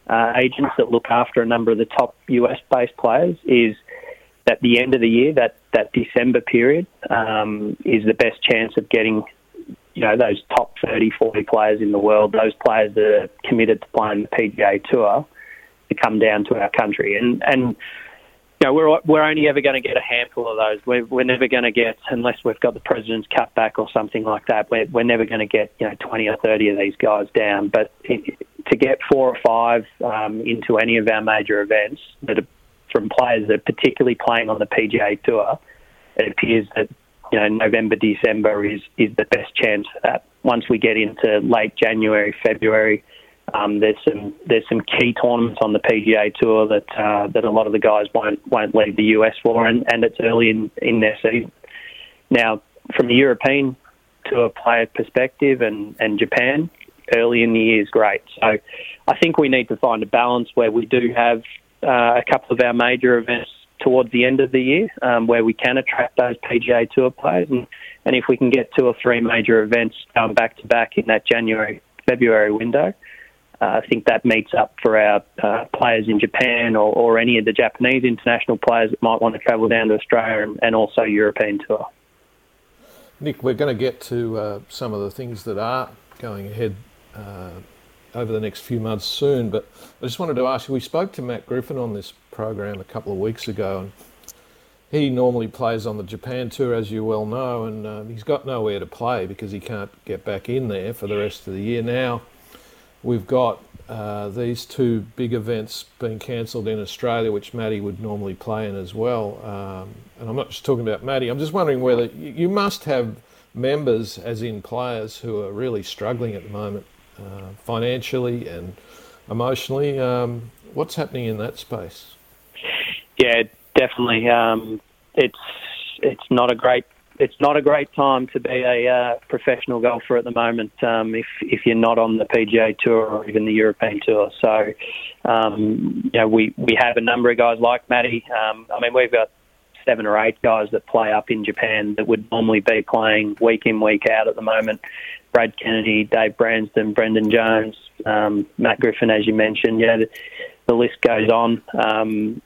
uh, 0.07 0.33
agents 0.35 0.71
that 0.77 0.91
look 0.91 1.05
after 1.09 1.41
a 1.41 1.45
number 1.45 1.71
of 1.71 1.77
the 1.77 1.85
top 1.85 2.15
US 2.27 2.59
based 2.71 2.95
players 2.97 3.37
is 3.45 3.75
that 4.45 4.59
the 4.61 4.81
end 4.81 4.93
of 4.93 5.01
the 5.01 5.07
year, 5.07 5.33
that, 5.33 5.57
that 5.73 5.91
December 5.93 6.41
period, 6.41 6.85
um, 7.09 7.77
is 7.85 8.05
the 8.05 8.13
best 8.13 8.41
chance 8.43 8.73
of 8.77 8.89
getting 8.89 9.23
you 9.93 10.01
know 10.01 10.17
those 10.17 10.41
top 10.49 10.73
30, 10.83 11.11
40 11.17 11.43
players 11.43 11.81
in 11.81 11.91
the 11.91 11.99
world, 11.99 12.31
those 12.31 12.53
players 12.65 12.93
that 12.95 13.03
are 13.03 13.29
committed 13.47 13.81
to 13.81 13.87
playing 13.95 14.23
the 14.23 14.35
PGA 14.35 14.83
Tour, 14.85 15.25
to 15.89 15.95
come 15.95 16.19
down 16.19 16.45
to 16.45 16.55
our 16.55 16.69
country. 16.71 17.15
And 17.15 17.43
and 17.45 17.75
you 18.61 18.69
know, 18.69 18.73
we're 18.73 18.99
we're 19.05 19.21
only 19.21 19.47
ever 19.47 19.61
going 19.61 19.81
to 19.81 19.87
get 19.87 19.97
a 19.97 20.01
handful 20.01 20.49
of 20.49 20.57
those. 20.57 20.85
We're 20.85 21.05
we're 21.05 21.23
never 21.23 21.47
going 21.47 21.63
to 21.63 21.71
get 21.71 21.97
unless 22.09 22.37
we've 22.43 22.59
got 22.59 22.73
the 22.73 22.79
president's 22.79 23.27
cutback 23.27 23.73
or 23.77 23.89
something 23.91 24.23
like 24.23 24.47
that. 24.47 24.71
We're 24.71 24.87
we're 24.87 25.03
never 25.03 25.25
going 25.25 25.41
to 25.41 25.45
get 25.45 25.73
you 25.79 25.87
know 25.87 25.95
twenty 25.99 26.27
or 26.27 26.37
thirty 26.37 26.69
of 26.69 26.77
these 26.77 26.95
guys 26.97 27.27
down. 27.35 27.69
But 27.69 27.91
to 28.71 28.77
get 28.77 28.99
four 29.11 29.29
or 29.29 29.37
five 29.45 29.85
um, 30.03 30.41
into 30.41 30.77
any 30.77 30.97
of 30.97 31.07
our 31.07 31.21
major 31.21 31.61
events 31.61 32.01
that 32.23 32.39
are 32.39 32.47
from 32.91 33.09
players 33.09 33.47
that 33.47 33.55
are 33.55 33.73
particularly 33.73 34.15
playing 34.15 34.49
on 34.49 34.59
the 34.59 34.67
PGA 34.67 35.21
Tour, 35.23 35.59
it 36.15 36.31
appears 36.31 36.67
that 36.75 36.89
you 37.31 37.39
know 37.39 37.47
November 37.47 37.95
December 37.95 38.65
is 38.65 38.81
is 38.97 39.09
the 39.17 39.25
best 39.25 39.55
chance 39.55 39.87
for 39.93 39.99
that. 40.03 40.25
Once 40.43 40.65
we 40.69 40.77
get 40.77 40.97
into 40.97 41.39
late 41.39 41.75
January 41.75 42.35
February 42.43 43.03
um, 43.53 43.79
there's 43.79 43.97
some 44.07 44.33
there's 44.47 44.63
some 44.69 44.81
key 44.81 45.13
tournaments 45.13 45.59
on 45.61 45.73
the 45.73 45.79
PGA 45.79 46.33
Tour 46.33 46.67
that 46.67 46.85
uh, 46.97 47.27
that 47.27 47.43
a 47.43 47.51
lot 47.51 47.67
of 47.67 47.73
the 47.73 47.79
guys 47.79 48.07
won't 48.13 48.39
won't 48.47 48.73
leave 48.73 48.95
the 48.95 49.03
US 49.17 49.35
for, 49.43 49.67
and, 49.67 49.83
and 49.91 50.03
it's 50.03 50.17
early 50.21 50.49
in, 50.49 50.71
in 50.81 51.01
their 51.01 51.17
season. 51.21 51.51
Now, 52.29 52.61
from 52.95 53.09
a 53.09 53.13
European 53.13 53.75
Tour 54.25 54.49
player 54.49 54.87
perspective, 54.87 55.61
and, 55.61 55.95
and 55.99 56.17
Japan, 56.17 56.69
early 57.15 57.43
in 57.43 57.53
the 57.53 57.59
year 57.59 57.81
is 57.81 57.89
great. 57.89 58.21
So, 58.39 58.57
I 59.07 59.17
think 59.17 59.37
we 59.37 59.49
need 59.49 59.67
to 59.69 59.77
find 59.77 60.01
a 60.03 60.05
balance 60.05 60.49
where 60.55 60.71
we 60.71 60.85
do 60.85 61.13
have 61.15 61.43
uh, 61.83 62.19
a 62.19 62.23
couple 62.29 62.55
of 62.55 62.61
our 62.63 62.73
major 62.73 63.17
events 63.17 63.49
towards 63.83 64.11
the 64.11 64.25
end 64.25 64.39
of 64.39 64.51
the 64.51 64.61
year, 64.61 64.87
um, 65.01 65.27
where 65.27 65.43
we 65.43 65.53
can 65.53 65.77
attract 65.77 66.17
those 66.17 66.35
PGA 66.37 66.89
Tour 66.89 67.11
players, 67.11 67.49
and, 67.49 67.67
and 68.05 68.15
if 68.15 68.25
we 68.29 68.37
can 68.37 68.49
get 68.49 68.69
two 68.77 68.85
or 68.85 68.95
three 69.01 69.19
major 69.19 69.61
events 69.61 69.95
back 70.35 70.57
to 70.57 70.67
back 70.67 70.97
in 70.97 71.05
that 71.07 71.27
January 71.27 71.81
February 72.07 72.51
window, 72.51 72.93
uh, 73.61 73.81
I 73.83 73.87
think 73.87 74.05
that 74.05 74.25
meets 74.25 74.51
up 74.57 74.75
for 74.81 74.97
our 74.97 75.23
uh, 75.41 75.65
players 75.73 76.05
in 76.07 76.19
Japan 76.19 76.75
or, 76.75 76.93
or 76.93 77.19
any 77.19 77.37
of 77.37 77.45
the 77.45 77.53
Japanese 77.53 78.03
international 78.03 78.57
players 78.57 78.91
that 78.91 79.01
might 79.01 79.21
want 79.21 79.35
to 79.35 79.39
travel 79.39 79.67
down 79.67 79.87
to 79.89 79.95
Australia 79.95 80.43
and, 80.43 80.59
and 80.61 80.75
also 80.75 81.03
European 81.03 81.59
tour. 81.65 81.85
Nick, 83.19 83.43
we're 83.43 83.53
going 83.53 83.73
to 83.73 83.79
get 83.79 84.01
to 84.01 84.37
uh, 84.37 84.59
some 84.67 84.93
of 84.93 85.01
the 85.01 85.11
things 85.11 85.43
that 85.43 85.57
are 85.57 85.91
going 86.19 86.47
ahead 86.47 86.75
uh, 87.15 87.51
over 88.15 88.31
the 88.31 88.39
next 88.39 88.61
few 88.61 88.79
months 88.79 89.05
soon, 89.05 89.49
but 89.49 89.67
I 90.01 90.05
just 90.05 90.19
wanted 90.19 90.35
to 90.35 90.47
ask 90.47 90.67
you 90.67 90.73
we 90.73 90.79
spoke 90.79 91.11
to 91.13 91.21
Matt 91.21 91.45
Griffin 91.45 91.77
on 91.77 91.93
this 91.93 92.13
program 92.31 92.79
a 92.79 92.83
couple 92.83 93.11
of 93.11 93.17
weeks 93.17 93.47
ago, 93.47 93.79
and 93.79 93.91
he 94.91 95.09
normally 95.09 95.47
plays 95.47 95.87
on 95.87 95.97
the 95.97 96.03
Japan 96.03 96.49
tour, 96.49 96.73
as 96.73 96.91
you 96.91 97.03
well 97.03 97.25
know, 97.25 97.65
and 97.65 97.87
uh, 97.87 98.03
he's 98.03 98.23
got 98.23 98.45
nowhere 98.45 98.79
to 98.79 98.85
play 98.85 99.25
because 99.25 99.51
he 99.51 99.59
can't 99.59 99.89
get 100.05 100.23
back 100.23 100.49
in 100.49 100.67
there 100.67 100.93
for 100.93 101.07
the 101.07 101.17
rest 101.17 101.47
of 101.47 101.53
the 101.53 101.61
year. 101.61 101.81
Now 101.81 102.21
we've 103.01 103.25
got 103.25 103.63
uh, 103.89 104.29
these 104.29 104.65
two 104.65 105.01
big 105.15 105.33
events 105.33 105.85
being 105.99 106.19
cancelled 106.19 106.67
in 106.67 106.79
Australia, 106.79 107.31
which 107.31 107.53
Matty 107.53 107.81
would 107.81 107.99
normally 107.99 108.33
play 108.33 108.69
in 108.69 108.75
as 108.75 108.93
well. 108.93 109.43
Um, 109.43 109.93
and 110.19 110.29
I'm 110.29 110.35
not 110.35 110.49
just 110.49 110.63
talking 110.63 110.87
about 110.87 111.03
Matty. 111.03 111.27
I'm 111.27 111.39
just 111.39 111.53
wondering 111.53 111.81
whether 111.81 112.05
you 112.05 112.47
must 112.47 112.85
have 112.85 113.17
members, 113.53 114.17
as 114.17 114.41
in 114.41 114.61
players, 114.61 115.17
who 115.17 115.41
are 115.41 115.51
really 115.51 115.83
struggling 115.83 116.33
at 116.33 116.43
the 116.43 116.49
moment, 116.49 116.85
uh, 117.19 117.49
financially 117.63 118.47
and 118.47 118.75
emotionally. 119.29 119.99
Um, 119.99 120.51
what's 120.73 120.95
happening 120.95 121.25
in 121.25 121.37
that 121.37 121.57
space? 121.57 122.15
Yeah, 123.17 123.43
definitely. 123.75 124.29
Um, 124.29 124.81
it's 125.15 125.37
it's 126.01 126.23
not 126.29 126.51
a 126.51 126.55
great 126.55 126.85
it's 127.19 127.39
not 127.39 127.55
a 127.55 127.61
great 127.61 127.93
time 127.93 128.27
to 128.27 128.39
be 128.39 128.63
a 128.63 128.87
uh, 128.87 129.15
professional 129.29 129.79
golfer 129.79 130.17
at 130.17 130.23
the 130.23 130.31
moment 130.31 130.71
um, 130.83 131.13
if 131.13 131.27
if 131.41 131.65
you're 131.65 131.75
not 131.75 131.97
on 131.97 132.17
the 132.17 132.25
PGA 132.25 132.77
Tour 132.77 133.05
or 133.05 133.29
even 133.29 133.45
the 133.45 133.53
European 133.53 133.99
Tour. 134.03 134.31
So, 134.41 134.73
um, 135.25 136.09
you 136.11 136.19
know, 136.19 136.27
we 136.27 136.53
we 136.57 136.75
have 136.79 136.97
a 136.97 137.01
number 137.01 137.29
of 137.29 137.37
guys 137.37 137.59
like 137.59 137.87
Matty. 137.89 138.25
Um, 138.31 138.67
I 138.75 138.79
mean, 138.79 138.93
we've 138.93 139.11
got 139.11 139.29
seven 139.85 140.05
or 140.05 140.17
eight 140.17 140.41
guys 140.41 140.69
that 140.71 140.85
play 140.87 141.11
up 141.11 141.29
in 141.29 141.45
Japan 141.45 141.95
that 141.95 142.07
would 142.07 142.29
normally 142.31 142.61
be 142.61 142.81
playing 142.81 143.37
week 143.39 143.63
in 143.65 143.79
week 143.79 144.09
out 144.09 144.27
at 144.27 144.35
the 144.35 144.41
moment. 144.41 144.81
Brad 145.33 145.57
Kennedy, 145.57 146.03
Dave 146.05 146.37
Branston, 146.37 146.93
Brendan 146.93 147.31
Jones, 147.31 147.75
um, 148.05 148.45
Matt 148.57 148.79
Griffin, 148.79 149.09
as 149.09 149.25
you 149.27 149.33
mentioned. 149.33 149.79
Yeah, 149.79 149.97
the, 149.97 150.09
the 150.67 150.75
list 150.75 151.01
goes 151.01 151.29
on. 151.29 151.61
Um, 151.73 152.41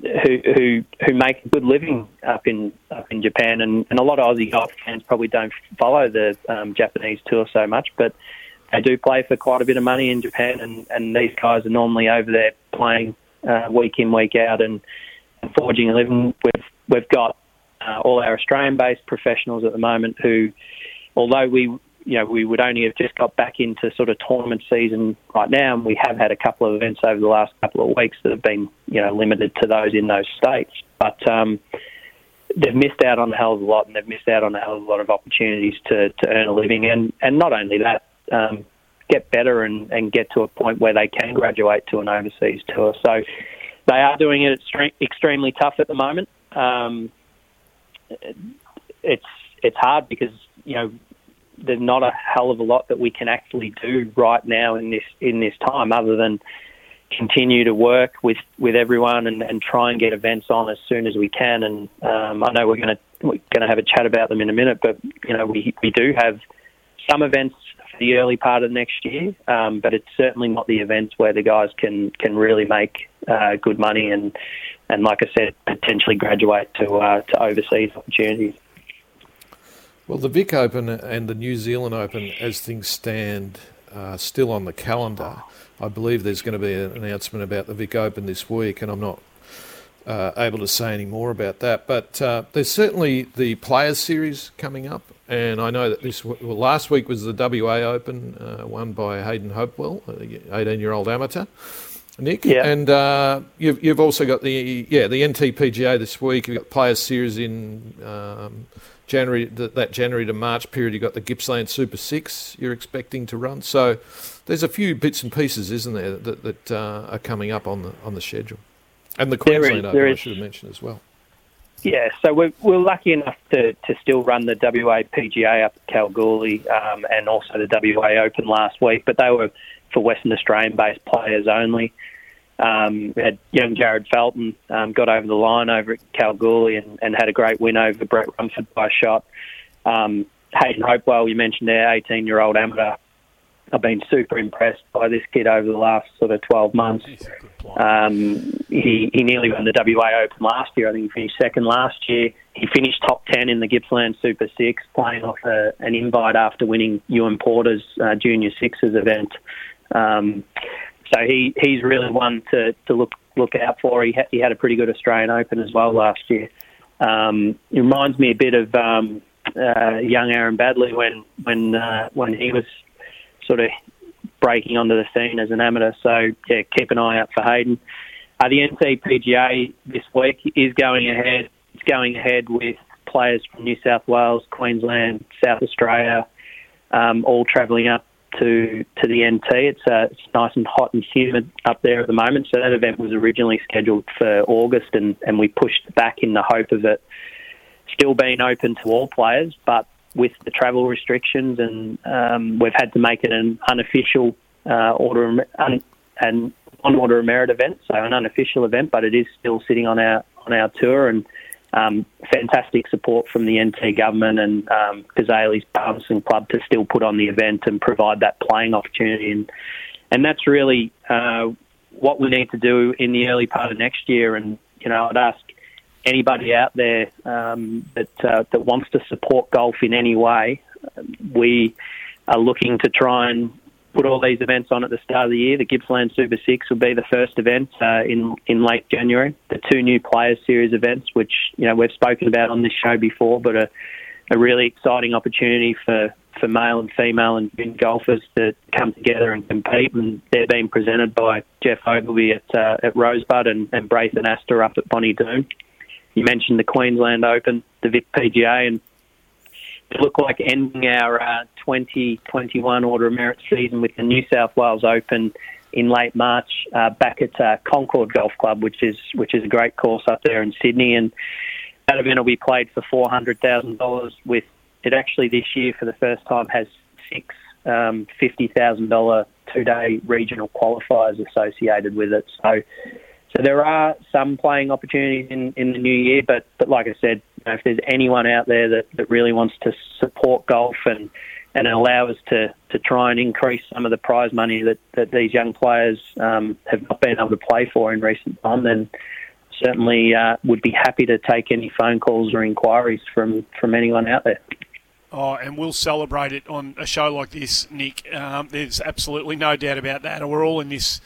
who 0.00 0.38
who 0.54 0.84
who 1.04 1.14
make 1.14 1.44
a 1.44 1.48
good 1.48 1.64
living 1.64 2.08
up 2.26 2.46
in 2.46 2.72
up 2.90 3.10
in 3.10 3.22
Japan, 3.22 3.60
and, 3.60 3.84
and 3.90 3.98
a 3.98 4.02
lot 4.02 4.18
of 4.18 4.36
Aussie 4.36 4.50
golf 4.50 4.70
fans 4.84 5.02
probably 5.02 5.28
don't 5.28 5.52
follow 5.78 6.08
the 6.08 6.36
um, 6.48 6.74
Japanese 6.74 7.18
tour 7.26 7.46
so 7.52 7.66
much, 7.66 7.88
but 7.96 8.14
they 8.72 8.80
do 8.80 8.96
play 8.98 9.24
for 9.26 9.36
quite 9.36 9.62
a 9.62 9.64
bit 9.64 9.76
of 9.76 9.82
money 9.82 10.10
in 10.10 10.22
Japan, 10.22 10.60
and, 10.60 10.86
and 10.90 11.16
these 11.16 11.34
guys 11.40 11.64
are 11.66 11.70
normally 11.70 12.08
over 12.08 12.30
there 12.30 12.52
playing 12.72 13.16
uh, 13.48 13.66
week 13.70 13.94
in 13.98 14.12
week 14.12 14.34
out 14.36 14.60
and, 14.60 14.80
and 15.42 15.52
forging 15.54 15.90
a 15.90 15.94
living. 15.94 16.34
We've 16.44 16.64
we've 16.88 17.08
got 17.08 17.36
uh, 17.80 18.00
all 18.00 18.22
our 18.22 18.34
Australian-based 18.34 19.06
professionals 19.06 19.64
at 19.64 19.72
the 19.72 19.78
moment 19.78 20.16
who, 20.20 20.52
although 21.16 21.48
we 21.48 21.76
you 22.08 22.14
know, 22.14 22.24
we 22.24 22.46
would 22.46 22.58
only 22.58 22.84
have 22.84 22.94
just 22.94 23.14
got 23.16 23.36
back 23.36 23.60
into 23.60 23.94
sort 23.94 24.08
of 24.08 24.16
tournament 24.26 24.62
season 24.70 25.14
right 25.34 25.50
now, 25.50 25.74
and 25.74 25.84
we 25.84 25.94
have 26.02 26.16
had 26.16 26.32
a 26.32 26.36
couple 26.36 26.66
of 26.66 26.74
events 26.74 27.00
over 27.06 27.20
the 27.20 27.28
last 27.28 27.52
couple 27.60 27.86
of 27.86 27.94
weeks 27.94 28.16
that 28.22 28.30
have 28.32 28.40
been, 28.40 28.70
you 28.86 29.02
know, 29.02 29.14
limited 29.14 29.54
to 29.60 29.68
those 29.68 29.92
in 29.92 30.06
those 30.06 30.24
states. 30.42 30.70
But 30.98 31.28
um, 31.28 31.60
they've 32.56 32.74
missed 32.74 33.04
out 33.04 33.18
on 33.18 33.30
a 33.30 33.36
hell 33.36 33.52
of 33.52 33.60
a 33.60 33.64
lot, 33.66 33.88
and 33.88 33.94
they've 33.94 34.08
missed 34.08 34.26
out 34.26 34.42
on 34.42 34.54
a 34.54 34.58
hell 34.58 34.78
of 34.78 34.84
a 34.84 34.86
lot 34.86 35.00
of 35.00 35.10
opportunities 35.10 35.74
to, 35.88 36.08
to 36.08 36.28
earn 36.30 36.48
a 36.48 36.52
living, 36.52 36.86
and 36.86 37.12
and 37.20 37.38
not 37.38 37.52
only 37.52 37.76
that, 37.76 38.06
um, 38.32 38.64
get 39.10 39.30
better 39.30 39.62
and, 39.62 39.92
and 39.92 40.10
get 40.10 40.30
to 40.30 40.40
a 40.40 40.48
point 40.48 40.78
where 40.78 40.94
they 40.94 41.08
can 41.08 41.34
graduate 41.34 41.86
to 41.88 42.00
an 42.00 42.08
overseas 42.08 42.62
tour. 42.68 42.94
So 43.04 43.20
they 43.86 43.96
are 43.96 44.16
doing 44.16 44.44
it 44.44 44.62
extremely 44.98 45.52
tough 45.52 45.74
at 45.78 45.88
the 45.88 45.94
moment. 45.94 46.30
Um, 46.52 47.12
it's 49.02 49.26
it's 49.62 49.76
hard 49.76 50.08
because 50.08 50.32
you 50.64 50.74
know 50.74 50.90
there's 51.64 51.80
not 51.80 52.02
a 52.02 52.10
hell 52.12 52.50
of 52.50 52.60
a 52.60 52.62
lot 52.62 52.88
that 52.88 52.98
we 52.98 53.10
can 53.10 53.28
actually 53.28 53.74
do 53.82 54.10
right 54.16 54.44
now 54.44 54.76
in 54.76 54.90
this 54.90 55.04
in 55.20 55.40
this 55.40 55.54
time, 55.66 55.92
other 55.92 56.16
than 56.16 56.40
continue 57.10 57.64
to 57.64 57.74
work 57.74 58.14
with, 58.22 58.36
with 58.58 58.76
everyone 58.76 59.26
and, 59.26 59.42
and 59.42 59.62
try 59.62 59.90
and 59.90 60.00
get 60.00 60.12
events 60.12 60.46
on 60.50 60.68
as 60.68 60.76
soon 60.88 61.06
as 61.06 61.16
we 61.16 61.28
can. 61.28 61.62
And 61.62 61.88
um, 62.02 62.44
I 62.44 62.52
know 62.52 62.66
we're 62.66 62.76
going 62.76 62.88
to 62.88 62.98
we're 63.22 63.40
going 63.52 63.62
to 63.62 63.66
have 63.66 63.78
a 63.78 63.82
chat 63.82 64.06
about 64.06 64.28
them 64.28 64.40
in 64.40 64.50
a 64.50 64.52
minute, 64.52 64.78
but 64.80 64.98
you 65.26 65.36
know 65.36 65.46
we 65.46 65.74
we 65.82 65.90
do 65.90 66.14
have 66.16 66.40
some 67.10 67.22
events 67.22 67.56
for 67.90 67.98
the 67.98 68.14
early 68.14 68.36
part 68.36 68.62
of 68.62 68.70
next 68.70 69.04
year, 69.04 69.34
um, 69.48 69.80
but 69.80 69.94
it's 69.94 70.06
certainly 70.16 70.48
not 70.48 70.66
the 70.66 70.78
events 70.78 71.14
where 71.16 71.32
the 71.32 71.42
guys 71.42 71.70
can 71.76 72.10
can 72.10 72.36
really 72.36 72.64
make 72.64 73.08
uh, 73.26 73.56
good 73.56 73.78
money 73.78 74.10
and 74.10 74.36
and 74.88 75.02
like 75.02 75.18
I 75.22 75.30
said, 75.36 75.54
potentially 75.66 76.16
graduate 76.16 76.70
to 76.74 76.96
uh, 76.96 77.20
to 77.22 77.42
overseas 77.42 77.90
opportunities. 77.96 78.54
Well, 80.08 80.16
the 80.16 80.30
Vic 80.30 80.54
Open 80.54 80.88
and 80.88 81.28
the 81.28 81.34
New 81.34 81.54
Zealand 81.54 81.94
Open, 81.94 82.32
as 82.40 82.62
things 82.62 82.88
stand, 82.88 83.58
are 83.94 84.16
still 84.16 84.50
on 84.50 84.64
the 84.64 84.72
calendar. 84.72 85.42
I 85.82 85.88
believe 85.88 86.22
there's 86.22 86.40
going 86.40 86.54
to 86.54 86.58
be 86.58 86.72
an 86.72 87.04
announcement 87.04 87.42
about 87.42 87.66
the 87.66 87.74
Vic 87.74 87.94
Open 87.94 88.24
this 88.24 88.48
week, 88.48 88.80
and 88.80 88.90
I'm 88.90 89.00
not 89.00 89.20
uh, 90.06 90.32
able 90.38 90.60
to 90.60 90.66
say 90.66 90.94
any 90.94 91.04
more 91.04 91.30
about 91.30 91.58
that. 91.58 91.86
But 91.86 92.22
uh, 92.22 92.44
there's 92.52 92.70
certainly 92.70 93.24
the 93.36 93.56
Players 93.56 93.98
Series 93.98 94.50
coming 94.56 94.86
up, 94.86 95.02
and 95.28 95.60
I 95.60 95.68
know 95.68 95.90
that 95.90 96.00
this 96.00 96.24
well, 96.24 96.56
last 96.56 96.90
week 96.90 97.06
was 97.06 97.24
the 97.24 97.34
WA 97.34 97.74
Open, 97.80 98.34
uh, 98.40 98.66
won 98.66 98.94
by 98.94 99.22
Hayden 99.22 99.50
Hopewell, 99.50 100.02
18-year-old 100.06 101.06
amateur. 101.06 101.44
Nick, 102.18 102.46
yeah. 102.46 102.66
and 102.66 102.88
uh, 102.88 103.42
you've 103.58 103.84
you've 103.84 104.00
also 104.00 104.24
got 104.24 104.40
the 104.40 104.86
yeah 104.88 105.06
the 105.06 105.20
NTPGA 105.20 105.98
this 105.98 106.18
week. 106.18 106.48
You've 106.48 106.56
got 106.56 106.70
Players 106.70 106.98
Series 106.98 107.36
in 107.36 107.94
um, 108.02 108.66
January, 109.08 109.46
that 109.46 109.90
January 109.90 110.26
to 110.26 110.32
March 110.32 110.70
period, 110.70 110.92
you've 110.94 111.02
got 111.02 111.14
the 111.14 111.20
Gippsland 111.20 111.68
Super 111.68 111.96
Six 111.96 112.56
you're 112.58 112.72
expecting 112.72 113.26
to 113.26 113.36
run. 113.36 113.62
So 113.62 113.98
there's 114.46 114.62
a 114.62 114.68
few 114.68 114.94
bits 114.94 115.22
and 115.22 115.32
pieces, 115.32 115.70
isn't 115.70 115.94
there, 115.94 116.16
that, 116.16 116.42
that 116.42 116.70
uh, 116.70 117.08
are 117.10 117.18
coming 117.18 117.50
up 117.50 117.66
on 117.66 117.82
the 117.82 117.92
on 118.04 118.14
the 118.14 118.20
schedule, 118.20 118.58
and 119.18 119.32
the 119.32 119.38
Queensland 119.38 119.86
Open 119.86 120.08
I 120.08 120.14
should 120.14 120.32
have 120.32 120.42
mentioned 120.42 120.70
as 120.70 120.80
well. 120.80 121.00
Yeah, 121.82 122.08
so 122.22 122.34
we're, 122.34 122.52
we're 122.60 122.78
lucky 122.78 123.12
enough 123.12 123.36
to, 123.52 123.72
to 123.72 123.94
still 124.02 124.22
run 124.22 124.46
the 124.46 124.56
WA 124.60 125.02
PGA 125.02 125.64
up 125.64 125.76
at 125.76 125.86
Kalgoorlie 125.86 126.68
um, 126.68 127.06
and 127.08 127.28
also 127.28 127.54
the 127.54 127.68
WA 127.70 128.20
Open 128.20 128.46
last 128.46 128.80
week, 128.80 129.04
but 129.04 129.16
they 129.16 129.30
were 129.30 129.52
for 129.92 130.00
Western 130.00 130.32
Australian 130.32 130.74
based 130.74 131.04
players 131.04 131.46
only. 131.46 131.92
Um, 132.58 133.12
we 133.14 133.22
had 133.22 133.38
young 133.52 133.76
Jarryd 133.76 134.08
Felton 134.08 134.56
um, 134.68 134.92
got 134.92 135.08
over 135.08 135.26
the 135.26 135.34
line 135.34 135.70
over 135.70 135.92
at 135.92 136.12
Kalgoorlie 136.12 136.76
and, 136.76 136.98
and, 137.00 137.14
had 137.16 137.28
a 137.28 137.32
great 137.32 137.60
win 137.60 137.76
over 137.76 138.04
Brett 138.04 138.26
Rumford 138.36 138.66
by 138.74 138.88
a 138.88 138.90
shot. 138.90 139.24
Um, 139.84 140.26
Hayden 140.52 140.82
Hopewell, 140.82 141.28
you 141.28 141.36
mentioned 141.36 141.68
there, 141.68 141.92
18 141.94 142.26
year 142.26 142.40
old 142.40 142.56
amateur. 142.56 142.96
I've 143.72 143.82
been 143.82 144.02
super 144.10 144.38
impressed 144.38 144.82
by 144.92 145.08
this 145.08 145.22
kid 145.32 145.46
over 145.46 145.70
the 145.70 145.76
last 145.76 146.08
sort 146.18 146.30
of 146.30 146.40
12 146.42 146.74
months. 146.74 147.04
Um, 147.76 148.58
he, 148.68 149.10
he 149.12 149.22
nearly 149.22 149.52
won 149.52 149.64
the 149.64 149.72
WA 149.76 150.22
Open 150.22 150.38
last 150.40 150.70
year. 150.76 150.88
I 150.88 150.92
think 150.92 151.04
he 151.04 151.10
finished 151.10 151.36
second 151.40 151.64
last 151.64 152.08
year. 152.08 152.30
He 152.54 152.66
finished 152.74 153.02
top 153.06 153.26
10 153.26 153.48
in 153.48 153.60
the 153.60 153.66
Gippsland 153.66 154.16
Super 154.22 154.48
Six, 154.56 154.82
playing 154.94 155.22
off 155.22 155.36
a, 155.44 155.72
an 155.80 155.94
invite 155.94 156.34
after 156.34 156.64
winning 156.66 157.02
Ewan 157.08 157.38
Porter's 157.38 157.84
uh, 158.02 158.14
Junior 158.14 158.50
Sixes 158.58 158.94
event. 158.94 159.32
Um, 159.94 160.44
so 161.12 161.20
he 161.26 161.54
he's 161.60 161.82
really 161.82 162.10
one 162.10 162.42
to, 162.50 162.74
to 162.86 162.94
look 162.94 163.12
look 163.36 163.54
out 163.54 163.80
for. 163.80 164.04
He 164.04 164.12
ha- 164.12 164.28
he 164.30 164.38
had 164.38 164.52
a 164.52 164.56
pretty 164.56 164.76
good 164.76 164.90
Australian 164.90 165.30
Open 165.30 165.60
as 165.60 165.72
well 165.72 165.92
last 165.92 166.20
year. 166.28 166.48
Um, 167.00 167.58
it 167.70 167.80
reminds 167.80 168.18
me 168.18 168.30
a 168.30 168.34
bit 168.34 168.54
of 168.54 168.74
um, 168.74 169.22
uh, 169.56 169.98
young 169.98 170.32
Aaron 170.32 170.56
Baddeley 170.56 170.94
when 170.94 171.24
when 171.42 171.74
uh, 171.74 172.08
when 172.14 172.34
he 172.34 172.52
was 172.52 172.64
sort 173.46 173.60
of 173.60 173.70
breaking 174.40 174.76
onto 174.76 174.94
the 174.94 175.04
scene 175.14 175.38
as 175.38 175.50
an 175.50 175.60
amateur. 175.60 175.92
So 176.02 176.28
yeah, 176.48 176.62
keep 176.76 176.90
an 176.90 176.98
eye 176.98 177.20
out 177.20 177.30
for 177.34 177.42
Hayden. 177.42 177.78
Uh, 178.40 178.48
the 178.48 178.68
NTPGA 178.68 179.72
this 179.86 180.04
week 180.14 180.40
is 180.54 180.72
going 180.74 181.10
ahead. 181.10 181.48
It's 181.74 181.82
going 181.84 182.16
ahead 182.16 182.48
with 182.48 182.76
players 183.06 183.42
from 183.50 183.64
New 183.64 183.76
South 183.84 184.06
Wales, 184.06 184.44
Queensland, 184.50 185.24
South 185.44 185.62
Australia, 185.62 186.26
um, 186.90 187.24
all 187.24 187.44
travelling 187.44 187.88
up 187.88 188.04
to 188.38 188.84
to 189.02 189.08
the 189.08 189.28
NT. 189.28 189.46
It's 189.50 189.80
uh, 189.90 190.08
it's 190.10 190.20
nice 190.34 190.52
and 190.54 190.66
hot 190.66 190.94
and 190.94 191.04
humid 191.14 191.50
up 191.64 191.82
there 191.82 192.00
at 192.00 192.06
the 192.06 192.12
moment. 192.12 192.48
So 192.52 192.60
that 192.60 192.72
event 192.72 192.98
was 192.98 193.12
originally 193.12 193.60
scheduled 193.64 194.04
for 194.18 194.42
August, 194.42 194.94
and 194.94 195.16
and 195.26 195.38
we 195.38 195.48
pushed 195.48 195.92
back 195.94 196.18
in 196.18 196.34
the 196.34 196.42
hope 196.42 196.72
of 196.72 196.84
it 196.84 197.02
still 197.92 198.14
being 198.14 198.40
open 198.40 198.76
to 198.76 198.82
all 198.84 199.08
players, 199.08 199.56
but 199.66 199.86
with 200.14 200.32
the 200.44 200.50
travel 200.50 200.86
restrictions, 200.86 201.58
and 201.58 201.98
um, 202.04 202.58
we've 202.58 202.72
had 202.74 202.92
to 202.92 202.98
make 202.98 203.24
it 203.24 203.32
an 203.32 203.58
unofficial 203.68 204.36
uh, 204.66 204.92
order 204.92 205.46
un, 205.58 205.82
an 206.20 206.52
on 206.84 206.94
order 206.94 207.18
of 207.18 207.24
merit 207.24 207.50
event, 207.50 207.80
so 207.86 207.94
an 207.94 208.12
unofficial 208.12 208.64
event, 208.64 208.90
but 208.90 209.04
it 209.04 209.14
is 209.14 209.26
still 209.38 209.62
sitting 209.66 209.86
on 209.86 209.98
our 209.98 210.24
on 210.46 210.52
our 210.52 210.70
tour, 210.80 211.08
and 211.08 211.26
um, 211.72 212.06
fantastic 212.32 212.88
support 212.88 213.28
from 213.28 213.44
the 213.44 213.62
NT 213.62 213.96
government 213.96 214.38
and 214.38 214.68
um, 214.70 215.04
Cazaly's 215.16 215.64
Palmerston 215.74 216.22
Club 216.22 216.48
to 216.50 216.60
still 216.66 216.84
put 216.84 217.02
on 217.02 217.16
the 217.16 217.28
event 217.28 217.64
and 217.66 217.80
provide 217.80 218.20
that 218.20 218.40
playing 218.40 218.74
opportunity. 218.74 219.30
And, 219.32 219.50
and 220.10 220.24
that's 220.24 220.46
really 220.46 220.92
uh, 221.08 221.48
what 221.90 222.20
we 222.20 222.30
need 222.30 222.50
to 222.50 222.56
do 222.56 222.94
in 222.98 223.12
the 223.12 223.28
early 223.28 223.46
part 223.46 223.70
of 223.70 223.78
next 223.78 224.08
year. 224.08 224.34
And, 224.34 224.58
you 224.80 224.88
know, 224.88 225.08
I'd 225.10 225.16
ask 225.16 225.40
anybody 226.04 226.54
out 226.54 226.72
there 226.74 227.10
um, 227.24 227.88
that, 227.94 228.24
uh, 228.24 228.44
that 228.50 228.64
wants 228.64 228.90
to 228.90 229.00
support 229.08 229.50
golf 229.50 229.76
in 229.82 229.92
any 229.92 230.16
way, 230.16 230.62
we 231.32 231.74
are 232.26 232.38
looking 232.38 232.78
to 232.78 232.88
try 232.88 233.30
and 233.30 233.52
put 233.92 234.06
all 234.06 234.20
these 234.20 234.40
events 234.40 234.70
on 234.70 234.84
at 234.84 234.90
the 234.90 234.98
start 235.04 235.26
of 235.26 235.30
the 235.30 235.38
year. 235.38 235.58
The 235.58 235.64
Gippsland 235.64 236.12
Super 236.14 236.36
Six 236.44 236.68
will 236.70 236.78
be 236.78 236.94
the 236.94 237.04
first 237.10 237.38
event 237.38 237.70
uh, 237.80 238.04
in 238.04 238.36
in 238.46 238.64
late 238.64 238.88
January. 238.90 239.34
The 239.50 239.60
two 239.70 239.82
new 239.82 240.00
Players 240.00 240.38
Series 240.46 240.72
events, 240.72 241.08
which 241.14 241.32
you 241.56 241.66
know 241.66 241.74
we've 241.74 241.92
spoken 241.92 242.28
about 242.28 242.50
on 242.50 242.62
this 242.62 242.72
show 242.72 242.96
before, 242.96 243.40
but 243.40 243.56
a, 243.56 243.70
a 244.30 244.38
really 244.38 244.66
exciting 244.66 245.14
opportunity 245.14 245.76
for, 245.84 246.14
for 246.38 246.48
male 246.48 246.80
and 246.80 246.90
female 246.96 247.36
and 247.36 247.50
golfers 247.78 248.22
to 248.36 248.54
come 248.76 248.92
together 248.92 249.32
and 249.32 249.48
compete. 249.48 249.94
And 249.94 250.20
they're 250.30 250.46
being 250.46 250.68
presented 250.68 251.14
by 251.14 251.42
Geoff 251.62 251.78
Ogilvy 251.86 252.32
at 252.32 252.54
uh, 252.54 252.76
at 252.82 252.94
Rosebud 252.94 253.46
and, 253.46 253.68
and 253.72 253.88
Braith 253.88 254.12
Anasta 254.12 254.64
up 254.64 254.76
at 254.76 254.88
Bonnie 254.88 255.14
Doon. 255.14 255.46
You 256.14 256.24
mentioned 256.24 256.58
the 256.58 256.64
Queensland 256.64 257.24
Open, 257.24 257.62
the 257.82 257.90
Vic 257.90 258.06
PGA, 258.12 258.66
and 258.66 258.80
it 259.90 260.00
looked 260.00 260.20
like 260.20 260.36
ending 260.40 260.86
our 260.86 261.20
uh, 261.20 261.44
2021 261.64 262.84
Order 262.84 263.06
of 263.06 263.12
Merit 263.12 263.38
season 263.48 263.80
with 263.80 263.96
the 263.96 264.02
New 264.02 264.22
South 264.32 264.56
Wales 264.56 264.84
Open 264.84 265.32
in 265.72 265.88
late 265.88 266.14
March 266.14 266.50
uh, 266.74 266.90
back 266.90 267.22
at 267.22 267.40
uh, 267.40 267.56
Concord 267.64 268.12
Golf 268.12 268.32
Club, 268.38 268.62
which 268.62 268.82
is 268.82 268.96
which 269.14 269.34
is 269.34 269.44
a 269.44 269.48
great 269.48 269.76
course 269.76 270.02
up 270.08 270.22
there 270.22 270.42
in 270.42 270.52
Sydney, 270.62 270.94
and 270.94 271.12
that 271.86 271.98
event 271.98 272.18
will 272.18 272.24
be 272.24 272.36
played 272.36 272.70
for 272.70 272.82
four 272.90 273.08
hundred 273.08 273.40
thousand 273.40 273.78
dollars. 273.78 274.14
With 274.24 274.44
it 274.82 274.92
actually 274.92 275.28
this 275.28 275.56
year 275.56 275.74
for 275.78 275.84
the 275.84 275.94
first 275.94 276.24
time 276.26 276.46
has 276.48 276.66
six 277.12 277.34
um, 277.64 278.06
fifty 278.20 278.48
thousand 278.48 278.88
dollar 278.88 279.26
two 279.54 279.64
day 279.64 280.00
regional 280.06 280.48
qualifiers 280.48 281.24
associated 281.26 281.94
with 281.94 282.12
it. 282.12 282.26
So 282.42 282.62
so 283.36 283.42
there 283.42 283.64
are 283.64 283.96
some 284.10 284.36
playing 284.36 284.70
opportunities 284.70 285.26
in, 285.30 285.52
in 285.56 285.72
the 285.72 285.78
new 285.78 285.92
year, 285.92 286.22
but, 286.26 286.46
but 286.56 286.68
like 286.68 286.86
I 286.88 286.94
said, 287.00 287.20
know, 287.46 287.54
if 287.54 287.64
there's 287.64 287.78
anyone 287.86 288.26
out 288.26 288.46
there 288.46 288.68
that, 288.68 288.86
that 288.94 289.10
really 289.10 289.32
wants 289.32 289.54
to 289.62 289.72
support 289.98 290.46
golf 290.46 290.76
and, 290.84 291.10
and 291.54 291.66
allow 291.66 292.08
us 292.08 292.16
to, 292.28 292.54
to 292.70 292.78
try 292.78 293.10
and 293.10 293.20
increase 293.20 293.62
some 293.72 293.84
of 293.84 293.90
the 293.90 293.98
prize 293.98 294.32
money 294.32 294.62
that, 294.62 294.78
that 294.92 295.10
these 295.10 295.32
young 295.32 295.52
players 295.52 296.00
um, 296.20 296.56
have 296.66 296.82
not 296.88 297.00
been 297.00 297.18
able 297.18 297.30
to 297.30 297.36
play 297.36 297.70
for 297.72 297.92
in 297.92 298.00
recent 298.00 298.40
time, 298.42 298.62
then 298.62 298.88
certainly 299.62 300.14
uh, 300.14 300.36
would 300.44 300.62
be 300.62 300.70
happy 300.70 301.06
to 301.06 301.18
take 301.18 301.50
any 301.50 301.70
phone 301.78 302.00
calls 302.00 302.32
or 302.34 302.44
inquiries 302.44 303.00
from, 303.14 303.44
from 303.60 303.74
anyone 303.74 304.06
out 304.06 304.24
there. 304.24 304.40
Oh, 305.10 305.34
and 305.34 305.56
we'll 305.56 305.72
celebrate 305.72 306.32
it 306.32 306.46
on 306.48 306.74
a 306.78 306.84
show 306.84 307.14
like 307.14 307.30
this, 307.30 307.70
Nick. 307.70 308.06
Um, 308.12 308.48
there's 308.50 308.80
absolutely 308.80 309.36
no 309.36 309.56
doubt 309.56 309.78
about 309.78 310.02
that. 310.02 310.26
We're 310.28 310.46
all 310.46 310.60
in 310.60 310.68
this 310.68 311.00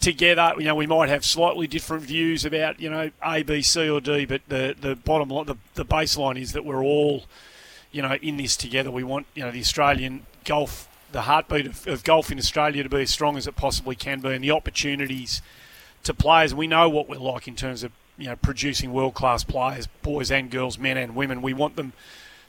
together. 0.00 0.54
You 0.58 0.64
know, 0.64 0.74
we 0.74 0.86
might 0.86 1.08
have 1.08 1.24
slightly 1.24 1.66
different 1.66 2.04
views 2.04 2.44
about 2.44 2.80
you 2.80 2.90
know 2.90 3.10
A, 3.24 3.42
B, 3.42 3.62
C, 3.62 3.88
or 3.88 4.00
D, 4.00 4.24
but 4.24 4.42
the 4.48 4.74
the 4.78 4.96
bottom 4.96 5.28
line, 5.28 5.46
the 5.46 5.56
the 5.74 5.84
baseline 5.84 6.40
is 6.40 6.52
that 6.52 6.64
we're 6.64 6.82
all 6.82 7.24
you 7.92 8.02
know 8.02 8.14
in 8.22 8.36
this 8.36 8.56
together. 8.56 8.90
We 8.90 9.04
want 9.04 9.26
you 9.34 9.44
know 9.44 9.50
the 9.50 9.60
Australian 9.60 10.26
golf, 10.44 10.88
the 11.12 11.22
heartbeat 11.22 11.66
of, 11.66 11.86
of 11.86 12.04
golf 12.04 12.30
in 12.30 12.38
Australia 12.38 12.82
to 12.82 12.88
be 12.88 13.02
as 13.02 13.10
strong 13.10 13.36
as 13.36 13.46
it 13.46 13.56
possibly 13.56 13.96
can 13.96 14.20
be, 14.20 14.32
and 14.32 14.42
the 14.42 14.50
opportunities 14.50 15.42
to 16.04 16.14
players. 16.14 16.54
We 16.54 16.66
know 16.66 16.88
what 16.88 17.08
we're 17.08 17.16
like 17.18 17.48
in 17.48 17.56
terms 17.56 17.82
of 17.82 17.92
you 18.18 18.26
know 18.26 18.36
producing 18.36 18.92
world 18.92 19.14
class 19.14 19.44
players, 19.44 19.86
boys 20.02 20.30
and 20.30 20.50
girls, 20.50 20.78
men 20.78 20.96
and 20.96 21.14
women. 21.14 21.42
We 21.42 21.54
want 21.54 21.76
them 21.76 21.92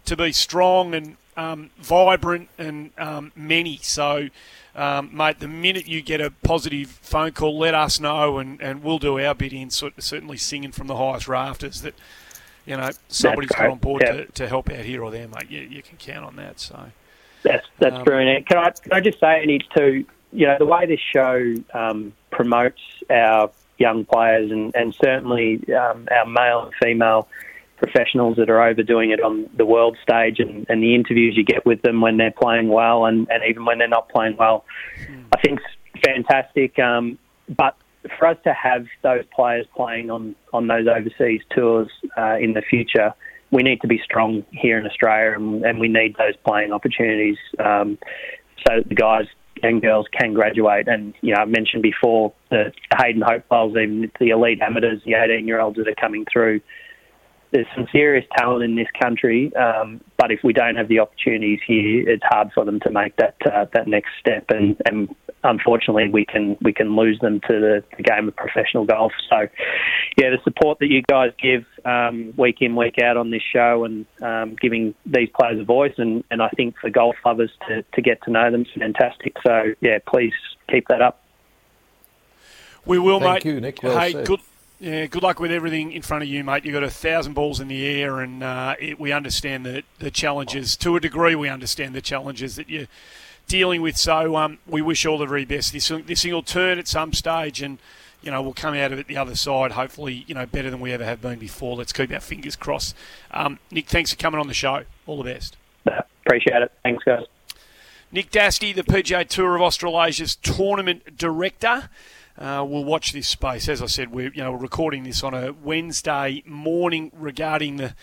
to 0.05 0.15
be 0.15 0.31
strong 0.31 0.93
and 0.93 1.17
um, 1.35 1.69
vibrant 1.77 2.49
and 2.57 2.91
um, 2.97 3.31
many. 3.35 3.79
So 3.81 4.29
um, 4.77 5.09
mate, 5.11 5.39
the 5.39 5.47
minute 5.47 5.87
you 5.87 6.03
get 6.03 6.21
a 6.21 6.29
positive 6.29 6.87
phone 6.87 7.31
call, 7.31 7.57
let 7.57 7.73
us 7.73 7.99
know, 7.99 8.37
and, 8.37 8.61
and 8.61 8.83
we'll 8.83 8.99
do 8.99 9.19
our 9.19 9.33
bit 9.33 9.51
in 9.51 9.71
certainly 9.71 10.37
singing 10.37 10.71
from 10.71 10.85
the 10.85 10.95
highest 10.95 11.27
rafters 11.27 11.81
that 11.81 11.95
you 12.63 12.77
know 12.77 12.91
somebody's 13.07 13.49
got 13.49 13.71
on 13.71 13.79
board 13.79 14.01
to, 14.01 14.25
to 14.25 14.47
help 14.47 14.69
out 14.69 14.85
here 14.85 15.03
or 15.03 15.09
there, 15.09 15.27
mate. 15.27 15.49
You, 15.49 15.61
you 15.61 15.81
can 15.81 15.97
count 15.97 16.25
on 16.25 16.35
that. 16.35 16.59
So 16.59 16.91
that's 17.41 17.65
that's 17.79 17.95
um, 17.95 18.03
brilliant. 18.03 18.47
Can 18.47 18.59
I 18.59 18.69
can 18.69 18.93
I 18.93 19.01
just 19.01 19.19
say, 19.19 19.43
Nick, 19.45 19.67
to 19.71 20.05
You 20.31 20.45
know 20.45 20.57
the 20.59 20.65
way 20.67 20.85
this 20.85 20.99
show 20.99 21.55
um, 21.73 22.13
promotes 22.29 22.81
our 23.09 23.49
young 23.79 24.05
players 24.05 24.51
and 24.51 24.75
and 24.75 24.93
certainly 24.93 25.59
um, 25.73 26.07
our 26.11 26.27
male 26.27 26.65
and 26.65 26.73
female 26.75 27.27
professionals 27.77 28.37
that 28.37 28.49
are 28.49 28.61
overdoing 28.61 29.11
it 29.11 29.21
on 29.21 29.49
the 29.55 29.65
world 29.65 29.97
stage 30.01 30.39
and, 30.39 30.65
and 30.69 30.81
the 30.81 30.95
interviews 30.95 31.35
you 31.37 31.43
get 31.43 31.65
with 31.65 31.81
them 31.83 32.01
when 32.01 32.17
they're 32.17 32.31
playing 32.31 32.67
well 32.69 33.05
and, 33.05 33.27
and 33.29 33.43
even 33.47 33.65
when 33.65 33.77
they're 33.77 33.87
not 33.87 34.09
playing 34.09 34.35
well, 34.37 34.65
mm. 35.09 35.23
I 35.33 35.41
think 35.41 35.59
it's 35.93 36.05
fantastic. 36.05 36.77
Um, 36.79 37.17
but 37.49 37.75
for 38.17 38.27
us 38.27 38.37
to 38.43 38.53
have 38.53 38.85
those 39.03 39.23
players 39.35 39.65
playing 39.75 40.09
on, 40.09 40.35
on 40.53 40.67
those 40.67 40.87
overseas 40.87 41.41
tours 41.55 41.89
uh, 42.17 42.37
in 42.37 42.53
the 42.53 42.61
future, 42.61 43.13
we 43.51 43.63
need 43.63 43.81
to 43.81 43.87
be 43.87 44.01
strong 44.03 44.43
here 44.51 44.77
in 44.77 44.85
Australia 44.85 45.35
and, 45.35 45.63
and 45.63 45.79
we 45.79 45.87
need 45.87 46.15
those 46.17 46.35
playing 46.45 46.71
opportunities 46.71 47.37
um, 47.59 47.97
so 48.67 48.77
that 48.77 48.89
the 48.89 48.95
guys 48.95 49.25
and 49.63 49.81
girls 49.81 50.05
can 50.11 50.33
graduate. 50.33 50.87
And, 50.87 51.13
you 51.21 51.33
know, 51.33 51.41
I 51.41 51.45
mentioned 51.45 51.83
before 51.83 52.33
the 52.49 52.71
Hayden 52.99 53.21
Hopewells, 53.21 53.71
even 53.71 54.11
the 54.19 54.29
elite 54.29 54.61
amateurs, 54.61 55.01
the 55.05 55.13
18 55.13 55.47
year 55.47 55.59
olds 55.59 55.77
that 55.77 55.87
are 55.87 55.95
coming 55.95 56.25
through 56.31 56.61
there's 57.51 57.67
some 57.75 57.87
serious 57.91 58.25
talent 58.37 58.63
in 58.63 58.75
this 58.75 58.87
country, 59.01 59.55
um, 59.55 60.01
but 60.17 60.31
if 60.31 60.39
we 60.43 60.53
don't 60.53 60.75
have 60.75 60.87
the 60.87 60.99
opportunities 60.99 61.59
here, 61.65 62.07
it's 62.09 62.23
hard 62.25 62.51
for 62.53 62.65
them 62.65 62.79
to 62.81 62.91
make 62.91 63.15
that 63.17 63.35
uh, 63.45 63.65
that 63.73 63.87
next 63.87 64.09
step. 64.19 64.45
And, 64.49 64.75
and 64.85 65.15
unfortunately, 65.43 66.09
we 66.09 66.25
can 66.25 66.57
we 66.61 66.73
can 66.73 66.95
lose 66.95 67.19
them 67.19 67.39
to 67.41 67.53
the, 67.59 67.83
the 67.95 68.03
game 68.03 68.27
of 68.27 68.35
professional 68.35 68.85
golf. 68.85 69.13
So, 69.29 69.47
yeah, 70.17 70.29
the 70.29 70.39
support 70.43 70.79
that 70.79 70.87
you 70.87 71.01
guys 71.07 71.31
give 71.41 71.65
um, 71.85 72.33
week 72.37 72.57
in 72.61 72.75
week 72.75 72.95
out 73.01 73.15
on 73.17 73.31
this 73.31 73.43
show 73.53 73.85
and 73.85 74.05
um, 74.21 74.55
giving 74.59 74.93
these 75.05 75.29
players 75.39 75.59
a 75.59 75.63
voice, 75.63 75.93
and, 75.97 76.23
and 76.29 76.41
I 76.41 76.49
think 76.49 76.75
for 76.79 76.89
golf 76.89 77.15
lovers 77.25 77.51
to, 77.67 77.83
to 77.83 78.01
get 78.01 78.21
to 78.23 78.31
know 78.31 78.51
them 78.51 78.61
is 78.61 78.67
fantastic. 78.77 79.35
So, 79.45 79.73
yeah, 79.79 79.99
please 80.05 80.33
keep 80.69 80.87
that 80.89 81.01
up. 81.01 81.23
We 82.85 82.99
will, 82.99 83.19
Thank 83.19 83.45
mate. 83.45 83.53
You, 83.53 83.61
Nick. 83.61 83.83
Well 83.83 83.99
hey, 83.99 84.11
said. 84.13 84.27
good 84.27 84.39
yeah, 84.79 85.07
good 85.07 85.23
luck 85.23 85.39
with 85.39 85.51
everything 85.51 85.91
in 85.91 86.01
front 86.01 86.23
of 86.23 86.29
you, 86.29 86.43
mate. 86.43 86.63
You've 86.63 86.73
got 86.73 86.83
a 86.83 86.89
thousand 86.89 87.33
balls 87.33 87.59
in 87.59 87.67
the 87.67 87.85
air, 87.85 88.19
and 88.19 88.43
uh, 88.43 88.75
it, 88.79 88.99
we 88.99 89.11
understand 89.11 89.65
the, 89.65 89.83
the 89.97 90.11
challenges. 90.11 90.77
To 90.77 90.95
a 90.95 90.99
degree, 90.99 91.33
we 91.33 91.49
understand 91.49 91.95
the 91.95 92.01
challenges 92.01 92.55
that 92.57 92.69
you're 92.69 92.87
dealing 93.47 93.81
with. 93.81 93.97
So 93.97 94.35
um, 94.35 94.59
we 94.67 94.81
wish 94.81 95.05
all 95.05 95.17
the 95.17 95.25
very 95.25 95.45
best. 95.45 95.73
This, 95.73 95.91
this 96.05 96.21
thing 96.21 96.33
will 96.33 96.43
turn 96.43 96.77
at 96.77 96.87
some 96.87 97.11
stage, 97.13 97.61
and 97.61 97.79
you 98.21 98.29
know 98.29 98.41
we'll 98.43 98.53
come 98.53 98.75
out 98.75 98.91
of 98.91 98.99
it 98.99 99.07
the 99.07 99.17
other 99.17 99.35
side, 99.35 99.71
hopefully, 99.71 100.23
you 100.27 100.35
know, 100.35 100.45
better 100.45 100.69
than 100.69 100.79
we 100.79 100.91
ever 100.91 101.05
have 101.05 101.21
been 101.21 101.39
before. 101.39 101.75
Let's 101.75 101.93
keep 101.93 102.11
our 102.11 102.19
fingers 102.19 102.55
crossed. 102.55 102.95
Um, 103.31 103.57
Nick, 103.71 103.87
thanks 103.87 104.11
for 104.11 104.17
coming 104.17 104.39
on 104.39 104.47
the 104.47 104.53
show. 104.53 104.83
All 105.07 105.17
the 105.17 105.33
best. 105.33 105.57
Appreciate 106.25 106.61
it. 106.61 106.71
Thanks, 106.83 107.03
guys. 107.03 107.23
Nick 108.11 108.31
Dastey, 108.31 108.73
the 108.73 108.83
PGA 108.83 109.27
Tour 109.27 109.55
of 109.55 109.61
Australasia's 109.61 110.35
tournament 110.35 111.17
director. 111.17 111.89
Uh, 112.37 112.63
we'll 112.67 112.83
watch 112.83 113.13
this 113.13 113.27
space. 113.27 113.67
As 113.67 113.81
I 113.81 113.87
said, 113.87 114.11
we're 114.11 114.31
you 114.31 114.43
know 114.43 114.53
recording 114.53 115.03
this 115.03 115.23
on 115.23 115.33
a 115.33 115.53
Wednesday 115.53 116.43
morning 116.45 117.11
regarding 117.15 117.77
the 117.77 117.95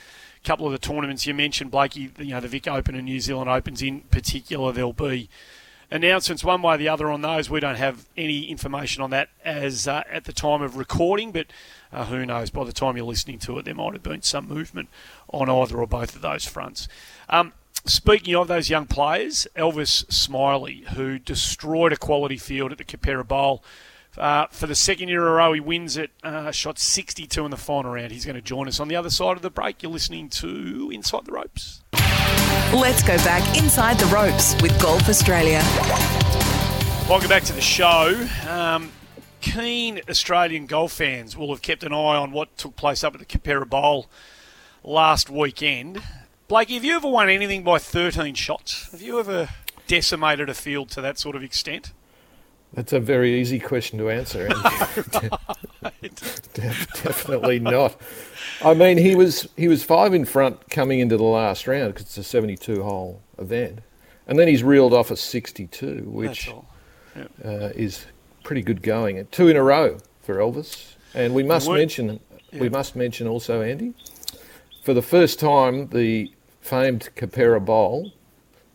couple 0.42 0.66
of 0.66 0.72
the 0.72 0.78
tournaments 0.78 1.26
you 1.26 1.34
mentioned, 1.34 1.70
Blakey. 1.70 2.10
You 2.18 2.30
know 2.34 2.40
the 2.40 2.48
Vic 2.48 2.66
Open 2.66 2.96
and 2.96 3.04
New 3.04 3.20
Zealand 3.20 3.48
Opens 3.48 3.80
in 3.80 4.00
particular. 4.02 4.72
There'll 4.72 4.92
be 4.92 5.28
announcements 5.90 6.42
one 6.42 6.62
way 6.62 6.74
or 6.74 6.78
the 6.78 6.88
other 6.88 7.10
on 7.10 7.22
those. 7.22 7.48
We 7.48 7.60
don't 7.60 7.76
have 7.76 8.08
any 8.16 8.46
information 8.46 9.02
on 9.02 9.10
that 9.10 9.28
as 9.44 9.86
uh, 9.86 10.02
at 10.10 10.24
the 10.24 10.32
time 10.32 10.62
of 10.62 10.76
recording, 10.76 11.30
but 11.30 11.46
uh, 11.92 12.06
who 12.06 12.26
knows? 12.26 12.50
By 12.50 12.64
the 12.64 12.72
time 12.72 12.96
you're 12.96 13.06
listening 13.06 13.38
to 13.40 13.58
it, 13.58 13.64
there 13.64 13.74
might 13.74 13.92
have 13.92 14.02
been 14.02 14.22
some 14.22 14.48
movement 14.48 14.88
on 15.32 15.48
either 15.48 15.78
or 15.78 15.86
both 15.86 16.16
of 16.16 16.22
those 16.22 16.44
fronts. 16.44 16.88
Um, 17.28 17.52
Speaking 17.86 18.34
of 18.34 18.48
those 18.48 18.70
young 18.70 18.86
players, 18.86 19.46
Elvis 19.54 20.06
Smylie, 20.06 20.86
who 20.90 21.18
destroyed 21.18 21.92
a 21.92 21.98
quality 21.98 22.38
field 22.38 22.72
at 22.72 22.78
the 22.78 22.84
Keperra 22.84 23.28
Bowl 23.28 23.62
uh, 24.16 24.46
for 24.50 24.66
the 24.66 24.74
second 24.74 25.08
year 25.08 25.22
in 25.22 25.28
a 25.28 25.30
row, 25.30 25.52
he 25.52 25.60
wins 25.60 25.96
it. 25.96 26.10
Uh, 26.22 26.50
shot 26.50 26.78
62 26.78 27.44
in 27.44 27.50
the 27.50 27.56
final 27.56 27.92
round. 27.92 28.12
He's 28.12 28.24
going 28.24 28.36
to 28.36 28.42
join 28.42 28.68
us 28.68 28.80
on 28.80 28.88
the 28.88 28.96
other 28.96 29.10
side 29.10 29.36
of 29.36 29.42
the 29.42 29.50
break. 29.50 29.82
You're 29.82 29.92
listening 29.92 30.28
to 30.30 30.90
Inside 30.92 31.24
the 31.26 31.32
Ropes. 31.32 31.82
Let's 32.72 33.02
go 33.02 33.16
back 33.18 33.56
inside 33.58 33.98
the 33.98 34.06
ropes 34.06 34.60
with 34.62 34.80
Golf 34.80 35.08
Australia. 35.08 35.60
Welcome 37.08 37.28
back 37.28 37.44
to 37.44 37.52
the 37.52 37.60
show. 37.60 38.26
Um, 38.48 38.90
keen 39.40 40.00
Australian 40.08 40.66
golf 40.66 40.92
fans 40.92 41.36
will 41.36 41.50
have 41.50 41.62
kept 41.62 41.84
an 41.84 41.92
eye 41.92 42.16
on 42.16 42.32
what 42.32 42.56
took 42.56 42.76
place 42.76 43.04
up 43.04 43.14
at 43.14 43.20
the 43.20 43.26
Keperra 43.26 43.68
Bowl 43.68 44.06
last 44.82 45.28
weekend. 45.28 46.02
Blake, 46.48 46.70
have 46.70 46.84
you 46.84 46.96
ever 46.96 47.08
won 47.08 47.28
anything 47.28 47.62
by 47.62 47.78
13 47.78 48.34
shots? 48.34 48.90
Have 48.90 49.02
you 49.02 49.18
ever 49.18 49.48
decimated 49.86 50.48
a 50.48 50.54
field 50.54 50.90
to 50.90 51.00
that 51.00 51.18
sort 51.18 51.36
of 51.36 51.42
extent? 51.42 51.92
That's 52.74 52.92
a 52.92 53.00
very 53.00 53.40
easy 53.40 53.60
question 53.60 53.98
to 54.00 54.10
answer. 54.10 54.48
Definitely 56.54 57.60
not. 57.60 57.96
I 58.62 58.74
mean, 58.74 58.98
he 58.98 59.14
was 59.14 59.48
he 59.56 59.68
was 59.68 59.84
five 59.84 60.12
in 60.12 60.24
front 60.24 60.70
coming 60.70 60.98
into 60.98 61.16
the 61.16 61.22
last 61.24 61.66
round 61.66 61.94
because 61.94 62.06
it's 62.06 62.18
a 62.18 62.24
72 62.24 62.82
hole 62.82 63.22
event, 63.38 63.80
and 64.26 64.38
then 64.38 64.48
he's 64.48 64.62
reeled 64.62 64.92
off 64.92 65.10
a 65.10 65.16
62, 65.16 66.02
which 66.06 66.48
yep. 67.16 67.30
uh, 67.44 67.70
is 67.74 68.06
pretty 68.42 68.62
good 68.62 68.82
going. 68.82 69.24
Two 69.30 69.48
in 69.48 69.56
a 69.56 69.62
row 69.62 69.98
for 70.22 70.36
Elvis, 70.36 70.94
and 71.14 71.32
we 71.32 71.42
must 71.42 71.70
mention 71.70 72.18
we 72.52 72.68
must 72.68 72.96
mention 72.96 73.28
also 73.28 73.62
Andy, 73.62 73.94
for 74.82 74.94
the 74.94 75.02
first 75.02 75.38
time 75.38 75.88
the 75.88 76.32
famed 76.60 77.10
Keperra 77.14 77.64
Bowl 77.64 78.12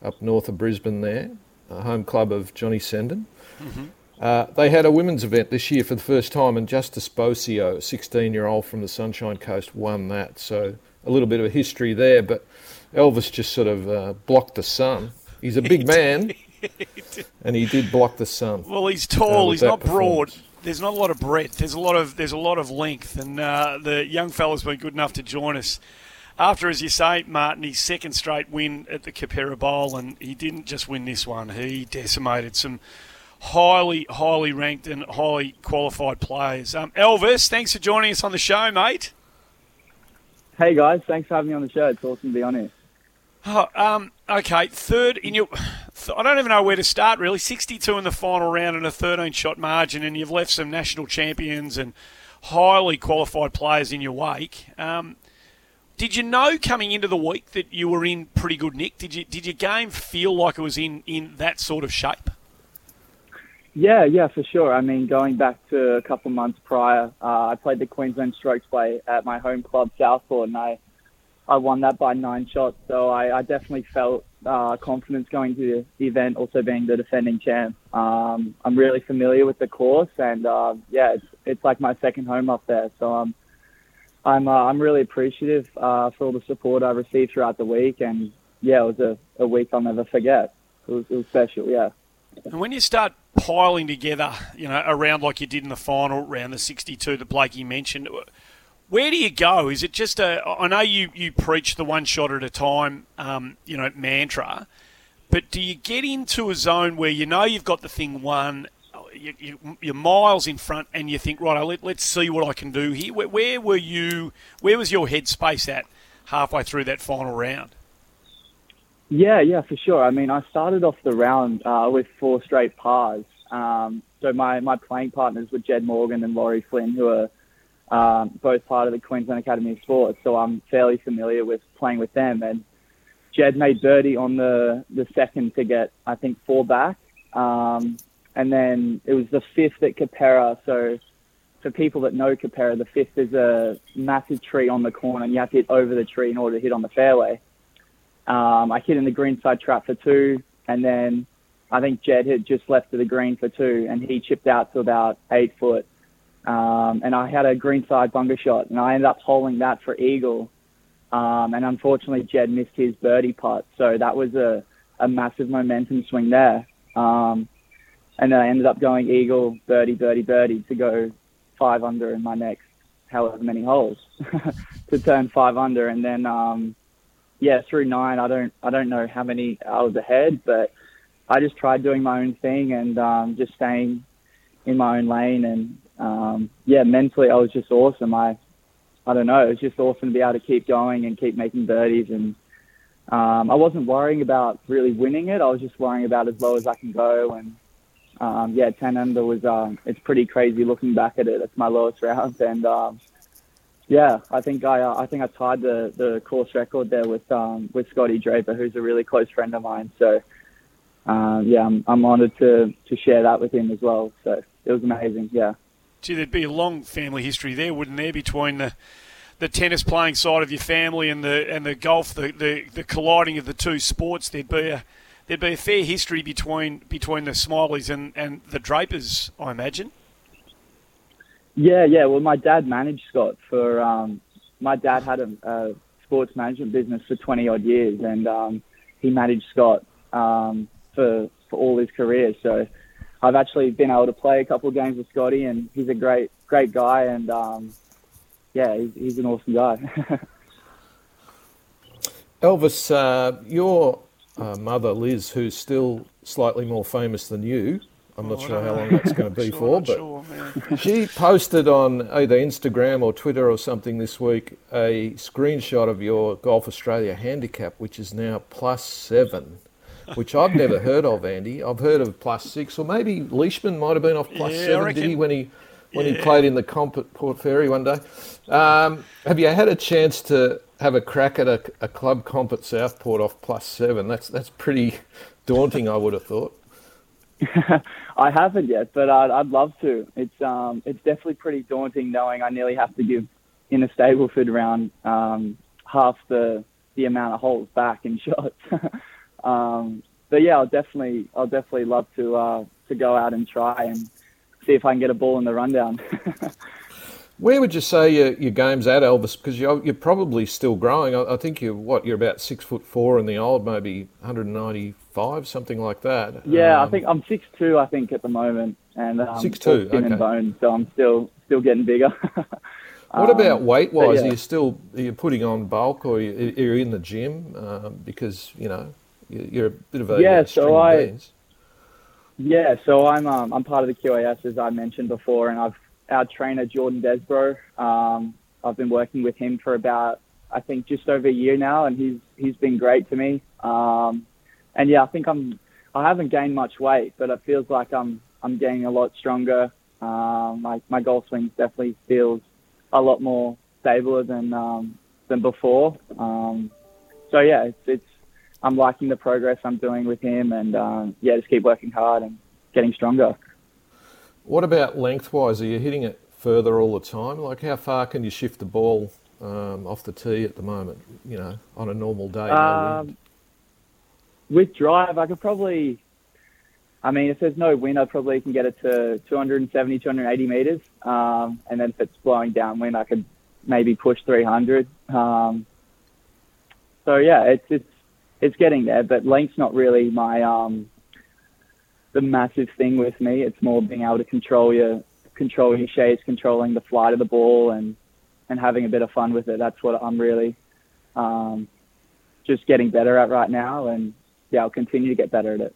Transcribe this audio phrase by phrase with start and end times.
[0.01, 1.31] up north of Brisbane there,
[1.69, 3.25] a home club of Johnny Senden.
[3.59, 3.85] Mm-hmm.
[4.19, 7.77] Uh, they had a women's event this year for the first time, and Justice Bosio,
[7.77, 10.39] a 16 year old from the Sunshine Coast, won that.
[10.39, 12.45] So a little bit of a history there, but
[12.93, 15.11] Elvis just sort of uh, blocked the sun.
[15.39, 16.33] He's a big man,
[17.43, 18.65] and he did block the sun.
[18.67, 20.33] Well, he's tall, uh, he's not broad.
[20.63, 21.57] There's not a lot of breadth.
[21.57, 24.77] There's a lot of there's a lot of length, and uh, the young fella's been
[24.77, 25.79] good enough to join us
[26.37, 30.35] after, as you say, Martin, his second straight win at the Keperra Bowl, and he
[30.35, 31.49] didn't just win this one.
[31.49, 32.79] He decimated some
[33.39, 36.75] highly, highly ranked and highly qualified players.
[36.75, 39.13] Um, Elvis, thanks for joining us on the show, mate.
[40.57, 41.87] Hey guys, thanks for having me on the show.
[41.87, 42.69] It's awesome to be on here.
[43.45, 45.47] Oh, um, okay, third in your.
[46.15, 47.39] I don't even know where to start really.
[47.39, 51.07] 62 in the final round and a 13 shot margin, and you've left some national
[51.07, 51.93] champions and
[52.43, 54.65] highly qualified players in your wake.
[54.77, 55.15] Um,
[55.97, 58.97] did you know coming into the week that you were in pretty good nick?
[58.97, 62.29] Did you did your game feel like it was in, in that sort of shape?
[63.73, 64.73] Yeah, yeah, for sure.
[64.73, 68.65] I mean, going back to a couple months prior, uh, I played the Queensland Strokes
[68.65, 70.79] Play at my home club, Southport, and I,
[71.47, 72.77] I won that by nine shots.
[72.87, 77.39] So I, I definitely felt uh, confidence going to the event, also being the defending
[77.39, 77.75] champ.
[77.93, 82.25] Um, I'm really familiar with the course, and uh, yeah, it's, it's like my second
[82.25, 82.89] home up there.
[82.99, 83.35] So um,
[84.25, 88.01] I'm uh, I'm really appreciative uh, for all the support I received throughout the week,
[88.01, 90.55] and yeah, it was a, a week I'll never forget.
[90.87, 91.89] It was, it was special, yeah.
[92.45, 96.25] And when you start piling together, you know, around like you did in the final
[96.25, 98.09] round, the 62 that Blakey mentioned,
[98.89, 99.69] where do you go?
[99.69, 100.43] Is it just a?
[100.45, 104.67] I know you you preach the one shot at a time, um, you know, mantra,
[105.29, 108.67] but do you get into a zone where you know you've got the thing won,
[109.13, 112.71] you, are miles in front, and you think, right, let, let's see what I can
[112.71, 113.13] do here.
[113.13, 114.33] Where, where were you?
[114.61, 115.85] Where was your headspace at
[116.25, 117.75] halfway through that final round?
[119.09, 120.03] Yeah, yeah, for sure.
[120.03, 123.25] I mean, I started off the round uh, with four straight pars.
[123.49, 127.29] Um, so my, my playing partners were Jed Morgan and Laurie Flynn, who are
[127.91, 130.19] um, both part of the Queensland Academy of Sports.
[130.23, 132.43] So I'm fairly familiar with playing with them.
[132.43, 132.63] And
[133.35, 136.97] Jed made birdie on the, the second to get, I think, four back.
[137.33, 137.97] Um,
[138.35, 140.59] and then it was the fifth at Keperra.
[140.67, 140.99] So
[141.63, 145.33] for people that know Keperra, the fifth is a massive tree on the corner, and
[145.33, 147.41] you have to hit over the tree in order to hit on the fairway.
[148.29, 151.25] Um, I hit in the green side trap for two, and then
[151.71, 154.71] I think Jed had just left to the green for two, and he chipped out
[154.73, 155.87] to about eight foot.
[156.45, 159.81] Um, and I had a green side bunker shot, and I ended up holding that
[159.81, 160.49] for eagle.
[161.11, 164.63] Um, and unfortunately, Jed missed his birdie putt, so that was a,
[164.99, 166.67] a massive momentum swing there.
[166.95, 167.47] Um,
[168.19, 171.11] and then I ended up going eagle, birdie, birdie, birdie to go
[171.57, 172.63] five under in my next
[173.07, 173.97] however many holes
[174.89, 176.75] to turn five under, and then um,
[177.39, 180.73] yeah, through nine, I don't I don't know how many I was ahead, but
[181.27, 184.03] I just tried doing my own thing and um, just staying
[184.65, 188.13] in my own lane, and um, yeah, mentally I was just awesome.
[188.13, 188.37] I
[189.07, 191.35] I don't know, it was just awesome to be able to keep going and keep
[191.35, 192.35] making birdies, and
[193.11, 195.41] um, I wasn't worrying about really winning it.
[195.41, 197.55] I was just worrying about as low as I can go, and
[198.19, 201.41] um, yeah, 10 under was um, it's pretty crazy looking back at it.
[201.41, 202.99] It's my lowest round, and um,
[203.89, 207.29] yeah, I think I uh, I think I tied the, the course record there with
[207.31, 209.91] um, with Scotty Draper, who's a really close friend of mine.
[209.97, 210.21] So
[211.07, 214.11] uh, yeah, I'm, I'm honoured to to share that with him as well.
[214.23, 215.31] So it was amazing.
[215.33, 215.55] Yeah.
[216.01, 218.73] Gee, there'd be a long family history there, wouldn't there, between the
[219.39, 222.83] the tennis playing side of your family and the and the golf, the, the, the
[222.83, 224.29] colliding of the two sports?
[224.29, 224.85] There'd be a
[225.25, 229.91] there'd be a fair history between between the Smylies and, and the Drapers, I imagine.
[231.59, 232.05] Yeah, yeah.
[232.05, 233.81] Well, my dad managed Scott for.
[233.81, 234.21] Um,
[234.61, 238.63] my dad had a, a sports management business for twenty odd years, and um,
[239.01, 242.33] he managed Scott um, for for all his career.
[242.41, 242.65] So
[243.21, 245.93] I've actually been able to play a couple of games with Scotty, and he's a
[245.93, 247.73] great great guy, and um,
[248.53, 249.75] yeah, he's, he's an awesome guy.
[252.41, 253.99] Elvis, uh, your
[254.37, 257.81] uh, mother Liz, who's still slightly more famous than you,
[258.19, 260.25] I'm not oh, sure how long that's going to be sure, for, but sure,
[260.69, 260.75] yeah.
[260.77, 266.35] she posted on either Instagram or Twitter or something this week a screenshot of your
[266.35, 269.59] Golf Australia handicap, which is now plus seven.
[270.15, 271.63] which I've never heard of, Andy.
[271.63, 274.95] I've heard of plus six, or maybe Leishman might have been off plus Yeah, seven,
[274.95, 275.49] did he, when he
[275.93, 277.99] when he played in the comp at Port Fairy one day?
[278.47, 282.53] Um, have you had a chance to have a crack at a, a club comp
[282.53, 284.07] at Southport off plus seven?
[284.07, 284.95] That's that's pretty
[285.45, 286.58] daunting, I would have thought.
[288.17, 290.07] I haven't yet, but I'd, I'd love to.
[290.15, 293.25] It's um, it's definitely pretty daunting knowing I nearly have to give
[293.69, 296.63] in a Stableford round um, half the
[296.95, 298.55] the amount of holes back in shots.
[299.43, 303.85] um, but yeah, I'll definitely I'll definitely love to uh, to go out and try
[303.85, 304.09] and
[304.65, 305.99] see if I can get a ball in the rundown.
[307.39, 309.37] Where would you say your, your game's at, Elvis?
[309.37, 311.15] Because you're, you're probably still growing.
[311.15, 315.47] I, I think you're what you're about six foot four in the old, maybe 195,
[315.47, 316.45] something like that.
[316.45, 317.79] yeah, I Um, think I'm six two.
[317.79, 320.15] I think at the moment, and um, 6'2", all skin and okay.
[320.15, 322.09] bone, so I'm still still getting bigger.
[323.11, 324.19] What about weight wise?
[324.19, 324.29] Um, yeah.
[324.29, 326.99] Are you still are you putting on bulk, or are you, are you in the
[326.99, 327.55] gym?
[327.55, 328.93] Um, because you know
[329.29, 331.31] you- you're a bit of a Yeah, so I- beans.
[332.37, 335.73] Yeah, so I'm um, I'm part of the QAS as I mentioned before, and I've
[336.09, 337.55] our trainer Jordan Desbro.
[337.77, 338.33] Um,
[338.63, 340.19] I've been working with him for about
[340.51, 343.41] I think just over a year now, and he's he's been great to me.
[343.61, 344.25] Um,
[344.75, 345.59] and yeah, I think I'm
[345.93, 349.71] I haven't gained much weight, but it feels like I'm I'm getting a lot stronger.
[350.01, 352.41] Um, my my golf swing definitely feels
[352.91, 354.97] a lot more stabler than um,
[355.27, 355.97] than before.
[356.17, 356.71] Um,
[357.31, 358.05] so yeah, it's, it's
[358.63, 362.23] I'm liking the progress I'm doing with him, and um, yeah, just keep working hard
[362.23, 362.37] and
[362.73, 363.37] getting stronger.
[364.43, 365.61] What about lengthwise?
[365.61, 367.39] Are you hitting it further all the time?
[367.39, 369.11] Like how far can you shift the ball
[369.41, 370.99] um, off the tee at the moment?
[371.25, 372.47] You know, on a normal day.
[372.47, 373.17] no Um,
[374.49, 375.99] with drive, I could probably.
[377.01, 380.81] I mean, if there's no wind, I probably can get it to 270, 280 meters.
[381.03, 383.23] Um, and then if it's blowing downwind, I could
[383.65, 384.85] maybe push 300.
[385.07, 385.65] Um,
[387.05, 387.89] so yeah, it's it's
[388.41, 390.89] it's getting there, but length's not really my um,
[392.13, 393.41] the massive thing with me.
[393.43, 395.03] It's more being able to control your
[395.35, 397.95] control your shades, controlling the flight of the ball, and
[398.49, 399.59] and having a bit of fun with it.
[399.59, 400.55] That's what I'm really
[401.15, 401.67] um,
[402.45, 404.13] just getting better at right now, and
[404.51, 405.75] yeah, I'll continue to get better at it.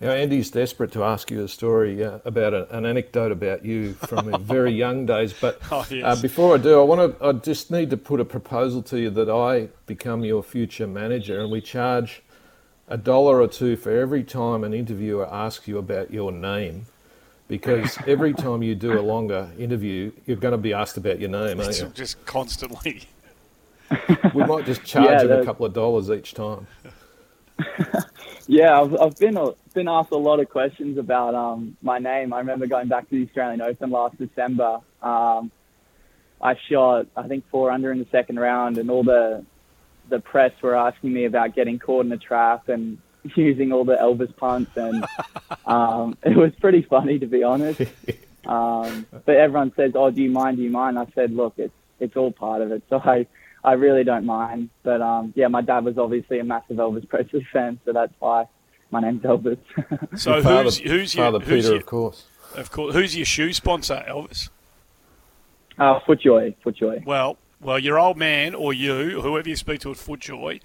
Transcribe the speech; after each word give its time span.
Now, 0.00 0.12
Andy's 0.12 0.50
desperate 0.50 0.92
to 0.92 1.04
ask 1.04 1.30
you 1.30 1.44
a 1.44 1.48
story 1.48 2.02
uh, 2.02 2.20
about 2.24 2.54
a, 2.54 2.74
an 2.74 2.86
anecdote 2.86 3.32
about 3.32 3.66
you 3.66 3.92
from 3.92 4.30
your 4.30 4.38
very 4.38 4.72
young 4.84 5.04
days. 5.04 5.34
But 5.38 5.60
Oh, 5.70 5.86
yes. 5.90 6.18
uh, 6.18 6.22
before 6.22 6.54
I 6.54 6.58
do, 6.58 6.80
I 6.80 6.84
want 6.84 7.18
to. 7.18 7.24
I 7.24 7.32
just 7.32 7.70
need 7.70 7.90
to 7.90 7.98
put 7.98 8.18
a 8.18 8.24
proposal 8.24 8.82
to 8.84 8.98
you 8.98 9.10
that 9.10 9.28
I 9.28 9.68
become 9.86 10.24
your 10.24 10.42
future 10.42 10.86
manager, 10.86 11.38
and 11.40 11.50
we 11.52 11.60
charge 11.60 12.22
a 12.90 12.98
dollar 12.98 13.40
or 13.40 13.48
two 13.48 13.76
for 13.76 13.90
every 13.90 14.24
time 14.24 14.64
an 14.64 14.74
interviewer 14.74 15.32
asks 15.32 15.66
you 15.68 15.78
about 15.78 16.12
your 16.12 16.32
name. 16.32 16.86
Because 17.48 17.96
every 18.06 18.34
time 18.34 18.62
you 18.62 18.74
do 18.74 18.98
a 18.98 19.02
longer 19.02 19.50
interview, 19.58 20.12
you're 20.26 20.36
going 20.36 20.52
to 20.52 20.58
be 20.58 20.72
asked 20.72 20.96
about 20.96 21.18
your 21.20 21.30
name, 21.30 21.60
aren't 21.60 21.78
you? 21.78 21.90
just 21.94 22.24
constantly. 22.26 23.02
We 24.34 24.44
might 24.44 24.66
just 24.66 24.84
charge 24.86 25.06
Yeah, 25.08 25.22
him 25.22 25.32
a 25.32 25.44
couple 25.44 25.66
of 25.66 25.72
dollars 25.72 26.10
each 26.10 26.32
time. 26.34 26.68
Yeah, 28.46 28.80
I've, 28.80 28.94
I've 29.00 29.16
been 29.16 29.36
a, 29.36 29.50
been 29.74 29.88
asked 29.88 30.12
a 30.12 30.16
lot 30.16 30.40
of 30.40 30.48
questions 30.48 30.98
about 30.98 31.34
um, 31.34 31.76
my 31.82 31.98
name. 31.98 32.32
I 32.32 32.38
remember 32.38 32.66
going 32.68 32.88
back 32.88 33.08
to 33.10 33.16
the 33.16 33.26
Australian 33.26 33.60
Open 33.60 33.90
last 33.90 34.16
December. 34.18 34.78
Um, 35.02 35.50
I 36.40 36.54
shot, 36.68 37.06
I 37.16 37.28
think, 37.28 37.44
four 37.50 37.70
under 37.70 37.92
in 37.92 37.98
the 37.98 38.06
second 38.10 38.38
round, 38.38 38.78
and 38.78 38.90
all 38.90 39.04
the 39.04 39.44
the 40.10 40.20
press 40.20 40.52
were 40.62 40.74
asking 40.76 41.12
me 41.12 41.24
about 41.24 41.54
getting 41.54 41.78
caught 41.78 42.04
in 42.04 42.12
a 42.12 42.18
trap 42.18 42.68
and 42.68 42.98
using 43.34 43.72
all 43.72 43.84
the 43.84 43.96
Elvis 43.96 44.34
punts, 44.36 44.72
and 44.76 45.04
um, 45.66 46.16
it 46.22 46.36
was 46.36 46.52
pretty 46.60 46.82
funny 46.82 47.18
to 47.18 47.26
be 47.26 47.42
honest. 47.42 47.80
Um, 48.46 49.06
but 49.24 49.36
everyone 49.36 49.72
says, 49.76 49.92
"Oh, 49.94 50.10
do 50.10 50.22
you 50.22 50.30
mind? 50.30 50.56
Do 50.56 50.62
you 50.62 50.70
mind?" 50.70 50.98
I 50.98 51.06
said, 51.14 51.32
"Look, 51.32 51.54
it's 51.56 51.74
it's 51.98 52.16
all 52.16 52.32
part 52.32 52.62
of 52.62 52.72
it." 52.72 52.82
So 52.88 52.98
I 52.98 53.26
I 53.62 53.72
really 53.74 54.04
don't 54.04 54.24
mind. 54.24 54.70
But 54.82 55.02
um, 55.02 55.32
yeah, 55.36 55.48
my 55.48 55.60
dad 55.60 55.84
was 55.84 55.98
obviously 55.98 56.38
a 56.38 56.44
massive 56.44 56.76
Elvis 56.78 57.08
Presley 57.08 57.46
fan, 57.52 57.78
so 57.84 57.92
that's 57.92 58.14
why 58.18 58.46
my 58.90 59.00
name's 59.00 59.22
Elvis. 59.22 59.58
So 60.16 60.34
Your 60.34 60.42
father, 60.42 60.62
who's 60.64 60.78
who's 60.78 61.14
your 61.14 61.24
Father 61.26 61.44
who's 61.44 61.64
Peter, 61.64 61.68
your, 61.74 61.76
of 61.76 61.86
course. 61.86 62.24
of 62.56 62.70
course 62.70 62.94
who's 62.94 63.16
your 63.16 63.26
shoe 63.26 63.52
sponsor, 63.52 64.02
Elvis? 64.08 64.48
uh, 65.78 66.00
Footjoy, 66.00 66.56
Footjoy. 66.64 67.04
Well, 67.04 67.36
well, 67.60 67.78
your 67.78 67.98
old 67.98 68.16
man 68.16 68.54
or 68.54 68.72
you, 68.72 69.20
whoever 69.20 69.48
you 69.48 69.56
speak 69.56 69.80
to 69.80 69.90
at 69.90 69.96
FootJoy, 69.96 70.60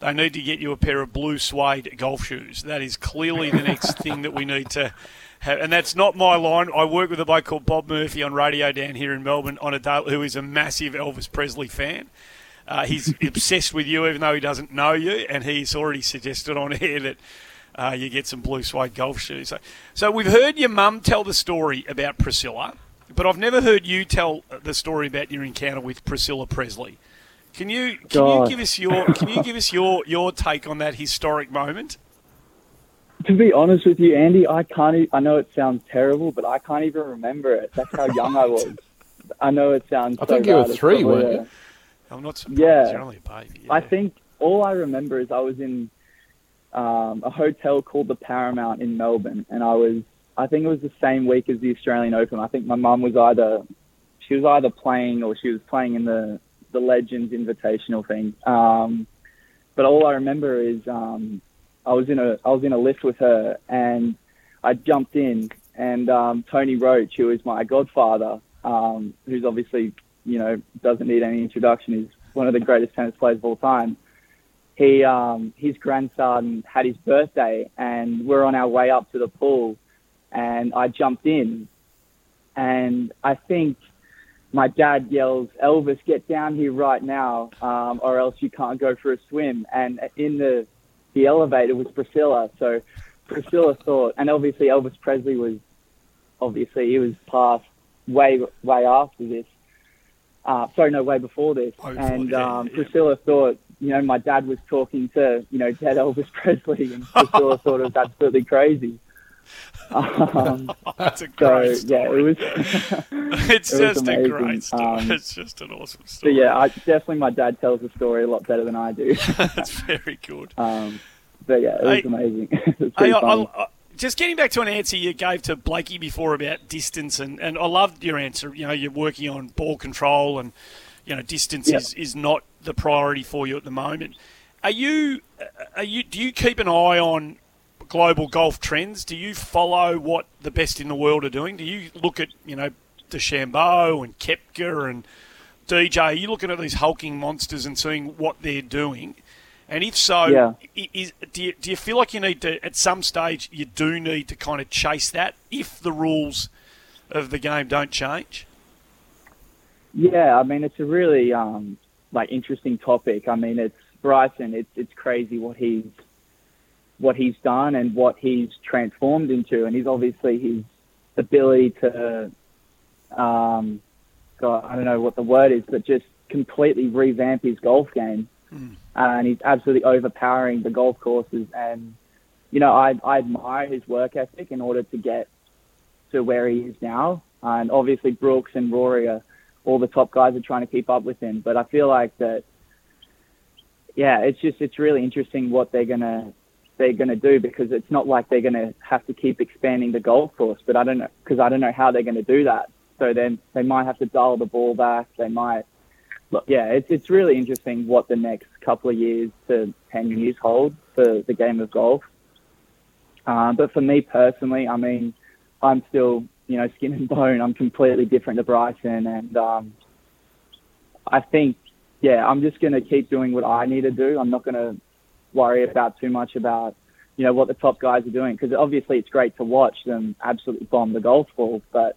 they 0.00 0.12
need 0.14 0.32
to 0.32 0.42
get 0.42 0.58
you 0.58 0.72
a 0.72 0.76
pair 0.76 1.02
of 1.02 1.12
blue 1.12 1.38
suede 1.38 1.94
golf 1.98 2.24
shoes. 2.24 2.62
That 2.62 2.80
is 2.80 2.96
clearly 2.96 3.50
the 3.50 3.62
next 3.62 3.98
thing 3.98 4.22
that 4.22 4.32
we 4.32 4.46
need 4.46 4.70
to 4.70 4.94
have. 5.40 5.60
And 5.60 5.72
that's 5.72 5.94
not 5.94 6.16
my 6.16 6.36
line. 6.36 6.68
I 6.74 6.84
work 6.84 7.10
with 7.10 7.20
a 7.20 7.26
bloke 7.26 7.44
called 7.44 7.66
Bob 7.66 7.88
Murphy 7.88 8.22
on 8.22 8.32
radio 8.32 8.72
down 8.72 8.94
here 8.94 9.12
in 9.12 9.22
Melbourne 9.22 9.58
on 9.60 9.74
a 9.74 9.78
day, 9.78 10.02
who 10.06 10.22
is 10.22 10.36
a 10.36 10.42
massive 10.42 10.94
Elvis 10.94 11.30
Presley 11.30 11.68
fan. 11.68 12.08
Uh, 12.66 12.86
he's 12.86 13.12
obsessed 13.22 13.74
with 13.74 13.86
you, 13.86 14.06
even 14.06 14.22
though 14.22 14.34
he 14.34 14.40
doesn't 14.40 14.72
know 14.72 14.92
you, 14.92 15.26
and 15.28 15.44
he's 15.44 15.74
already 15.74 16.00
suggested 16.00 16.56
on 16.56 16.72
air 16.80 17.00
that 17.00 17.16
uh, 17.74 17.94
you 17.96 18.08
get 18.08 18.26
some 18.26 18.40
blue 18.40 18.62
suede 18.62 18.94
golf 18.94 19.20
shoes. 19.20 19.48
So, 19.50 19.58
so 19.92 20.10
we've 20.10 20.26
heard 20.26 20.56
your 20.56 20.70
mum 20.70 21.00
tell 21.00 21.24
the 21.24 21.34
story 21.34 21.84
about 21.88 22.16
Priscilla, 22.16 22.74
but 23.14 23.26
I've 23.26 23.38
never 23.38 23.60
heard 23.60 23.86
you 23.86 24.04
tell 24.04 24.42
the 24.62 24.74
story 24.74 25.06
about 25.06 25.30
your 25.30 25.42
encounter 25.42 25.80
with 25.80 26.04
Priscilla 26.04 26.46
Presley. 26.46 26.98
Can 27.52 27.68
you 27.68 27.96
can 28.08 28.26
you 28.26 28.48
give 28.48 28.60
us 28.60 28.78
your 28.78 29.06
can 29.14 29.28
you 29.28 29.42
give 29.42 29.56
us 29.56 29.72
your 29.72 30.02
your 30.06 30.32
take 30.32 30.66
on 30.68 30.78
that 30.78 30.94
historic 30.94 31.50
moment? 31.50 31.98
To 33.26 33.36
be 33.36 33.52
honest 33.52 33.84
with 33.84 34.00
you, 34.00 34.16
Andy, 34.16 34.48
I 34.48 34.62
can't. 34.62 34.96
E- 34.96 35.08
I 35.12 35.20
know 35.20 35.36
it 35.36 35.50
sounds 35.54 35.82
terrible, 35.90 36.32
but 36.32 36.46
I 36.46 36.58
can't 36.58 36.84
even 36.84 37.02
remember 37.02 37.54
it. 37.54 37.70
That's 37.74 37.94
how 37.94 38.06
young 38.06 38.36
I 38.36 38.46
was. 38.46 38.74
I 39.40 39.50
know 39.50 39.72
it 39.72 39.84
sounds. 39.90 40.18
I 40.20 40.26
so 40.26 40.34
think 40.34 40.46
you 40.46 40.54
were 40.54 40.64
three, 40.64 41.04
weren't 41.04 41.28
a- 41.28 41.32
you? 41.32 41.46
I'm 42.10 42.22
not 42.22 42.38
surprised. 42.38 42.60
Yeah. 42.60 42.90
You're 42.92 43.00
only 43.00 43.18
a 43.24 43.28
baby. 43.28 43.66
I 43.68 43.80
think 43.80 44.16
all 44.38 44.64
I 44.64 44.72
remember 44.72 45.20
is 45.20 45.30
I 45.30 45.40
was 45.40 45.60
in 45.60 45.90
um, 46.72 47.22
a 47.24 47.30
hotel 47.30 47.82
called 47.82 48.08
the 48.08 48.16
Paramount 48.16 48.80
in 48.80 48.96
Melbourne, 48.96 49.44
and 49.50 49.62
I 49.62 49.74
was. 49.74 50.02
I 50.36 50.46
think 50.46 50.64
it 50.64 50.68
was 50.68 50.80
the 50.80 50.92
same 51.00 51.26
week 51.26 51.48
as 51.48 51.60
the 51.60 51.74
Australian 51.74 52.14
Open. 52.14 52.38
I 52.38 52.48
think 52.48 52.66
my 52.66 52.76
mum 52.76 53.02
was 53.02 53.16
either 53.16 53.62
she 54.26 54.36
was 54.36 54.44
either 54.44 54.70
playing 54.70 55.22
or 55.22 55.36
she 55.36 55.50
was 55.50 55.60
playing 55.68 55.94
in 55.94 56.04
the 56.04 56.40
the 56.72 56.80
Legends 56.80 57.32
Invitational 57.32 58.06
thing. 58.06 58.34
Um, 58.46 59.06
but 59.74 59.84
all 59.84 60.06
I 60.06 60.12
remember 60.12 60.60
is 60.60 60.86
um, 60.86 61.40
I 61.84 61.92
was 61.92 62.08
in 62.08 62.18
a 62.18 62.38
I 62.44 62.50
was 62.50 62.64
in 62.64 62.72
a 62.72 62.78
lift 62.78 63.02
with 63.02 63.16
her, 63.18 63.58
and 63.68 64.14
I 64.62 64.74
jumped 64.74 65.16
in, 65.16 65.50
and 65.74 66.08
um, 66.08 66.44
Tony 66.50 66.76
Roche, 66.76 67.16
who 67.16 67.30
is 67.30 67.44
my 67.44 67.64
godfather, 67.64 68.40
um, 68.64 69.14
who's 69.26 69.44
obviously 69.44 69.92
you 70.24 70.38
know 70.38 70.60
doesn't 70.82 71.06
need 71.06 71.22
any 71.22 71.42
introduction, 71.42 71.94
is 71.94 72.08
one 72.34 72.46
of 72.46 72.52
the 72.52 72.60
greatest 72.60 72.94
tennis 72.94 73.14
players 73.18 73.38
of 73.38 73.44
all 73.44 73.56
time. 73.56 73.96
He 74.76 75.04
um, 75.04 75.52
his 75.56 75.76
grandson 75.76 76.64
had 76.66 76.86
his 76.86 76.96
birthday, 76.98 77.70
and 77.76 78.26
we're 78.26 78.44
on 78.44 78.54
our 78.54 78.68
way 78.68 78.90
up 78.90 79.10
to 79.12 79.18
the 79.18 79.28
pool, 79.28 79.76
and 80.32 80.74
I 80.74 80.88
jumped 80.88 81.26
in, 81.26 81.68
and 82.56 83.12
I 83.22 83.34
think 83.34 83.76
my 84.52 84.68
dad 84.68 85.08
yells, 85.10 85.48
"Elvis, 85.62 85.98
get 86.04 86.28
down 86.28 86.56
here 86.56 86.72
right 86.72 87.02
now, 87.02 87.50
um, 87.62 88.00
or 88.02 88.18
else 88.18 88.36
you 88.40 88.50
can't 88.50 88.80
go 88.80 88.94
for 88.94 89.12
a 89.12 89.18
swim." 89.28 89.66
And 89.72 90.00
in 90.16 90.38
the 90.38 90.66
the 91.14 91.26
elevator 91.26 91.74
was 91.74 91.88
Priscilla. 91.88 92.50
So 92.58 92.80
Priscilla 93.26 93.74
thought, 93.74 94.14
and 94.16 94.30
obviously 94.30 94.66
Elvis 94.66 94.98
Presley 95.00 95.36
was 95.36 95.58
obviously 96.40 96.90
he 96.90 96.98
was 96.98 97.14
passed 97.26 97.64
way 98.08 98.40
way 98.62 98.84
after 98.84 99.26
this. 99.26 99.46
Uh, 100.44 100.66
sorry, 100.74 100.90
no, 100.90 101.02
way 101.02 101.18
before 101.18 101.54
this. 101.54 101.74
Before, 101.76 101.92
and 101.92 102.30
yeah, 102.30 102.58
um, 102.58 102.68
yeah. 102.68 102.74
Priscilla 102.74 103.16
thought, 103.16 103.58
you 103.78 103.90
know, 103.90 104.00
my 104.00 104.18
dad 104.18 104.46
was 104.46 104.58
talking 104.68 105.08
to, 105.10 105.44
you 105.50 105.58
know, 105.58 105.70
dead 105.72 105.96
Elvis 105.96 106.30
Presley, 106.32 106.94
and 106.94 107.04
Priscilla 107.04 107.58
thought 107.58 107.80
it 107.80 107.84
was 107.84 107.96
absolutely 107.96 108.44
crazy. 108.44 108.98
Um, 109.90 110.70
That's 110.98 111.22
a 111.22 111.26
so 111.26 111.32
great 111.36 111.76
story. 111.76 111.90
yeah, 112.00 112.12
it 112.12 112.22
was. 112.22 112.36
it's 113.50 113.72
it 113.72 113.80
was 113.80 113.96
just 113.96 114.08
a 114.08 114.12
amazing. 114.12 114.30
great 114.30 114.62
story. 114.62 114.84
Um, 114.84 115.10
it's 115.10 115.34
just 115.34 115.60
an 115.60 115.70
awesome 115.72 116.02
so 116.04 116.18
story. 116.18 116.38
yeah, 116.38 116.56
I, 116.56 116.68
definitely 116.68 117.16
my 117.18 117.30
dad 117.30 117.60
tells 117.60 117.80
the 117.80 117.90
story 117.96 118.24
a 118.24 118.26
lot 118.28 118.46
better 118.46 118.64
than 118.64 118.76
I 118.76 118.92
do. 118.92 119.14
That's 119.36 119.70
very 119.80 120.18
good. 120.26 120.54
Um, 120.56 121.00
but 121.46 121.60
yeah, 121.62 121.76
it 121.76 121.82
was 121.84 121.94
Hey- 121.94 122.02
amazing. 122.02 122.48
it 122.50 122.80
was 122.80 122.92
Hey, 122.98 123.12
I, 123.12 123.20
funny. 123.20 123.48
I, 123.56 123.62
I, 123.62 123.66
just 123.96 124.16
getting 124.16 124.36
back 124.36 124.50
to 124.52 124.60
an 124.62 124.68
answer 124.68 124.96
you 124.96 125.12
gave 125.12 125.42
to 125.42 125.56
Blakey 125.56 125.98
before 125.98 126.34
about 126.34 126.68
distance, 126.68 127.18
and, 127.20 127.38
and 127.40 127.58
I 127.58 127.66
loved 127.66 128.02
your 128.04 128.16
answer. 128.16 128.54
You 128.54 128.66
know, 128.68 128.72
you're 128.72 128.90
working 128.92 129.28
on 129.28 129.48
ball 129.48 129.76
control, 129.76 130.38
and 130.38 130.52
you 131.04 131.16
know, 131.16 131.22
distance 131.22 131.68
Yeah. 131.68 131.78
is, 131.78 131.92
is 131.94 132.14
not 132.16 132.44
the 132.62 132.72
priority 132.74 133.22
for 133.24 133.46
you 133.46 133.56
at 133.56 133.64
the 133.64 133.70
moment. 133.70 134.16
Are 134.62 134.70
you? 134.70 135.20
Are 135.76 135.82
you? 135.82 136.02
Do 136.02 136.22
you 136.22 136.32
keep 136.32 136.58
an 136.60 136.68
eye 136.68 136.98
on 136.98 137.38
global 137.90 138.28
golf 138.28 138.58
trends? 138.58 139.04
Do 139.04 139.14
you 139.14 139.34
follow 139.34 139.98
what 139.98 140.24
the 140.40 140.50
best 140.50 140.80
in 140.80 140.88
the 140.88 140.94
world 140.94 141.24
are 141.24 141.30
doing? 141.30 141.58
Do 141.58 141.64
you 141.64 141.90
look 141.94 142.18
at 142.18 142.28
you 142.46 142.56
know 142.56 142.70
DeChambeau 143.10 144.02
and 144.02 144.18
Koepka 144.18 144.88
and 144.88 145.06
DJ? 145.68 146.02
Are 146.02 146.12
you 146.14 146.28
looking 146.28 146.50
at 146.50 146.58
these 146.58 146.74
hulking 146.74 147.18
monsters 147.18 147.66
and 147.66 147.78
seeing 147.78 148.16
what 148.16 148.36
they're 148.40 148.62
doing? 148.62 149.16
And 149.68 149.84
if 149.84 149.96
so, 149.96 150.26
Yeah. 150.26 150.52
is, 150.74 151.12
do, 151.32 151.44
you, 151.44 151.52
do 151.60 151.70
you 151.70 151.76
feel 151.76 151.96
like 151.96 152.12
you 152.12 152.18
need 152.18 152.40
to, 152.40 152.64
at 152.64 152.74
some 152.74 153.04
stage, 153.04 153.48
you 153.52 153.66
do 153.66 154.00
need 154.00 154.26
to 154.28 154.34
kind 154.34 154.60
of 154.60 154.68
chase 154.68 155.10
that 155.10 155.36
if 155.48 155.78
the 155.78 155.92
rules 155.92 156.48
of 157.08 157.30
the 157.30 157.38
game 157.38 157.68
don't 157.68 157.92
change? 157.92 158.46
Yeah, 159.94 160.38
I 160.38 160.42
mean 160.44 160.64
it's 160.64 160.78
a 160.80 160.84
really 160.84 161.32
um, 161.32 161.76
like 162.12 162.30
interesting 162.30 162.78
topic. 162.78 163.28
I 163.28 163.34
mean 163.34 163.58
it's 163.58 163.76
Bryson. 164.02 164.54
It's 164.54 164.70
it's 164.76 164.92
crazy 164.94 165.38
what 165.38 165.56
he's 165.56 165.84
what 167.00 167.16
he's 167.16 167.34
done 167.42 167.74
and 167.74 167.94
what 167.94 168.16
he's 168.18 168.50
transformed 168.62 169.30
into, 169.30 169.64
and 169.64 169.74
he's 169.74 169.86
obviously 169.86 170.38
his 170.38 170.64
ability 171.16 171.70
to, 171.80 172.30
um, 173.16 173.80
God, 174.38 174.64
I 174.64 174.76
don't 174.76 174.84
know 174.84 175.00
what 175.00 175.16
the 175.16 175.22
word 175.22 175.50
is, 175.50 175.64
but 175.68 175.84
just 175.84 176.04
completely 176.28 176.86
revamp 176.86 177.42
his 177.42 177.58
golf 177.58 177.92
game, 177.94 178.28
uh, 178.96 179.16
and 179.18 179.26
he's 179.26 179.42
absolutely 179.44 179.84
overpowering 179.84 180.62
the 180.62 180.70
golf 180.70 181.00
courses. 181.00 181.46
And 181.54 181.94
you 182.50 182.60
know, 182.60 182.72
I 182.72 182.94
I 183.02 183.18
admire 183.18 183.66
his 183.66 183.86
work 183.88 184.16
ethic 184.16 184.50
in 184.50 184.60
order 184.60 184.82
to 184.82 184.96
get 184.96 185.28
to 186.12 186.22
where 186.22 186.48
he 186.48 186.60
is 186.60 186.74
now. 186.80 187.22
And 187.42 187.70
obviously 187.70 188.10
Brooks 188.10 188.52
and 188.54 188.70
Rory 188.70 189.08
are 189.08 189.22
all 189.64 189.78
the 189.78 189.86
top 189.86 190.10
guys 190.10 190.34
are 190.34 190.40
trying 190.40 190.62
to 190.62 190.66
keep 190.66 190.90
up 190.90 191.02
with 191.02 191.20
him. 191.20 191.40
But 191.40 191.56
I 191.56 191.64
feel 191.64 191.88
like 191.88 192.16
that, 192.18 192.44
yeah, 193.94 194.20
it's 194.20 194.40
just 194.40 194.60
it's 194.60 194.78
really 194.78 195.02
interesting 195.04 195.50
what 195.50 195.72
they're 195.72 195.84
gonna 195.84 196.32
they're 196.80 196.94
gonna 196.94 197.14
do 197.14 197.38
because 197.38 197.70
it's 197.70 197.90
not 197.90 198.08
like 198.08 198.28
they're 198.30 198.40
gonna 198.40 198.72
have 198.80 199.06
to 199.06 199.12
keep 199.12 199.40
expanding 199.40 199.92
the 199.92 200.00
golf 200.00 200.34
course. 200.36 200.60
But 200.66 200.76
I 200.76 200.82
don't 200.82 200.98
know 200.98 201.08
because 201.22 201.38
I 201.38 201.50
don't 201.50 201.60
know 201.60 201.72
how 201.72 201.92
they're 201.92 202.02
gonna 202.02 202.22
do 202.22 202.44
that. 202.44 202.70
So 202.98 203.12
then 203.12 203.38
they 203.52 203.62
might 203.62 203.84
have 203.84 203.98
to 203.98 204.06
dial 204.06 204.38
the 204.38 204.46
ball 204.46 204.74
back. 204.74 205.06
They 205.16 205.28
might, 205.28 205.64
yeah, 206.46 206.66
it's 206.66 206.90
it's 206.90 207.10
really 207.10 207.36
interesting 207.36 207.86
what 207.86 208.08
the 208.08 208.16
next 208.16 208.48
couple 208.62 208.90
of 208.90 208.96
years 208.96 209.30
to 209.48 209.74
ten 209.92 210.08
years 210.18 210.36
hold 210.40 210.74
for 210.94 211.20
the 211.20 211.34
game 211.34 211.60
of 211.60 211.70
golf. 211.70 212.02
Um, 213.26 213.56
but 213.56 213.72
for 213.72 213.82
me 213.82 214.00
personally, 214.00 214.66
I 214.66 214.76
mean, 214.76 215.14
I'm 215.62 215.82
still, 215.90 216.24
you 216.46 216.56
know, 216.56 216.68
skin 216.76 216.94
and 216.94 217.08
bone. 217.08 217.40
I'm 217.40 217.54
completely 217.54 218.06
different 218.06 218.38
to 218.38 218.42
Bryson, 218.42 219.06
and 219.06 219.36
um, 219.36 219.74
I 221.06 221.20
think, 221.20 221.56
yeah, 222.00 222.26
I'm 222.26 222.40
just 222.40 222.58
going 222.60 222.72
to 222.72 222.80
keep 222.80 223.10
doing 223.10 223.32
what 223.32 223.44
I 223.44 223.66
need 223.66 223.82
to 223.82 223.90
do. 223.90 224.18
I'm 224.18 224.30
not 224.30 224.44
going 224.44 224.54
to 224.54 224.80
worry 225.32 225.64
about 225.64 225.98
too 226.00 226.10
much 226.10 226.36
about, 226.36 226.74
you 227.16 227.24
know, 227.24 227.32
what 227.32 227.48
the 227.48 227.54
top 227.54 227.80
guys 227.80 228.06
are 228.06 228.10
doing 228.10 228.34
because 228.34 228.52
obviously 228.56 228.98
it's 228.98 229.08
great 229.08 229.36
to 229.36 229.44
watch 229.44 229.76
them 229.84 230.16
absolutely 230.22 230.66
bomb 230.66 230.92
the 230.92 231.00
golf 231.00 231.28
ball, 231.36 231.62
but 231.72 231.96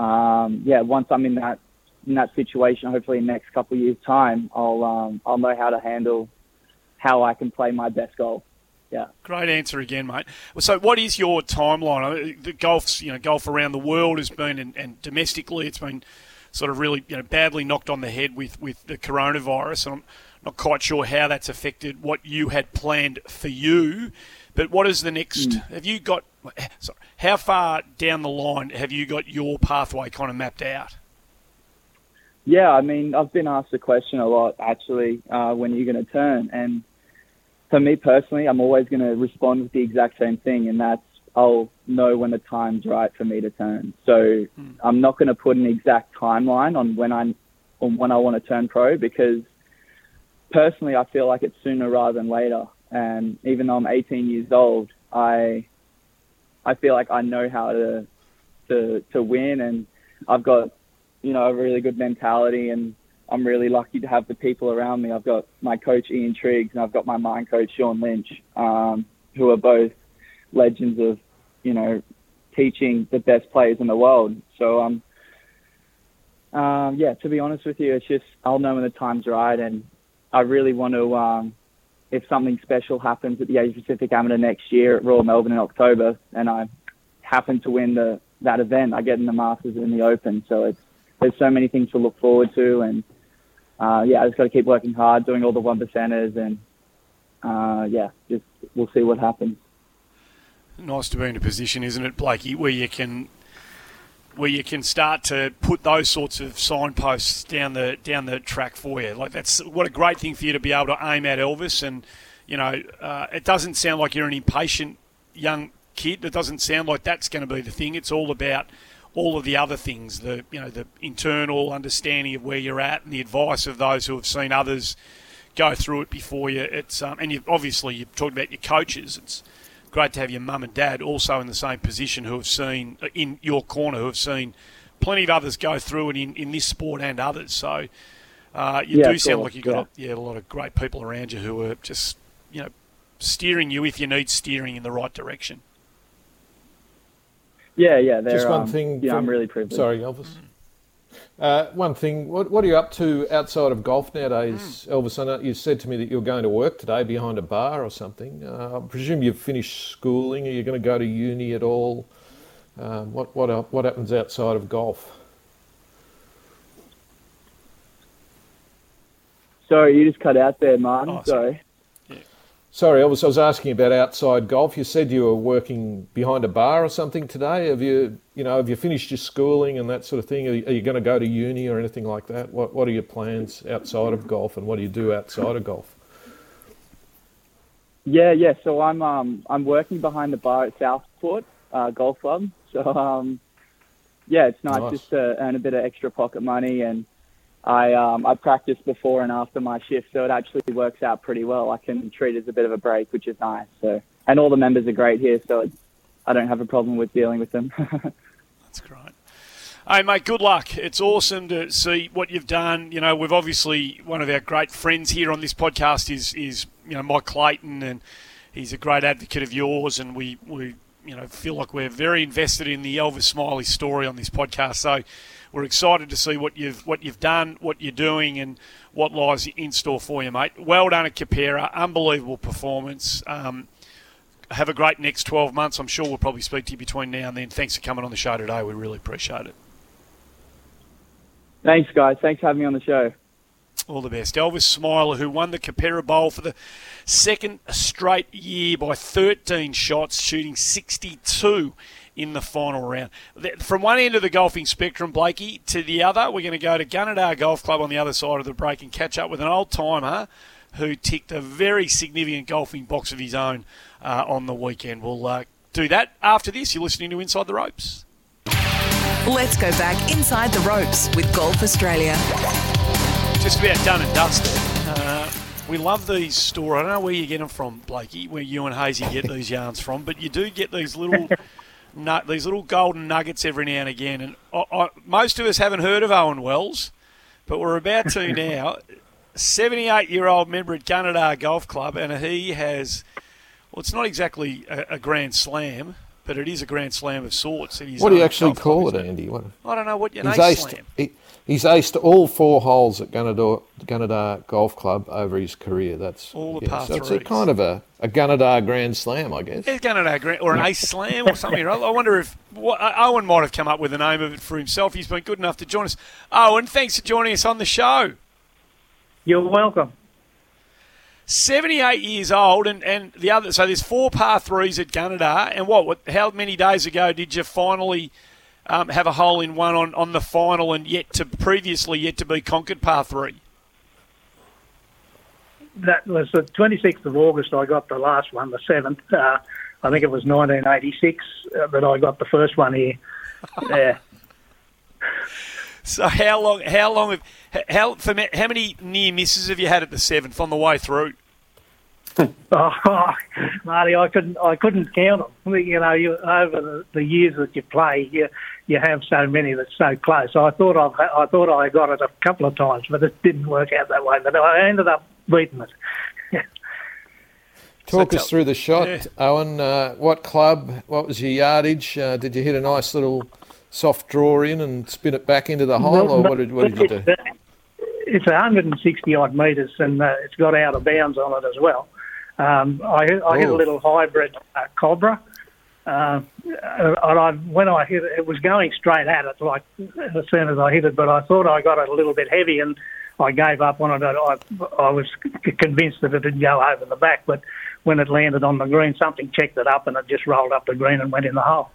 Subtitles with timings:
[0.00, 1.58] um, yeah, once I'm in that
[2.06, 5.54] in that situation, hopefully in the next couple of years' time, I'll um, I'll know
[5.56, 6.28] how to handle
[6.96, 8.42] how I can play my best golf.
[8.90, 9.06] Yeah.
[9.22, 10.26] Great answer again, mate.
[10.58, 12.42] So, what is your timeline?
[12.42, 16.02] The golf's, you know, golf around the world has been, and, and domestically, it's been
[16.50, 19.86] sort of really, you know, badly knocked on the head with with the coronavirus.
[19.86, 20.04] And I'm
[20.44, 24.10] not quite sure how that's affected what you had planned for you.
[24.54, 25.54] But what is the next?
[25.54, 26.24] Have you got?
[26.78, 30.96] Sorry, how far down the line have you got your pathway kind of mapped out?
[32.44, 35.22] Yeah, I mean, I've been asked the question a lot actually.
[35.30, 36.50] Uh, when are you going to turn?
[36.52, 36.82] And
[37.68, 41.02] for me personally, I'm always going to respond with the exact same thing, and that's
[41.36, 43.94] I'll know when the time's right for me to turn.
[44.04, 44.46] So
[44.82, 47.34] I'm not going to put an exact timeline on when I
[47.80, 49.42] on when I want to turn pro because
[50.50, 52.64] personally, I feel like it's sooner rather than later.
[52.90, 55.66] And even though I'm 18 years old, I
[56.64, 58.06] I feel like I know how to
[58.68, 59.86] to to win, and
[60.28, 60.70] I've got
[61.22, 62.94] you know a really good mentality, and
[63.28, 65.12] I'm really lucky to have the people around me.
[65.12, 69.06] I've got my coach Ian Triggs, and I've got my mind coach Sean Lynch, um,
[69.36, 69.92] who are both
[70.52, 71.18] legends of
[71.62, 72.02] you know
[72.56, 74.36] teaching the best players in the world.
[74.58, 75.02] So um,
[76.52, 79.58] um, yeah, to be honest with you, it's just I'll know when the time's right,
[79.58, 79.84] and
[80.32, 81.14] I really want to.
[81.16, 81.54] Um,
[82.10, 85.58] if something special happens at the Asia Pacific Amateur next year at Royal Melbourne in
[85.58, 86.68] October, and I
[87.22, 90.44] happen to win the that event, I get in the Masters and the Open.
[90.48, 90.80] So it's
[91.20, 93.04] there's so many things to look forward to, and
[93.78, 96.58] uh, yeah, I just got to keep working hard, doing all the one percenters, and
[97.42, 99.56] uh, yeah, just we'll see what happens.
[100.78, 103.28] Nice to be in a position, isn't it, Blakey, where you can
[104.36, 108.76] where you can start to put those sorts of signposts down the down the track
[108.76, 109.14] for you.
[109.14, 111.82] Like that's what a great thing for you to be able to aim at Elvis.
[111.82, 112.06] And
[112.46, 114.98] you know, uh, it doesn't sound like you're an impatient
[115.34, 116.24] young kid.
[116.24, 117.94] It doesn't sound like that's going to be the thing.
[117.94, 118.66] It's all about
[119.14, 123.04] all of the other things, the you know the internal understanding of where you're at
[123.04, 124.96] and the advice of those who have seen others
[125.56, 126.62] go through it before you.
[126.62, 129.18] It's um, and you obviously you've talked about your coaches.
[129.22, 129.42] It's
[129.90, 132.96] great to have your mum and dad also in the same position who have seen
[133.02, 134.54] uh, in your corner who have seen
[135.00, 137.52] plenty of others go through it in, in this sport and others.
[137.52, 137.86] So
[138.54, 140.74] uh, you Yeah, do sound course, like you've got a, yeah a lot of great
[140.74, 142.16] people around you who are just
[142.52, 142.68] you know
[143.18, 145.62] steering you if you need steering in the right direction.
[147.76, 148.20] Yeah, yeah.
[148.20, 149.02] They're, Just one um, thing.
[149.02, 149.76] Yeah, I'm really privileged.
[149.76, 150.36] Sorry, Elvis.
[151.40, 154.92] Uh, one thing, what, what are you up to outside of golf nowadays, Hmm.
[154.92, 155.18] Elvis?
[155.18, 157.82] I know you said to me that you're going to work today behind a bar
[157.82, 158.44] or something.
[158.44, 160.46] Uh, I presume you've finished schooling.
[160.46, 162.06] Are you going to go to uni at all?
[162.78, 165.18] Um, what what what happens outside of golf?
[169.68, 171.20] Sorry, you just cut out there, Martin.
[171.20, 171.52] Oh, sorry.
[171.52, 171.62] sorry.
[172.72, 174.78] Sorry, Elvis, I was asking about outside golf.
[174.78, 177.66] You said you were working behind a bar or something today.
[177.68, 180.46] Have you, you know, have you finished your schooling and that sort of thing?
[180.46, 182.52] Are you, are you going to go to uni or anything like that?
[182.52, 185.64] What What are your plans outside of golf, and what do you do outside of
[185.64, 185.96] golf?
[188.04, 188.54] Yeah, yeah.
[188.64, 192.50] So I'm um I'm working behind the bar at Southport uh, Golf Club.
[192.72, 193.40] So um
[194.28, 194.90] yeah, it's nice, Nice.
[194.90, 197.04] just to earn a bit of extra pocket money, and
[197.64, 201.44] I um I practice before and after my shift, so it actually works out pretty
[201.44, 201.70] well.
[201.70, 203.66] I can treat it as a bit of a break, which is nice.
[203.80, 205.76] So and all the members are great here, so it's,
[206.26, 207.72] I don't have a problem with dealing with them.
[207.78, 209.12] That's great.
[209.88, 210.76] Hey, mate, good luck.
[210.76, 212.92] It's awesome to see what you've done.
[212.92, 216.66] You know, we've obviously, one of our great friends here on this podcast is, is
[216.86, 218.00] you know, Mike Clayton, and
[218.52, 222.22] he's a great advocate of yours, and we, we you know, feel like we're very
[222.22, 224.76] invested in the Elvis Smylie story on this podcast.
[224.76, 225.00] So
[225.52, 228.58] we're excited to see what you've what you've done, what you're doing, and
[228.92, 230.52] what lies in store for you, mate.
[230.58, 231.72] Well done at Keperra.
[231.74, 233.22] Unbelievable performance.
[233.26, 233.68] Um,
[234.50, 235.78] have a great next 12 months.
[235.78, 237.50] I'm sure we'll probably speak to you between now and then.
[237.50, 238.62] Thanks for coming on the show today.
[238.62, 239.54] We really appreciate it.
[241.62, 242.16] Thanks, guys.
[242.20, 243.12] Thanks for having me on the show.
[243.86, 244.34] All the best.
[244.34, 246.54] Elvis Smylie, who won the Keperra Bowl for the
[247.04, 251.74] second straight year by 13 shots, shooting 62
[252.16, 253.10] in the final round.
[253.58, 256.76] From one end of the golfing spectrum, Blakey, to the other, we're going to go
[256.76, 259.40] to Gunnedah Golf Club on the other side of the break and catch up with
[259.40, 260.28] an old timer
[260.74, 263.64] who ticked a very significant golfing box of his own
[264.02, 265.02] uh, on the weekend.
[265.02, 266.74] We'll uh, do that after this.
[266.74, 268.04] You're listening to Inside the Ropes.
[269.26, 272.14] Let's go back inside the ropes with Golf Australia.
[273.42, 274.50] just about done and dusted.
[274.86, 275.30] Uh,
[275.68, 276.80] we love these stories.
[276.80, 279.50] I don't know where you get them from, Blakey, where you and Hazy get these
[279.50, 281.28] yarns from, but you do get these little
[281.96, 284.20] nut, these little golden nuggets every now and again.
[284.20, 286.92] And I, I, most of us haven't heard of Owen Wells,
[287.46, 288.76] but we're about to now.
[289.34, 293.04] 78 year old member at Gunnedah Golf Club, and he has,
[293.70, 297.32] well, it's not exactly a, a grand slam, but it is a grand slam of
[297.32, 297.80] sorts.
[297.80, 299.28] What do you actually club, call it, Andy?
[299.28, 300.70] What, I don't know what your name aced.
[300.70, 300.86] slam.
[300.96, 301.12] He,
[301.50, 305.96] he's aced all four holes at Gunnedah, Gunnedah Golf Club over his career.
[305.96, 309.34] That's All the yeah, par so it's a kind of a, a Gunnedah Grand Slam,
[309.34, 309.66] I guess.
[309.66, 311.66] He's going to grand or an ace slam or something.
[311.66, 314.40] I I wonder if what, Owen might have come up with the name of it
[314.40, 314.94] for himself.
[314.94, 315.96] He's been good enough to join us.
[316.30, 318.14] Owen, thanks for joining us on the show.
[319.24, 319.92] You're welcome.
[321.26, 323.52] 78 years old, and, and the other.
[323.52, 325.52] So there's four par threes at Gunnedah.
[325.54, 326.00] And what, what?
[326.08, 328.10] How many days ago did you finally
[328.70, 332.16] um, have a hole in one on, on the final, and yet to previously yet
[332.18, 333.40] to be conquered par three?
[335.76, 337.52] That was the 26th of August.
[337.52, 339.00] I got the last one, the seventh.
[339.12, 339.38] Uh,
[339.82, 341.24] I think it was 1986
[341.58, 342.94] uh, that I got the first one here.
[343.70, 343.98] Yeah.
[345.82, 346.60] So how long?
[346.60, 347.22] How long have
[347.70, 350.56] how for me- how many near misses have you had at the seventh on the
[350.56, 351.14] way through?
[352.52, 353.14] Oh,
[353.64, 355.54] Marty, I couldn't, I couldn't count them.
[355.54, 358.28] You know, you, over the, the years that you play, you,
[358.70, 360.28] you have so many that's so close.
[360.36, 363.46] I thought I've, I thought I got it a couple of times, but it didn't
[363.48, 364.18] work out that way.
[364.22, 365.70] But I ended up beating it.
[367.86, 369.02] Talk So us through the shot, Yeah.
[369.18, 369.60] Owen.
[369.60, 370.82] Uh, what club?
[370.86, 371.98] What was your yardage?
[371.98, 373.24] Uh, did you hit a nice little
[373.70, 376.78] soft draw in and spin it back into the hole, or what did, what did
[376.78, 377.02] you do?
[378.06, 381.88] It's 160 odd metres, and uh, it's got out of bounds on it as well.
[382.38, 383.56] Um, I, hit- I hit a Oh.
[383.56, 385.20] little hybrid uh, Cobra,
[385.86, 390.28] uh, and I, when I hit it, it was going straight at it, like as
[390.30, 390.94] soon as I hit it.
[390.94, 392.78] But I thought I got it a little bit heavy, and
[393.18, 394.04] I gave up on it.
[394.04, 394.36] I,
[394.78, 395.06] I was
[395.58, 397.42] convinced that it didn't go over the back, but
[397.82, 400.66] when it landed on the green, something checked it up, and it just rolled up
[400.66, 401.70] the green and went in the hole.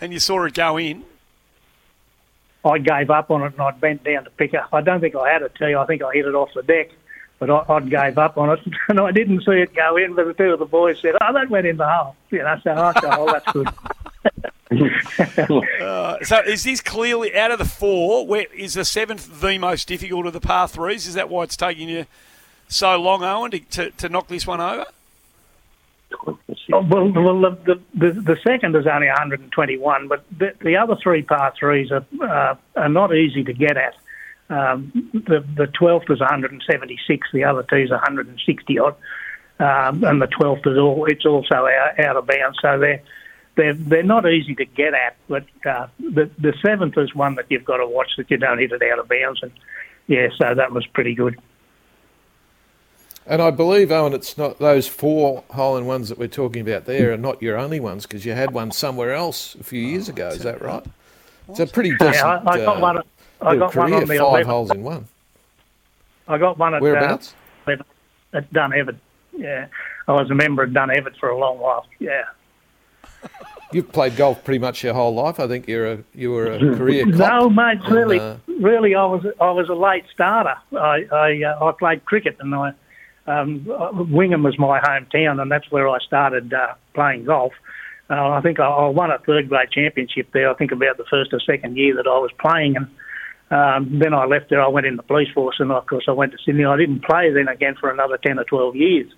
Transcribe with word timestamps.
And 0.00 0.12
you 0.12 0.20
saw 0.20 0.44
it 0.44 0.54
go 0.54 0.76
in. 0.78 1.04
I 2.64 2.78
gave 2.78 3.10
up 3.10 3.30
on 3.30 3.42
it 3.42 3.52
and 3.52 3.60
I 3.60 3.72
bent 3.72 4.04
down 4.04 4.24
to 4.24 4.30
pick 4.30 4.54
up. 4.54 4.70
I 4.72 4.80
don't 4.80 5.00
think 5.00 5.14
I 5.14 5.30
had 5.30 5.42
a 5.42 5.50
tee. 5.50 5.74
I 5.74 5.84
think 5.86 6.02
I 6.02 6.12
hit 6.12 6.24
it 6.24 6.34
off 6.34 6.48
the 6.54 6.62
deck, 6.62 6.90
but 7.38 7.50
I, 7.50 7.64
I 7.68 7.80
gave 7.80 8.18
up 8.18 8.38
on 8.38 8.50
it 8.50 8.60
and 8.88 9.00
I 9.00 9.10
didn't 9.12 9.44
see 9.44 9.52
it 9.52 9.74
go 9.74 9.96
in. 9.96 10.14
But 10.14 10.26
the 10.26 10.34
two 10.34 10.52
of 10.52 10.58
the 10.58 10.66
boys 10.66 11.00
said, 11.00 11.14
"Oh, 11.20 11.32
that 11.32 11.50
went 11.50 11.66
in 11.66 11.76
the 11.76 11.88
hole." 11.88 12.16
You 12.30 12.38
know, 12.38 12.60
so 12.62 12.72
I 12.72 12.92
said, 12.94 13.14
"Oh, 13.16 13.32
that's 13.32 13.52
good." 13.52 13.68
Uh, 15.80 16.16
so 16.22 16.40
is 16.40 16.64
this 16.64 16.80
clearly 16.80 17.36
out 17.36 17.52
of 17.52 17.58
the 17.58 17.64
four? 17.64 18.26
Where 18.26 18.46
is 18.52 18.74
the 18.74 18.84
seventh 18.84 19.40
the 19.40 19.58
most 19.58 19.86
difficult 19.86 20.26
of 20.26 20.32
the 20.32 20.40
par 20.40 20.66
threes? 20.66 21.06
Is 21.06 21.14
that 21.14 21.28
why 21.28 21.44
it's 21.44 21.56
taking 21.56 21.88
you 21.88 22.06
so 22.66 22.96
long, 23.00 23.22
Owen, 23.22 23.52
to, 23.52 23.60
to, 23.60 23.90
to 23.92 24.08
knock 24.08 24.26
this 24.26 24.46
one 24.46 24.60
over? 24.60 24.86
Oh, 26.26 26.82
well, 26.82 27.10
well 27.10 27.40
the, 27.40 27.58
the, 27.64 27.80
the, 27.94 28.20
the 28.20 28.36
second 28.42 28.74
is 28.74 28.86
only 28.86 29.08
121, 29.08 30.08
but 30.08 30.24
the, 30.36 30.54
the 30.60 30.76
other 30.76 30.96
three 30.96 31.22
par 31.22 31.52
threes 31.58 31.90
are, 31.92 32.04
uh, 32.22 32.56
are 32.76 32.88
not 32.88 33.14
easy 33.14 33.44
to 33.44 33.52
get 33.52 33.76
at. 33.76 33.94
Um, 34.50 35.10
the, 35.12 35.40
the 35.56 35.66
12th 35.66 36.10
is 36.10 36.20
176, 36.20 37.28
the 37.32 37.44
other 37.44 37.62
two 37.62 37.76
is 37.76 37.90
160 37.90 38.78
odd, 38.78 38.94
um, 39.58 40.04
and 40.04 40.20
the 40.20 40.26
12th 40.26 40.66
is 40.66 40.78
all 40.78 41.06
it's 41.06 41.24
also 41.24 41.54
out, 41.54 41.98
out 41.98 42.16
of 42.16 42.26
bounds. 42.26 42.58
So 42.60 42.78
they're 42.78 43.02
they're 43.56 43.74
they're 43.74 44.02
not 44.02 44.28
easy 44.28 44.54
to 44.56 44.64
get 44.64 44.94
at, 44.94 45.16
but 45.28 45.44
uh, 45.64 45.86
the 45.98 46.30
the 46.38 46.54
seventh 46.64 46.98
is 46.98 47.14
one 47.14 47.36
that 47.36 47.46
you've 47.48 47.64
got 47.64 47.78
to 47.78 47.86
watch 47.86 48.10
that 48.16 48.30
you 48.30 48.36
don't 48.36 48.58
hit 48.58 48.72
it 48.72 48.82
out 48.82 48.98
of 48.98 49.08
bounds, 49.08 49.42
and 49.42 49.52
yeah, 50.06 50.28
so 50.36 50.54
that 50.54 50.72
was 50.72 50.86
pretty 50.88 51.14
good. 51.14 51.38
And 53.26 53.40
I 53.40 53.50
believe, 53.50 53.90
Owen, 53.90 54.12
it's 54.12 54.36
not 54.36 54.58
those 54.58 54.86
four 54.86 55.44
hole 55.50 55.78
in 55.78 55.86
ones 55.86 56.10
that 56.10 56.18
we're 56.18 56.28
talking 56.28 56.60
about 56.60 56.84
there 56.84 57.12
are 57.12 57.16
not 57.16 57.40
your 57.40 57.56
only 57.56 57.80
ones 57.80 58.04
because 58.04 58.26
you 58.26 58.32
had 58.32 58.50
one 58.50 58.70
somewhere 58.70 59.14
else 59.14 59.54
a 59.54 59.64
few 59.64 59.80
years 59.80 60.10
ago. 60.10 60.28
Is 60.28 60.40
that 60.40 60.60
right? 60.60 60.84
It's 61.48 61.60
a 61.60 61.66
pretty 61.66 61.90
decent. 61.92 62.16
Yeah, 62.16 62.42
I, 62.46 62.52
I 62.52 62.58
got 62.58 62.76
uh, 62.76 62.80
one. 62.80 63.02
I 63.40 63.56
got 63.56 63.72
career, 63.72 63.84
one 63.84 63.92
on 63.94 64.08
the 64.08 64.18
five 64.18 64.20
11. 64.20 64.46
holes 64.46 64.70
in 64.70 64.82
one. 64.82 65.06
I 66.26 66.38
got 66.38 66.58
one 66.58 66.74
at 66.74 66.82
Whereabouts? 66.82 67.34
Uh, 67.66 67.72
at. 68.32 68.44
Yeah, 69.36 69.66
I 70.06 70.12
was 70.12 70.30
a 70.30 70.34
member 70.34 70.62
of 70.62 70.70
Duneverton 70.70 71.16
for 71.18 71.28
a 71.28 71.38
long 71.38 71.58
while. 71.58 71.86
Yeah. 71.98 72.24
You've 73.72 73.90
played 73.90 74.16
golf 74.16 74.44
pretty 74.44 74.60
much 74.60 74.84
your 74.84 74.94
whole 74.94 75.14
life. 75.14 75.40
I 75.40 75.48
think 75.48 75.66
you're 75.66 75.92
a 75.92 75.98
you 76.14 76.30
were 76.30 76.52
a 76.52 76.58
career. 76.76 77.04
No, 77.06 77.50
mate. 77.50 77.80
And, 77.82 77.94
Really, 77.94 78.20
uh, 78.20 78.36
really, 78.46 78.94
I 78.94 79.04
was 79.04 79.26
I 79.40 79.50
was 79.50 79.68
a 79.68 79.74
late 79.74 80.04
starter. 80.12 80.56
I 80.72 81.06
I, 81.10 81.42
uh, 81.42 81.64
I 81.64 81.72
played 81.72 82.04
cricket, 82.04 82.36
and 82.38 82.54
I 82.54 82.72
um, 83.26 83.64
Wingham 84.12 84.42
was 84.42 84.58
my 84.58 84.80
hometown, 84.80 85.40
and 85.40 85.50
that's 85.50 85.70
where 85.70 85.88
I 85.88 85.98
started 85.98 86.52
uh, 86.52 86.74
playing 86.94 87.24
golf. 87.24 87.52
Uh, 88.10 88.30
I 88.30 88.40
think 88.42 88.60
I, 88.60 88.66
I 88.66 88.88
won 88.88 89.10
a 89.10 89.18
third 89.18 89.48
grade 89.48 89.70
championship 89.70 90.28
there. 90.32 90.50
I 90.50 90.54
think 90.54 90.72
about 90.72 90.98
the 90.98 91.06
first 91.10 91.32
or 91.32 91.40
second 91.40 91.76
year 91.76 91.96
that 91.96 92.06
I 92.06 92.18
was 92.18 92.30
playing, 92.38 92.76
and 92.76 92.86
um, 93.50 93.98
then 93.98 94.14
I 94.14 94.24
left 94.24 94.50
there. 94.50 94.62
I 94.62 94.68
went 94.68 94.86
in 94.86 94.96
the 94.96 95.02
police 95.02 95.28
force, 95.32 95.56
and 95.58 95.70
of 95.70 95.86
course 95.86 96.04
I 96.08 96.12
went 96.12 96.32
to 96.32 96.38
Sydney. 96.44 96.64
I 96.64 96.76
didn't 96.76 97.04
play 97.04 97.30
then 97.32 97.48
again 97.48 97.74
for 97.78 97.90
another 97.90 98.18
ten 98.18 98.38
or 98.38 98.44
twelve 98.44 98.76
years. 98.76 99.12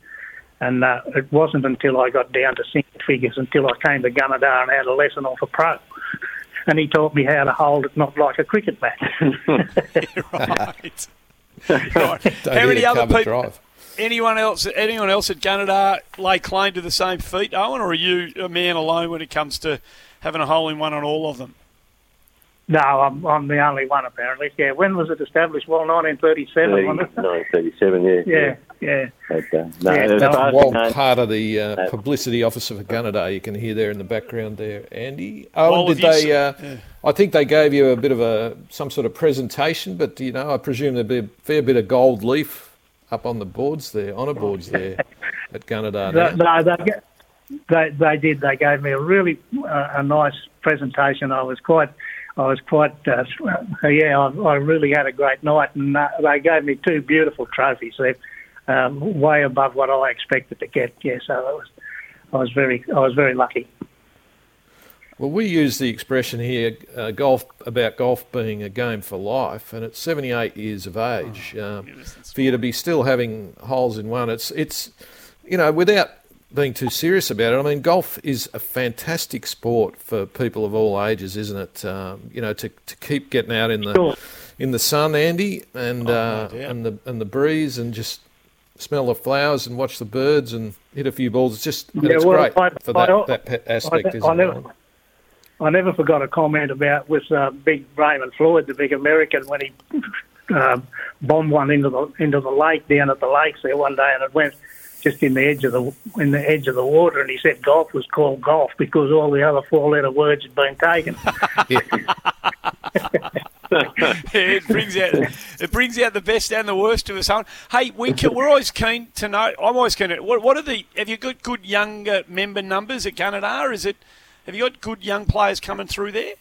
And 0.60 0.82
uh, 0.82 1.02
it 1.14 1.30
wasn't 1.30 1.66
until 1.66 2.00
I 2.00 2.10
got 2.10 2.32
down 2.32 2.56
to 2.56 2.64
single 2.72 3.00
figures 3.06 3.34
until 3.36 3.66
I 3.66 3.72
came 3.86 4.02
to 4.02 4.10
Gunnedah 4.10 4.62
and 4.62 4.70
had 4.70 4.86
a 4.86 4.94
lesson 4.94 5.26
off 5.26 5.42
a 5.42 5.46
pro. 5.46 5.78
And 6.68 6.80
he 6.80 6.88
taught 6.88 7.14
me 7.14 7.22
how 7.22 7.44
to 7.44 7.52
hold 7.52 7.84
it 7.84 7.96
not 7.96 8.18
like 8.18 8.40
a 8.40 8.44
cricket 8.44 8.80
bat. 8.80 8.98
right. 10.32 11.06
right. 11.68 12.22
How 12.44 12.66
many 12.66 12.84
other 12.84 13.06
people? 13.06 13.22
drive. 13.22 13.60
Anyone 13.98 14.36
else? 14.36 14.66
Anyone 14.74 15.08
else 15.08 15.30
at 15.30 15.38
Gunnedah 15.38 16.00
lay 16.18 16.40
claim 16.40 16.74
to 16.74 16.80
the 16.80 16.90
same 16.90 17.20
feat, 17.20 17.54
Owen, 17.54 17.80
or 17.80 17.90
are 17.90 17.94
you 17.94 18.32
a 18.42 18.48
man 18.48 18.74
alone 18.74 19.10
when 19.10 19.22
it 19.22 19.30
comes 19.30 19.60
to 19.60 19.80
having 20.20 20.40
a 20.40 20.46
hole 20.46 20.68
in 20.68 20.80
one 20.80 20.92
on 20.92 21.04
all 21.04 21.30
of 21.30 21.38
them? 21.38 21.54
No, 22.68 22.80
I'm, 22.80 23.24
I'm 23.26 23.46
the 23.48 23.58
only 23.64 23.86
one 23.86 24.04
apparently. 24.04 24.50
Yeah, 24.58 24.72
when 24.72 24.96
was 24.96 25.08
it 25.10 25.20
established? 25.20 25.68
Well, 25.68 25.86
1937, 25.86 26.70
30, 26.70 26.86
wasn't 26.86 27.00
it? 27.00 27.16
1937, 27.16 28.02
yeah. 28.02 28.22
Yeah, 28.26 28.56
yeah. 28.80 29.08
But, 29.28 29.58
uh, 29.58 29.68
no, 29.82 29.92
Yeah, 29.92 30.14
as 30.14 30.20
no, 30.22 30.32
far 30.32 30.48
as 30.48 30.54
Well, 30.54 30.76
I 30.76 30.88
know, 30.88 30.92
part 30.92 31.18
of 31.18 31.28
the 31.28 31.60
uh, 31.60 31.74
No. 31.76 31.90
publicity 31.90 32.42
officer 32.42 32.74
for 32.76 32.84
Gunnedah, 32.84 33.32
you 33.32 33.40
can 33.40 33.54
hear 33.54 33.74
there 33.74 33.90
in 33.90 33.98
the 33.98 34.04
background 34.04 34.56
there, 34.56 34.84
Andy. 34.92 35.48
Oh, 35.54 35.70
Well, 35.84 35.94
did 35.94 35.98
they? 35.98 36.32
Uh, 36.32 36.52
yeah. 36.60 36.76
I 37.04 37.12
think 37.12 37.32
they 37.32 37.44
gave 37.44 37.72
you 37.72 37.90
a 37.90 37.96
bit 37.96 38.10
of 38.10 38.20
a 38.20 38.56
some 38.70 38.90
sort 38.90 39.06
of 39.06 39.14
presentation, 39.14 39.96
but 39.96 40.18
you 40.18 40.32
know, 40.32 40.50
I 40.52 40.58
presume 40.58 40.94
there'd 40.94 41.06
be 41.06 41.18
a 41.18 41.28
fair 41.42 41.62
bit 41.62 41.76
of 41.76 41.86
gold 41.86 42.24
leaf 42.24 42.76
up 43.12 43.26
on 43.26 43.38
the 43.38 43.46
boards 43.46 43.92
there, 43.92 44.12
honour 44.12 44.34
boards 44.34 44.70
there 44.70 44.96
at 45.54 45.66
Gunnedah. 45.66 46.12
No, 46.12 46.34
no, 46.34 46.62
they, 46.76 46.92
they 47.68 47.90
they 47.90 48.16
did. 48.16 48.40
They 48.40 48.56
gave 48.56 48.82
me 48.82 48.90
a 48.90 48.98
really 48.98 49.38
uh, 49.64 49.90
a 49.94 50.02
nice 50.02 50.34
presentation. 50.62 51.30
I 51.30 51.42
was 51.42 51.60
quite, 51.60 51.90
I 52.36 52.46
was 52.46 52.60
quite, 52.60 52.94
uh, 53.08 53.24
yeah, 53.88 54.18
I, 54.18 54.28
I 54.28 54.54
really 54.56 54.90
had 54.90 55.06
a 55.06 55.12
great 55.12 55.42
night, 55.42 55.74
and 55.74 55.96
uh, 55.96 56.08
they 56.22 56.40
gave 56.40 56.64
me 56.64 56.74
two 56.86 57.00
beautiful 57.00 57.46
trophies. 57.46 57.94
They're 57.98 58.16
um, 58.68 59.20
way 59.20 59.42
above 59.42 59.74
what 59.74 59.88
I 59.88 60.10
expected 60.10 60.58
to 60.60 60.66
get. 60.66 60.94
Yeah, 61.02 61.18
so 61.26 61.34
I 61.34 61.52
was, 61.52 61.66
I 62.32 62.36
was 62.36 62.52
very, 62.52 62.84
I 62.94 63.00
was 63.00 63.14
very 63.14 63.34
lucky. 63.34 63.68
Well, 65.18 65.30
we 65.30 65.46
use 65.46 65.78
the 65.78 65.88
expression 65.88 66.40
here, 66.40 66.76
uh, 66.94 67.10
golf 67.10 67.46
about 67.64 67.96
golf 67.96 68.30
being 68.32 68.62
a 68.62 68.68
game 68.68 69.00
for 69.00 69.16
life, 69.16 69.72
and 69.72 69.82
at 69.82 69.96
78 69.96 70.58
years 70.58 70.86
of 70.86 70.98
age, 70.98 71.54
Oh, 71.56 71.78
um, 71.78 72.04
for 72.34 72.42
you 72.42 72.50
to 72.50 72.58
be 72.58 72.70
still 72.70 73.04
having 73.04 73.56
holes 73.62 73.96
in 73.96 74.08
one, 74.08 74.28
it's 74.28 74.50
it's, 74.50 74.90
you 75.42 75.56
know, 75.56 75.72
without 75.72 76.10
being 76.56 76.74
too 76.74 76.90
serious 76.90 77.30
about 77.30 77.52
it. 77.52 77.58
I 77.58 77.62
mean, 77.62 77.80
golf 77.82 78.18
is 78.24 78.50
a 78.52 78.58
fantastic 78.58 79.46
sport 79.46 79.96
for 79.96 80.26
people 80.26 80.64
of 80.64 80.74
all 80.74 81.00
ages, 81.04 81.36
isn't 81.36 81.56
it? 81.56 81.84
Um, 81.84 82.30
you 82.32 82.40
know, 82.40 82.52
to, 82.54 82.68
to 82.68 82.96
keep 82.96 83.30
getting 83.30 83.52
out 83.52 83.70
in 83.70 83.82
the 83.82 83.94
Sure. 83.94 84.14
in 84.58 84.72
the 84.72 84.78
sun, 84.80 85.14
Andy, 85.14 85.62
and 85.74 86.10
Oh, 86.10 86.12
uh, 86.12 86.48
and 86.56 86.84
the 86.84 86.98
and 87.04 87.20
the 87.20 87.24
breeze, 87.24 87.78
and 87.78 87.94
just 87.94 88.22
smell 88.78 89.06
the 89.06 89.14
flowers 89.14 89.66
and 89.66 89.76
watch 89.78 89.98
the 89.98 90.04
birds 90.04 90.52
and 90.52 90.74
hit 90.94 91.06
a 91.06 91.12
few 91.12 91.30
balls. 91.30 91.54
It's 91.54 91.62
just 91.64 91.90
Yeah, 91.94 92.12
it's 92.14 92.24
well, 92.24 92.38
great 92.38 92.56
I- 92.58 92.70
for 92.82 92.92
that, 92.94 93.10
I- 93.10 93.24
that 93.26 93.62
aspect, 93.70 94.06
I, 94.06 94.08
isn't 94.16 94.24
I 94.24 94.32
it? 94.32 94.36
never, 94.36 94.62
I 95.60 95.70
never 95.70 95.92
forgot 95.92 96.22
a 96.22 96.28
comment 96.28 96.70
about 96.70 97.08
with 97.08 97.30
uh, 97.30 97.50
Big 97.50 97.84
Raymond 97.96 98.32
Floyd, 98.34 98.66
the 98.66 98.74
big 98.74 98.92
American, 98.92 99.46
when 99.46 99.60
he 99.60 99.72
um, 100.54 100.86
bombed 101.22 101.50
one 101.50 101.70
into 101.70 101.88
the 101.90 102.12
into 102.18 102.40
the 102.40 102.50
lake 102.50 102.86
down 102.88 103.10
at 103.10 103.20
the 103.20 103.26
lakes 103.28 103.60
there 103.62 103.76
one 103.76 103.94
day, 103.96 104.10
and 104.14 104.22
it 104.22 104.34
went 104.34 104.54
just 105.06 105.22
in 105.22 105.34
the 105.34 105.46
edge 105.46 105.62
of 105.62 105.70
the 105.72 105.92
in 106.20 106.32
the 106.32 106.50
edge 106.50 106.66
of 106.66 106.74
the 106.74 106.84
water, 106.84 107.20
and 107.20 107.30
he 107.30 107.38
said 107.38 107.62
golf 107.62 107.94
was 107.94 108.04
called 108.06 108.40
golf 108.40 108.72
because 108.76 109.12
all 109.12 109.30
the 109.30 109.48
other 109.48 109.62
four 109.68 109.90
letter 109.90 110.10
words 110.10 110.42
had 110.42 110.54
been 110.54 110.74
taken. 110.74 111.16
it 114.32 114.66
brings 114.66 114.96
out 114.96 115.14
it 115.60 115.70
brings 115.70 115.96
out 116.00 116.12
the 116.12 116.20
best 116.20 116.52
and 116.52 116.66
the 116.66 116.74
worst 116.74 117.08
of 117.08 117.16
us. 117.16 117.30
Owen. 117.30 117.44
Hey, 117.70 117.92
we 117.96 118.12
can, 118.14 118.34
we're 118.34 118.48
always 118.48 118.72
keen 118.72 119.06
to 119.14 119.28
know. 119.28 119.52
I'm 119.62 119.76
always 119.76 119.94
keen 119.94 120.08
to. 120.08 120.20
What, 120.20 120.42
what 120.42 120.56
are 120.56 120.62
the? 120.62 120.84
Have 120.96 121.08
you 121.08 121.16
got 121.16 121.40
good 121.40 121.64
young 121.64 122.08
uh, 122.08 122.22
member 122.26 122.62
numbers 122.62 123.06
at 123.06 123.14
Gunnedah? 123.14 123.72
Is 123.72 123.86
it? 123.86 123.96
Have 124.46 124.56
you 124.56 124.62
got 124.62 124.80
good 124.80 125.04
young 125.04 125.26
players 125.26 125.60
coming 125.60 125.86
through 125.86 126.12
there? 126.12 126.34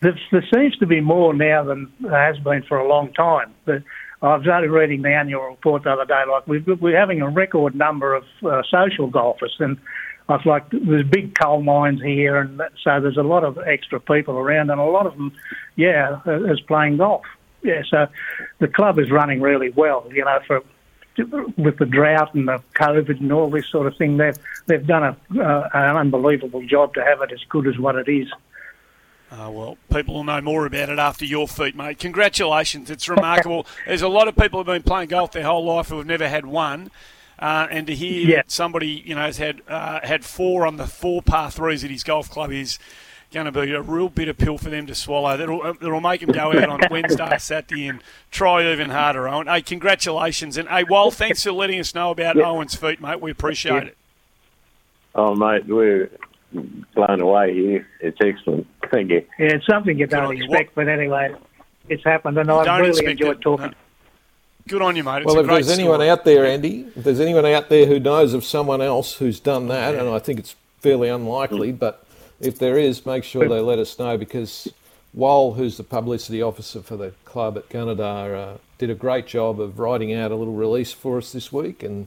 There, 0.00 0.18
there 0.30 0.46
seems 0.52 0.76
to 0.78 0.86
be 0.86 1.00
more 1.00 1.32
now 1.32 1.64
than 1.64 1.90
there 1.98 2.26
has 2.26 2.38
been 2.38 2.62
for 2.62 2.76
a 2.76 2.86
long 2.86 3.12
time. 3.14 3.54
But 3.64 3.82
I 4.20 4.40
started 4.42 4.70
reading 4.70 5.02
the 5.02 5.10
annual 5.10 5.42
report 5.42 5.84
the 5.84 5.90
other 5.90 6.04
day. 6.04 6.22
Like 6.28 6.46
we've, 6.46 6.66
we're 6.80 6.98
having 6.98 7.22
a 7.22 7.28
record 7.28 7.74
number 7.74 8.14
of 8.14 8.24
uh, 8.44 8.62
social 8.68 9.06
golfers, 9.06 9.56
and 9.60 9.78
I 10.28 10.34
was 10.34 10.44
like, 10.44 10.64
there's 10.70 11.06
big 11.06 11.34
coal 11.38 11.62
mines 11.62 12.02
here, 12.02 12.36
and 12.36 12.60
so 12.82 13.00
there's 13.00 13.16
a 13.16 13.22
lot 13.22 13.44
of 13.44 13.58
extra 13.58 14.00
people 14.00 14.34
around, 14.36 14.70
and 14.70 14.80
a 14.80 14.84
lot 14.84 15.06
of 15.06 15.14
them, 15.14 15.32
yeah, 15.76 16.20
is 16.26 16.60
playing 16.60 16.96
golf. 16.98 17.24
Yeah, 17.62 17.82
so 17.88 18.08
the 18.58 18.68
club 18.68 18.98
is 18.98 19.10
running 19.10 19.40
really 19.40 19.70
well. 19.70 20.06
You 20.12 20.24
know, 20.24 20.38
for 20.46 20.62
with 21.56 21.78
the 21.78 21.86
drought 21.86 22.34
and 22.34 22.46
the 22.46 22.62
COVID 22.74 23.20
and 23.20 23.32
all 23.32 23.50
this 23.50 23.66
sort 23.68 23.86
of 23.86 23.96
thing, 23.96 24.16
they've 24.16 24.36
they've 24.66 24.86
done 24.86 25.02
a, 25.04 25.40
uh, 25.40 25.68
an 25.74 25.96
unbelievable 25.96 26.64
job 26.66 26.94
to 26.94 27.04
have 27.04 27.22
it 27.22 27.32
as 27.32 27.40
good 27.48 27.66
as 27.66 27.78
what 27.78 27.96
it 27.96 28.08
is. 28.08 28.28
Oh, 29.30 29.50
well, 29.50 29.78
people 29.92 30.14
will 30.14 30.24
know 30.24 30.40
more 30.40 30.64
about 30.64 30.88
it 30.88 30.98
after 30.98 31.24
your 31.26 31.46
feat, 31.46 31.76
mate. 31.76 31.98
Congratulations. 31.98 32.90
It's 32.90 33.08
remarkable. 33.10 33.66
There's 33.86 34.00
a 34.02 34.08
lot 34.08 34.26
of 34.26 34.34
people 34.36 34.62
who 34.64 34.70
have 34.70 34.82
been 34.82 34.88
playing 34.88 35.08
golf 35.10 35.32
their 35.32 35.44
whole 35.44 35.64
life 35.66 35.88
who 35.88 35.98
have 35.98 36.06
never 36.06 36.28
had 36.28 36.46
one. 36.46 36.90
Uh, 37.38 37.68
and 37.70 37.86
to 37.86 37.94
hear 37.94 38.26
Yeah. 38.26 38.36
that 38.36 38.50
somebody, 38.50 38.88
you 39.06 39.14
know, 39.14 39.20
has 39.20 39.36
had 39.36 39.60
uh, 39.68 40.00
had 40.02 40.24
four 40.24 40.66
on 40.66 40.76
the 40.76 40.86
four 40.86 41.22
par 41.22 41.50
threes 41.52 41.84
at 41.84 41.90
his 41.90 42.02
golf 42.02 42.28
club 42.30 42.50
is 42.50 42.78
going 43.32 43.44
to 43.44 43.52
be 43.52 43.70
a 43.72 43.80
real 43.82 44.08
bitter 44.08 44.32
pill 44.34 44.56
for 44.58 44.70
them 44.70 44.86
to 44.86 44.94
swallow. 44.94 45.36
That'll, 45.36 45.62
uh, 45.62 45.74
that'll 45.74 46.00
make 46.00 46.22
them 46.22 46.32
go 46.32 46.50
out 46.58 46.68
on 46.68 46.80
Wednesday 46.90 47.36
Saturday 47.38 47.86
and 47.86 48.02
try 48.32 48.72
even 48.72 48.88
harder, 48.90 49.28
Owen. 49.28 49.46
Hey, 49.46 49.60
congratulations. 49.62 50.56
And, 50.56 50.68
hey, 50.68 50.82
Wal, 50.84 51.10
thanks 51.12 51.42
for 51.44 51.52
letting 51.52 51.78
us 51.78 51.94
know 51.94 52.10
about 52.10 52.38
Owen's 52.38 52.74
feat, 52.74 53.00
mate. 53.00 53.20
We 53.20 53.30
appreciate 53.30 53.84
it. 53.84 53.96
Oh, 55.14 55.34
mate, 55.36 55.66
we're 55.66 56.10
blown 56.94 57.20
away 57.20 57.54
here. 57.54 57.86
It's 58.00 58.18
excellent. 58.20 58.66
Thank 58.90 59.10
you. 59.10 59.24
Yeah, 59.38 59.54
it's 59.54 59.66
something 59.66 59.98
you 59.98 60.06
Good 60.06 60.16
don't 60.16 60.36
you. 60.36 60.44
expect, 60.44 60.74
but 60.74 60.88
anyway, 60.88 61.34
it's 61.88 62.04
happened, 62.04 62.38
and 62.38 62.50
I 62.50 62.64
Don't 62.64 62.80
really 62.80 63.06
enjoyed 63.12 63.36
it. 63.38 63.40
talking. 63.40 63.66
No. 63.66 63.72
Good 64.66 64.82
on 64.82 64.96
you, 64.96 65.04
mate. 65.04 65.18
It's 65.22 65.26
Well, 65.26 65.36
a 65.36 65.40
if 65.40 65.46
great 65.46 65.64
there's 65.64 65.78
anyone 65.78 65.96
story. 65.98 66.10
out 66.10 66.24
there, 66.24 66.44
Andy, 66.44 66.86
if 66.94 67.04
there's 67.04 67.20
anyone 67.20 67.46
out 67.46 67.68
there 67.70 67.86
who 67.86 67.98
knows 67.98 68.34
of 68.34 68.44
someone 68.44 68.82
else 68.82 69.14
who's 69.14 69.40
done 69.40 69.68
that, 69.68 69.94
and 69.94 70.08
I 70.08 70.18
think 70.18 70.38
it's 70.38 70.54
fairly 70.80 71.08
unlikely, 71.08 71.72
but 71.72 72.04
if 72.40 72.58
there 72.58 72.76
is, 72.78 73.04
make 73.06 73.24
sure 73.24 73.48
they 73.48 73.60
let 73.60 73.78
us 73.78 73.98
know 73.98 74.18
because 74.18 74.68
Wal, 75.14 75.54
who's 75.54 75.78
the 75.78 75.84
publicity 75.84 76.42
officer 76.42 76.82
for 76.82 76.96
the 76.96 77.12
club 77.24 77.56
at 77.56 77.68
Gunnedah, 77.70 78.34
uh, 78.54 78.58
did 78.76 78.90
a 78.90 78.94
great 78.94 79.26
job 79.26 79.58
of 79.58 79.78
writing 79.78 80.12
out 80.12 80.30
a 80.30 80.36
little 80.36 80.54
release 80.54 80.92
for 80.92 81.16
us 81.18 81.32
this 81.32 81.50
week 81.50 81.82
and 81.82 82.06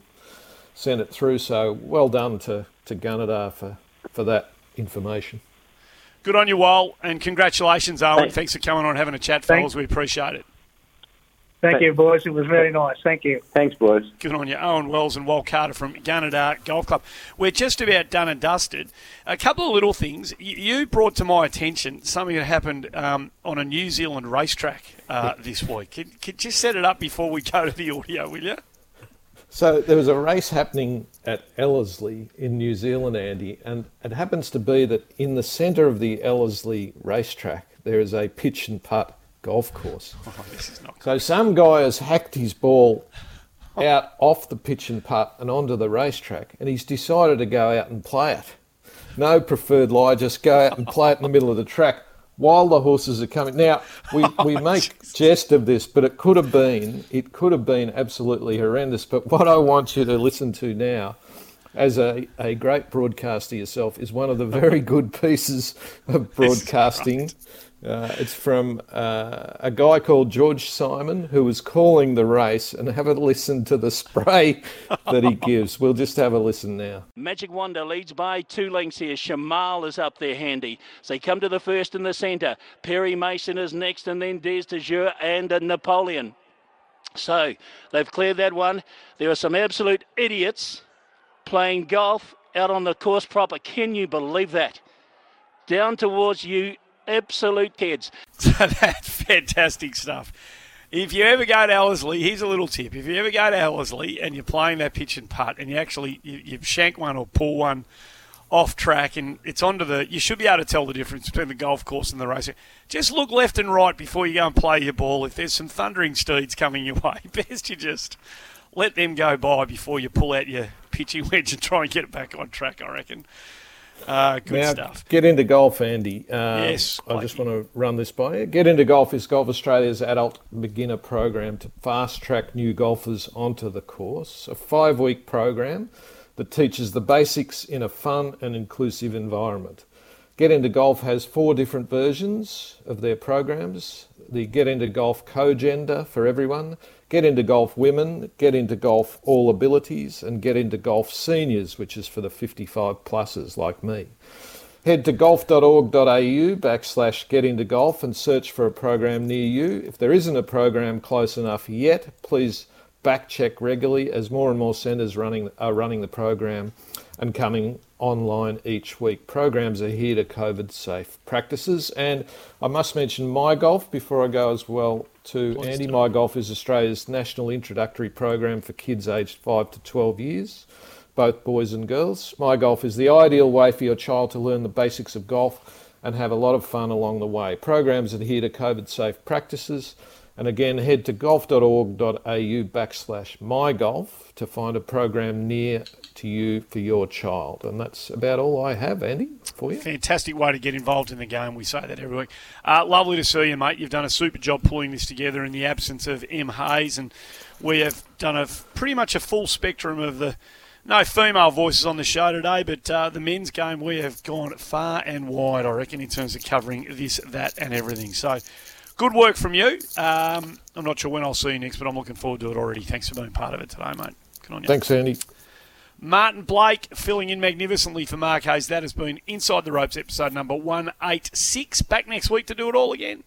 sent 0.74 1.00
it 1.00 1.10
through. 1.10 1.38
So 1.38 1.72
well 1.72 2.08
done 2.08 2.38
to, 2.40 2.66
to 2.86 2.94
Gunnedah 2.94 3.52
for, 3.54 3.76
for 4.10 4.24
that 4.24 4.52
information. 4.76 5.40
Good 6.22 6.36
on 6.36 6.46
you, 6.46 6.56
Wal, 6.56 6.96
and 7.02 7.20
congratulations, 7.20 8.02
Owen. 8.02 8.20
Thanks. 8.20 8.34
Thanks 8.34 8.52
for 8.52 8.58
coming 8.60 8.84
on 8.84 8.90
and 8.90 8.98
having 8.98 9.14
a 9.14 9.18
chat, 9.18 9.44
Thanks. 9.44 9.74
We 9.74 9.84
appreciate 9.84 10.34
it. 10.36 10.46
Thank 11.62 11.80
you, 11.80 11.94
boys. 11.94 12.26
It 12.26 12.30
was 12.30 12.48
very 12.48 12.72
nice. 12.72 12.96
Thank 13.04 13.22
you. 13.22 13.40
Thanks, 13.54 13.76
boys. 13.76 14.02
Good 14.18 14.34
on 14.34 14.48
you, 14.48 14.56
Owen 14.56 14.88
Wells 14.88 15.16
and 15.16 15.28
Wal 15.28 15.44
Carter 15.44 15.72
from 15.72 15.94
Gunnedah 15.94 16.64
Golf 16.64 16.86
Club. 16.86 17.02
We're 17.38 17.52
just 17.52 17.80
about 17.80 18.10
done 18.10 18.28
and 18.28 18.40
dusted. 18.40 18.90
A 19.26 19.36
couple 19.36 19.68
of 19.68 19.72
little 19.72 19.92
things. 19.92 20.34
You 20.40 20.86
brought 20.86 21.14
to 21.16 21.24
my 21.24 21.46
attention 21.46 22.02
something 22.02 22.34
that 22.34 22.46
happened 22.46 22.90
um, 22.96 23.30
on 23.44 23.58
a 23.58 23.64
New 23.64 23.90
Zealand 23.90 24.32
racetrack 24.32 24.96
uh, 25.08 25.34
this 25.38 25.62
week. 25.62 25.92
Could, 25.92 26.20
could 26.20 26.44
you 26.44 26.50
set 26.50 26.74
it 26.74 26.84
up 26.84 26.98
before 26.98 27.30
we 27.30 27.42
go 27.42 27.64
to 27.64 27.70
the 27.70 27.92
audio, 27.92 28.28
will 28.28 28.42
you? 28.42 28.56
So 29.54 29.82
there 29.82 29.98
was 29.98 30.08
a 30.08 30.16
race 30.16 30.48
happening 30.48 31.06
at 31.26 31.44
Ellerslie 31.58 32.30
in 32.38 32.56
New 32.56 32.74
Zealand, 32.74 33.18
Andy, 33.18 33.58
and 33.66 33.84
it 34.02 34.14
happens 34.14 34.48
to 34.48 34.58
be 34.58 34.86
that 34.86 35.12
in 35.18 35.34
the 35.34 35.42
centre 35.42 35.86
of 35.86 35.98
the 35.98 36.22
Ellerslie 36.22 36.94
racetrack 37.04 37.66
there 37.84 38.00
is 38.00 38.14
a 38.14 38.28
pitch 38.28 38.68
and 38.68 38.82
putt 38.82 39.18
golf 39.42 39.72
course. 39.74 40.14
Oh, 40.26 40.44
this 40.50 40.70
is 40.70 40.82
not 40.82 41.02
So 41.02 41.18
some 41.18 41.54
guy 41.54 41.82
has 41.82 41.98
hacked 41.98 42.34
his 42.34 42.54
ball 42.54 43.06
out 43.76 44.14
off 44.20 44.48
the 44.48 44.56
pitch 44.56 44.88
and 44.88 45.04
putt 45.04 45.36
and 45.38 45.50
onto 45.50 45.76
the 45.76 45.90
racetrack, 45.90 46.54
and 46.58 46.66
he's 46.66 46.82
decided 46.82 47.36
to 47.36 47.46
go 47.46 47.78
out 47.78 47.90
and 47.90 48.02
play 48.02 48.32
it. 48.32 48.54
No 49.18 49.38
preferred 49.38 49.92
lie, 49.92 50.14
just 50.14 50.42
go 50.42 50.60
out 50.60 50.78
and 50.78 50.86
play 50.86 51.12
it 51.12 51.18
in 51.18 51.24
the 51.24 51.28
middle 51.28 51.50
of 51.50 51.58
the 51.58 51.64
track 51.64 52.04
while 52.42 52.68
the 52.68 52.80
horses 52.80 53.22
are 53.22 53.26
coming. 53.26 53.56
Now 53.56 53.82
we, 54.12 54.24
oh, 54.38 54.44
we 54.44 54.56
make 54.56 54.94
jest 55.14 55.52
of 55.52 55.64
this, 55.66 55.86
but 55.86 56.04
it 56.04 56.16
could 56.18 56.36
have 56.36 56.52
been 56.52 57.04
it 57.10 57.32
could 57.32 57.52
have 57.52 57.64
been 57.64 57.90
absolutely 57.90 58.58
horrendous. 58.58 59.04
But 59.04 59.28
what 59.28 59.48
I 59.48 59.56
want 59.56 59.96
you 59.96 60.04
to 60.04 60.18
listen 60.18 60.52
to 60.54 60.74
now. 60.74 61.16
As 61.74 61.96
a, 61.96 62.28
a 62.38 62.54
great 62.54 62.90
broadcaster 62.90 63.56
yourself, 63.56 63.98
is 63.98 64.12
one 64.12 64.28
of 64.28 64.36
the 64.36 64.44
very 64.44 64.78
good 64.78 65.10
pieces 65.10 65.74
of 66.06 66.30
broadcasting 66.36 67.30
uh, 67.84 68.14
it's 68.18 68.34
from 68.34 68.80
uh, 68.90 69.54
a 69.60 69.70
guy 69.70 69.98
called 69.98 70.30
George 70.30 70.70
Simon 70.70 71.24
who 71.24 71.44
was 71.44 71.60
calling 71.60 72.14
the 72.14 72.24
race, 72.24 72.72
and 72.72 72.88
have 72.88 73.06
a 73.06 73.14
listen 73.14 73.64
to 73.64 73.76
the 73.76 73.90
spray 73.90 74.62
that 75.10 75.24
he 75.24 75.34
gives. 75.46 75.80
We'll 75.80 75.94
just 75.94 76.16
have 76.16 76.32
a 76.32 76.38
listen 76.38 76.76
now. 76.76 77.04
Magic 77.16 77.50
Wonder 77.50 77.84
leads 77.84 78.12
by 78.12 78.42
two 78.42 78.70
lengths 78.70 78.98
here. 78.98 79.14
Shamal 79.14 79.86
is 79.86 79.98
up 79.98 80.18
there 80.18 80.36
handy. 80.36 80.78
So 81.02 81.14
they 81.14 81.18
come 81.18 81.40
to 81.40 81.48
the 81.48 81.60
first 81.60 81.94
in 81.94 82.02
the 82.02 82.14
centre. 82.14 82.56
Perry 82.82 83.16
Mason 83.16 83.58
is 83.58 83.72
next, 83.72 84.06
and 84.06 84.22
then 84.22 84.38
Des 84.38 84.62
de 84.62 84.78
Jour 84.78 85.12
and 85.20 85.50
Napoleon. 85.62 86.34
So 87.14 87.54
they've 87.92 88.10
cleared 88.10 88.36
that 88.38 88.52
one. 88.52 88.82
There 89.18 89.30
are 89.30 89.34
some 89.34 89.54
absolute 89.54 90.04
idiots 90.16 90.82
playing 91.44 91.86
golf 91.86 92.34
out 92.54 92.70
on 92.70 92.84
the 92.84 92.94
course 92.94 93.26
proper. 93.26 93.58
Can 93.58 93.94
you 93.94 94.06
believe 94.06 94.52
that? 94.52 94.80
Down 95.66 95.96
towards 95.96 96.44
you, 96.44 96.76
absolute 97.06 97.76
kids. 97.76 98.10
So 98.38 98.66
that's 98.66 99.08
fantastic 99.08 99.94
stuff. 99.94 100.32
If 100.90 101.12
you 101.12 101.24
ever 101.24 101.46
go 101.46 101.66
to 101.66 101.72
Ellerslie, 101.72 102.22
here's 102.22 102.42
a 102.42 102.46
little 102.46 102.66
tip. 102.66 102.94
If 102.94 103.06
you 103.06 103.14
ever 103.14 103.30
go 103.30 103.50
to 103.50 103.56
Ellerslie 103.56 104.20
and 104.20 104.34
you're 104.34 104.44
playing 104.44 104.78
that 104.78 104.92
pitch 104.92 105.16
and 105.16 105.30
putt 105.30 105.56
and 105.58 105.70
you 105.70 105.76
actually 105.76 106.20
you, 106.22 106.38
you 106.44 106.58
shank 106.60 106.98
one 106.98 107.16
or 107.16 107.26
pull 107.26 107.56
one 107.56 107.84
off 108.50 108.76
track 108.76 109.16
and 109.16 109.38
it's 109.44 109.62
onto 109.62 109.84
the 109.86 110.06
you 110.12 110.20
should 110.20 110.38
be 110.38 110.46
able 110.46 110.58
to 110.58 110.64
tell 110.66 110.84
the 110.84 110.92
difference 110.92 111.30
between 111.30 111.48
the 111.48 111.54
golf 111.54 111.84
course 111.84 112.12
and 112.12 112.20
the 112.20 112.26
race. 112.26 112.50
Just 112.88 113.10
look 113.10 113.30
left 113.30 113.58
and 113.58 113.72
right 113.72 113.96
before 113.96 114.26
you 114.26 114.34
go 114.34 114.46
and 114.48 114.56
play 114.56 114.80
your 114.80 114.92
ball. 114.92 115.24
If 115.24 115.34
there's 115.34 115.54
some 115.54 115.68
thundering 115.68 116.14
steeds 116.14 116.54
coming 116.54 116.84
your 116.84 116.96
way, 117.02 117.20
best 117.32 117.70
you 117.70 117.76
just 117.76 118.18
let 118.74 118.94
them 118.94 119.14
go 119.14 119.36
by 119.36 119.64
before 119.64 119.98
you 119.98 120.10
pull 120.10 120.32
out 120.32 120.48
your 120.48 120.68
pitching 120.90 121.28
wedge 121.30 121.52
and 121.52 121.62
try 121.62 121.82
and 121.82 121.90
get 121.90 122.04
it 122.04 122.10
back 122.10 122.34
on 122.38 122.50
track, 122.50 122.82
I 122.82 122.90
reckon. 122.90 123.24
Uh, 124.06 124.40
good 124.40 124.60
now, 124.60 124.70
stuff. 124.72 125.08
Get 125.08 125.24
into 125.24 125.44
golf, 125.44 125.80
Andy. 125.80 126.26
Uh, 126.28 126.64
Yes, 126.70 127.00
I 127.06 127.20
just 127.20 127.38
want 127.38 127.50
to 127.50 127.68
run 127.74 127.96
this 127.96 128.10
by 128.12 128.38
you. 128.38 128.46
Get 128.46 128.66
into 128.66 128.84
golf 128.84 129.14
is 129.14 129.26
Golf 129.26 129.48
Australia's 129.48 130.02
adult 130.02 130.40
beginner 130.60 130.96
program 130.96 131.56
to 131.58 131.70
fast 131.80 132.20
track 132.22 132.54
new 132.54 132.72
golfers 132.72 133.28
onto 133.34 133.70
the 133.70 133.80
course. 133.80 134.48
A 134.48 134.54
five 134.54 134.98
week 134.98 135.26
program 135.26 135.90
that 136.36 136.50
teaches 136.50 136.92
the 136.92 137.00
basics 137.00 137.64
in 137.64 137.82
a 137.82 137.88
fun 137.88 138.34
and 138.40 138.56
inclusive 138.56 139.14
environment. 139.14 139.84
Get 140.36 140.50
Into 140.50 140.70
Golf 140.70 141.02
has 141.02 141.24
four 141.24 141.54
different 141.54 141.90
versions 141.90 142.78
of 142.86 143.02
their 143.02 143.16
programs 143.16 144.06
the 144.28 144.46
Get 144.46 144.66
Into 144.66 144.88
Golf 144.88 145.26
Co 145.26 145.52
Gender 145.52 146.04
for 146.04 146.26
everyone, 146.26 146.78
Get 147.12 147.26
Into 147.26 147.42
Golf 147.42 147.76
Women, 147.76 148.30
Get 148.38 148.54
Into 148.54 148.74
Golf 148.74 149.18
All 149.24 149.50
Abilities, 149.50 150.22
and 150.22 150.40
Get 150.40 150.56
Into 150.56 150.78
Golf 150.78 151.12
Seniors, 151.12 151.76
which 151.76 151.94
is 151.94 152.08
for 152.08 152.22
the 152.22 152.30
55 152.30 153.04
pluses 153.04 153.58
like 153.58 153.84
me. 153.84 154.06
Head 154.86 155.04
to 155.04 155.12
golf.org.au 155.12 155.92
backslash 155.92 157.28
get 157.28 157.44
into 157.44 157.64
golf 157.64 158.02
and 158.02 158.16
search 158.16 158.50
for 158.50 158.64
a 158.64 158.70
program 158.70 159.26
near 159.26 159.44
you. 159.44 159.84
If 159.86 159.98
there 159.98 160.10
isn't 160.10 160.34
a 160.34 160.42
program 160.42 161.02
close 161.02 161.36
enough 161.36 161.68
yet, 161.68 162.22
please 162.22 162.66
back 163.02 163.28
check 163.28 163.60
regularly 163.60 164.10
as 164.10 164.30
more 164.30 164.48
and 164.48 164.58
more 164.58 164.74
centres 164.74 165.14
running 165.14 165.50
are 165.58 165.74
running 165.74 166.00
the 166.00 166.08
program 166.08 166.72
and 167.18 167.34
coming 167.34 167.78
online 168.02 168.58
each 168.64 169.00
week. 169.00 169.28
Programs 169.28 169.80
are 169.80 169.88
here 169.88 170.16
to 170.16 170.24
COVID 170.24 170.72
safe 170.72 171.18
practices. 171.24 171.90
And 171.90 172.24
I 172.60 172.66
must 172.66 172.96
mention 172.96 173.28
My 173.28 173.54
Golf 173.54 173.90
before 173.90 174.24
I 174.24 174.26
go 174.26 174.52
as 174.52 174.68
well 174.68 175.06
to 175.24 175.56
Andy. 175.62 175.86
My 175.86 176.08
Golf 176.08 176.36
is 176.36 176.50
Australia's 176.50 177.08
national 177.08 177.48
introductory 177.48 178.10
program 178.10 178.60
for 178.60 178.72
kids 178.72 179.06
aged 179.06 179.38
5 179.38 179.70
to 179.70 179.80
12 179.80 180.20
years 180.20 180.66
both 181.14 181.44
boys 181.44 181.74
and 181.74 181.86
girls. 181.86 182.34
My 182.38 182.56
Golf 182.56 182.84
is 182.84 182.96
the 182.96 183.10
ideal 183.10 183.50
way 183.50 183.70
for 183.70 183.84
your 183.84 183.94
child 183.94 184.30
to 184.30 184.38
learn 184.38 184.62
the 184.62 184.68
basics 184.68 185.14
of 185.14 185.26
golf 185.26 185.92
and 186.02 186.14
have 186.14 186.30
a 186.30 186.36
lot 186.36 186.54
of 186.54 186.64
fun 186.64 186.90
along 186.90 187.20
the 187.20 187.26
way. 187.26 187.54
Programs 187.54 188.14
adhere 188.14 188.40
to 188.40 188.48
COVID 188.48 188.88
safe 188.88 189.22
practices. 189.24 189.94
And 190.36 190.48
again, 190.48 190.78
head 190.78 191.04
to 191.06 191.12
golf.org.au 191.12 192.14
backslash 192.24 193.36
mygolf 193.38 194.32
to 194.34 194.46
find 194.46 194.76
a 194.76 194.80
program 194.80 195.46
near 195.46 195.84
to 196.14 196.28
you 196.28 196.62
for 196.62 196.78
your 196.78 197.06
child. 197.06 197.64
And 197.64 197.78
that's 197.78 198.08
about 198.08 198.38
all 198.38 198.64
I 198.64 198.74
have, 198.74 199.02
Andy, 199.02 199.28
for 199.54 199.72
you. 199.72 199.78
Fantastic 199.78 200.36
way 200.36 200.52
to 200.52 200.58
get 200.58 200.74
involved 200.74 201.10
in 201.10 201.18
the 201.18 201.26
game. 201.26 201.54
We 201.54 201.64
say 201.64 201.80
that 201.80 202.00
every 202.00 202.16
week. 202.16 202.30
Uh, 202.64 202.84
lovely 202.86 203.16
to 203.16 203.24
see 203.24 203.50
you, 203.50 203.56
mate. 203.56 203.78
You've 203.78 203.90
done 203.90 204.06
a 204.06 204.10
super 204.10 204.38
job 204.38 204.62
pulling 204.62 204.90
this 204.90 205.04
together 205.04 205.44
in 205.44 205.52
the 205.52 205.66
absence 205.66 206.06
of 206.06 206.24
M. 206.30 206.50
Hayes, 206.50 206.96
and 206.96 207.12
we 207.60 207.80
have 207.80 208.02
done 208.18 208.36
a 208.36 208.46
pretty 208.46 208.94
much 208.94 209.14
a 209.14 209.20
full 209.20 209.46
spectrum 209.46 209.98
of 209.98 210.18
the. 210.18 210.36
No 210.84 211.04
female 211.04 211.52
voices 211.52 211.86
on 211.86 211.96
the 211.96 212.02
show 212.02 212.32
today, 212.32 212.64
but 212.64 212.90
uh, 212.90 213.08
the 213.08 213.20
men's 213.20 213.52
game 213.52 213.78
we 213.78 213.98
have 213.98 214.20
gone 214.24 214.56
far 214.56 215.00
and 215.06 215.28
wide, 215.28 215.64
I 215.64 215.70
reckon, 215.70 216.00
in 216.00 216.08
terms 216.08 216.34
of 216.34 216.42
covering 216.42 216.88
this, 216.90 217.20
that, 217.28 217.56
and 217.56 217.72
everything. 217.72 218.12
So, 218.12 218.40
good 219.02 219.14
work 219.14 219.34
from 219.34 219.52
you. 219.52 219.80
Um, 219.96 220.58
I'm 220.76 220.84
not 220.84 221.00
sure 221.00 221.10
when 221.10 221.24
I'll 221.24 221.34
see 221.34 221.50
you 221.50 221.58
next, 221.58 221.78
but 221.78 221.88
I'm 221.88 221.96
looking 221.96 222.14
forward 222.14 222.40
to 222.40 222.52
it 222.52 222.56
already. 222.56 222.82
Thanks 222.82 223.08
for 223.08 223.16
being 223.16 223.32
part 223.32 223.52
of 223.52 223.60
it 223.60 223.68
today, 223.68 223.92
mate. 223.98 224.14
Good 224.42 224.52
on 224.52 224.62
you. 224.62 224.68
Thanks, 224.68 224.90
Andy. 224.92 225.16
Martin 226.00 226.42
Blake 226.42 226.86
filling 226.94 227.28
in 227.28 227.40
magnificently 227.40 228.06
for 228.06 228.16
Mark 228.16 228.44
Hayes. 228.44 228.68
That 228.68 228.84
has 228.84 228.92
been 228.92 229.20
Inside 229.26 229.64
the 229.64 229.72
Ropes 229.72 229.96
episode 229.96 230.32
number 230.32 230.54
186. 230.54 231.82
Back 231.82 232.06
next 232.06 232.30
week 232.30 232.46
to 232.46 232.54
do 232.54 232.68
it 232.68 232.76
all 232.76 232.92
again. 232.92 233.24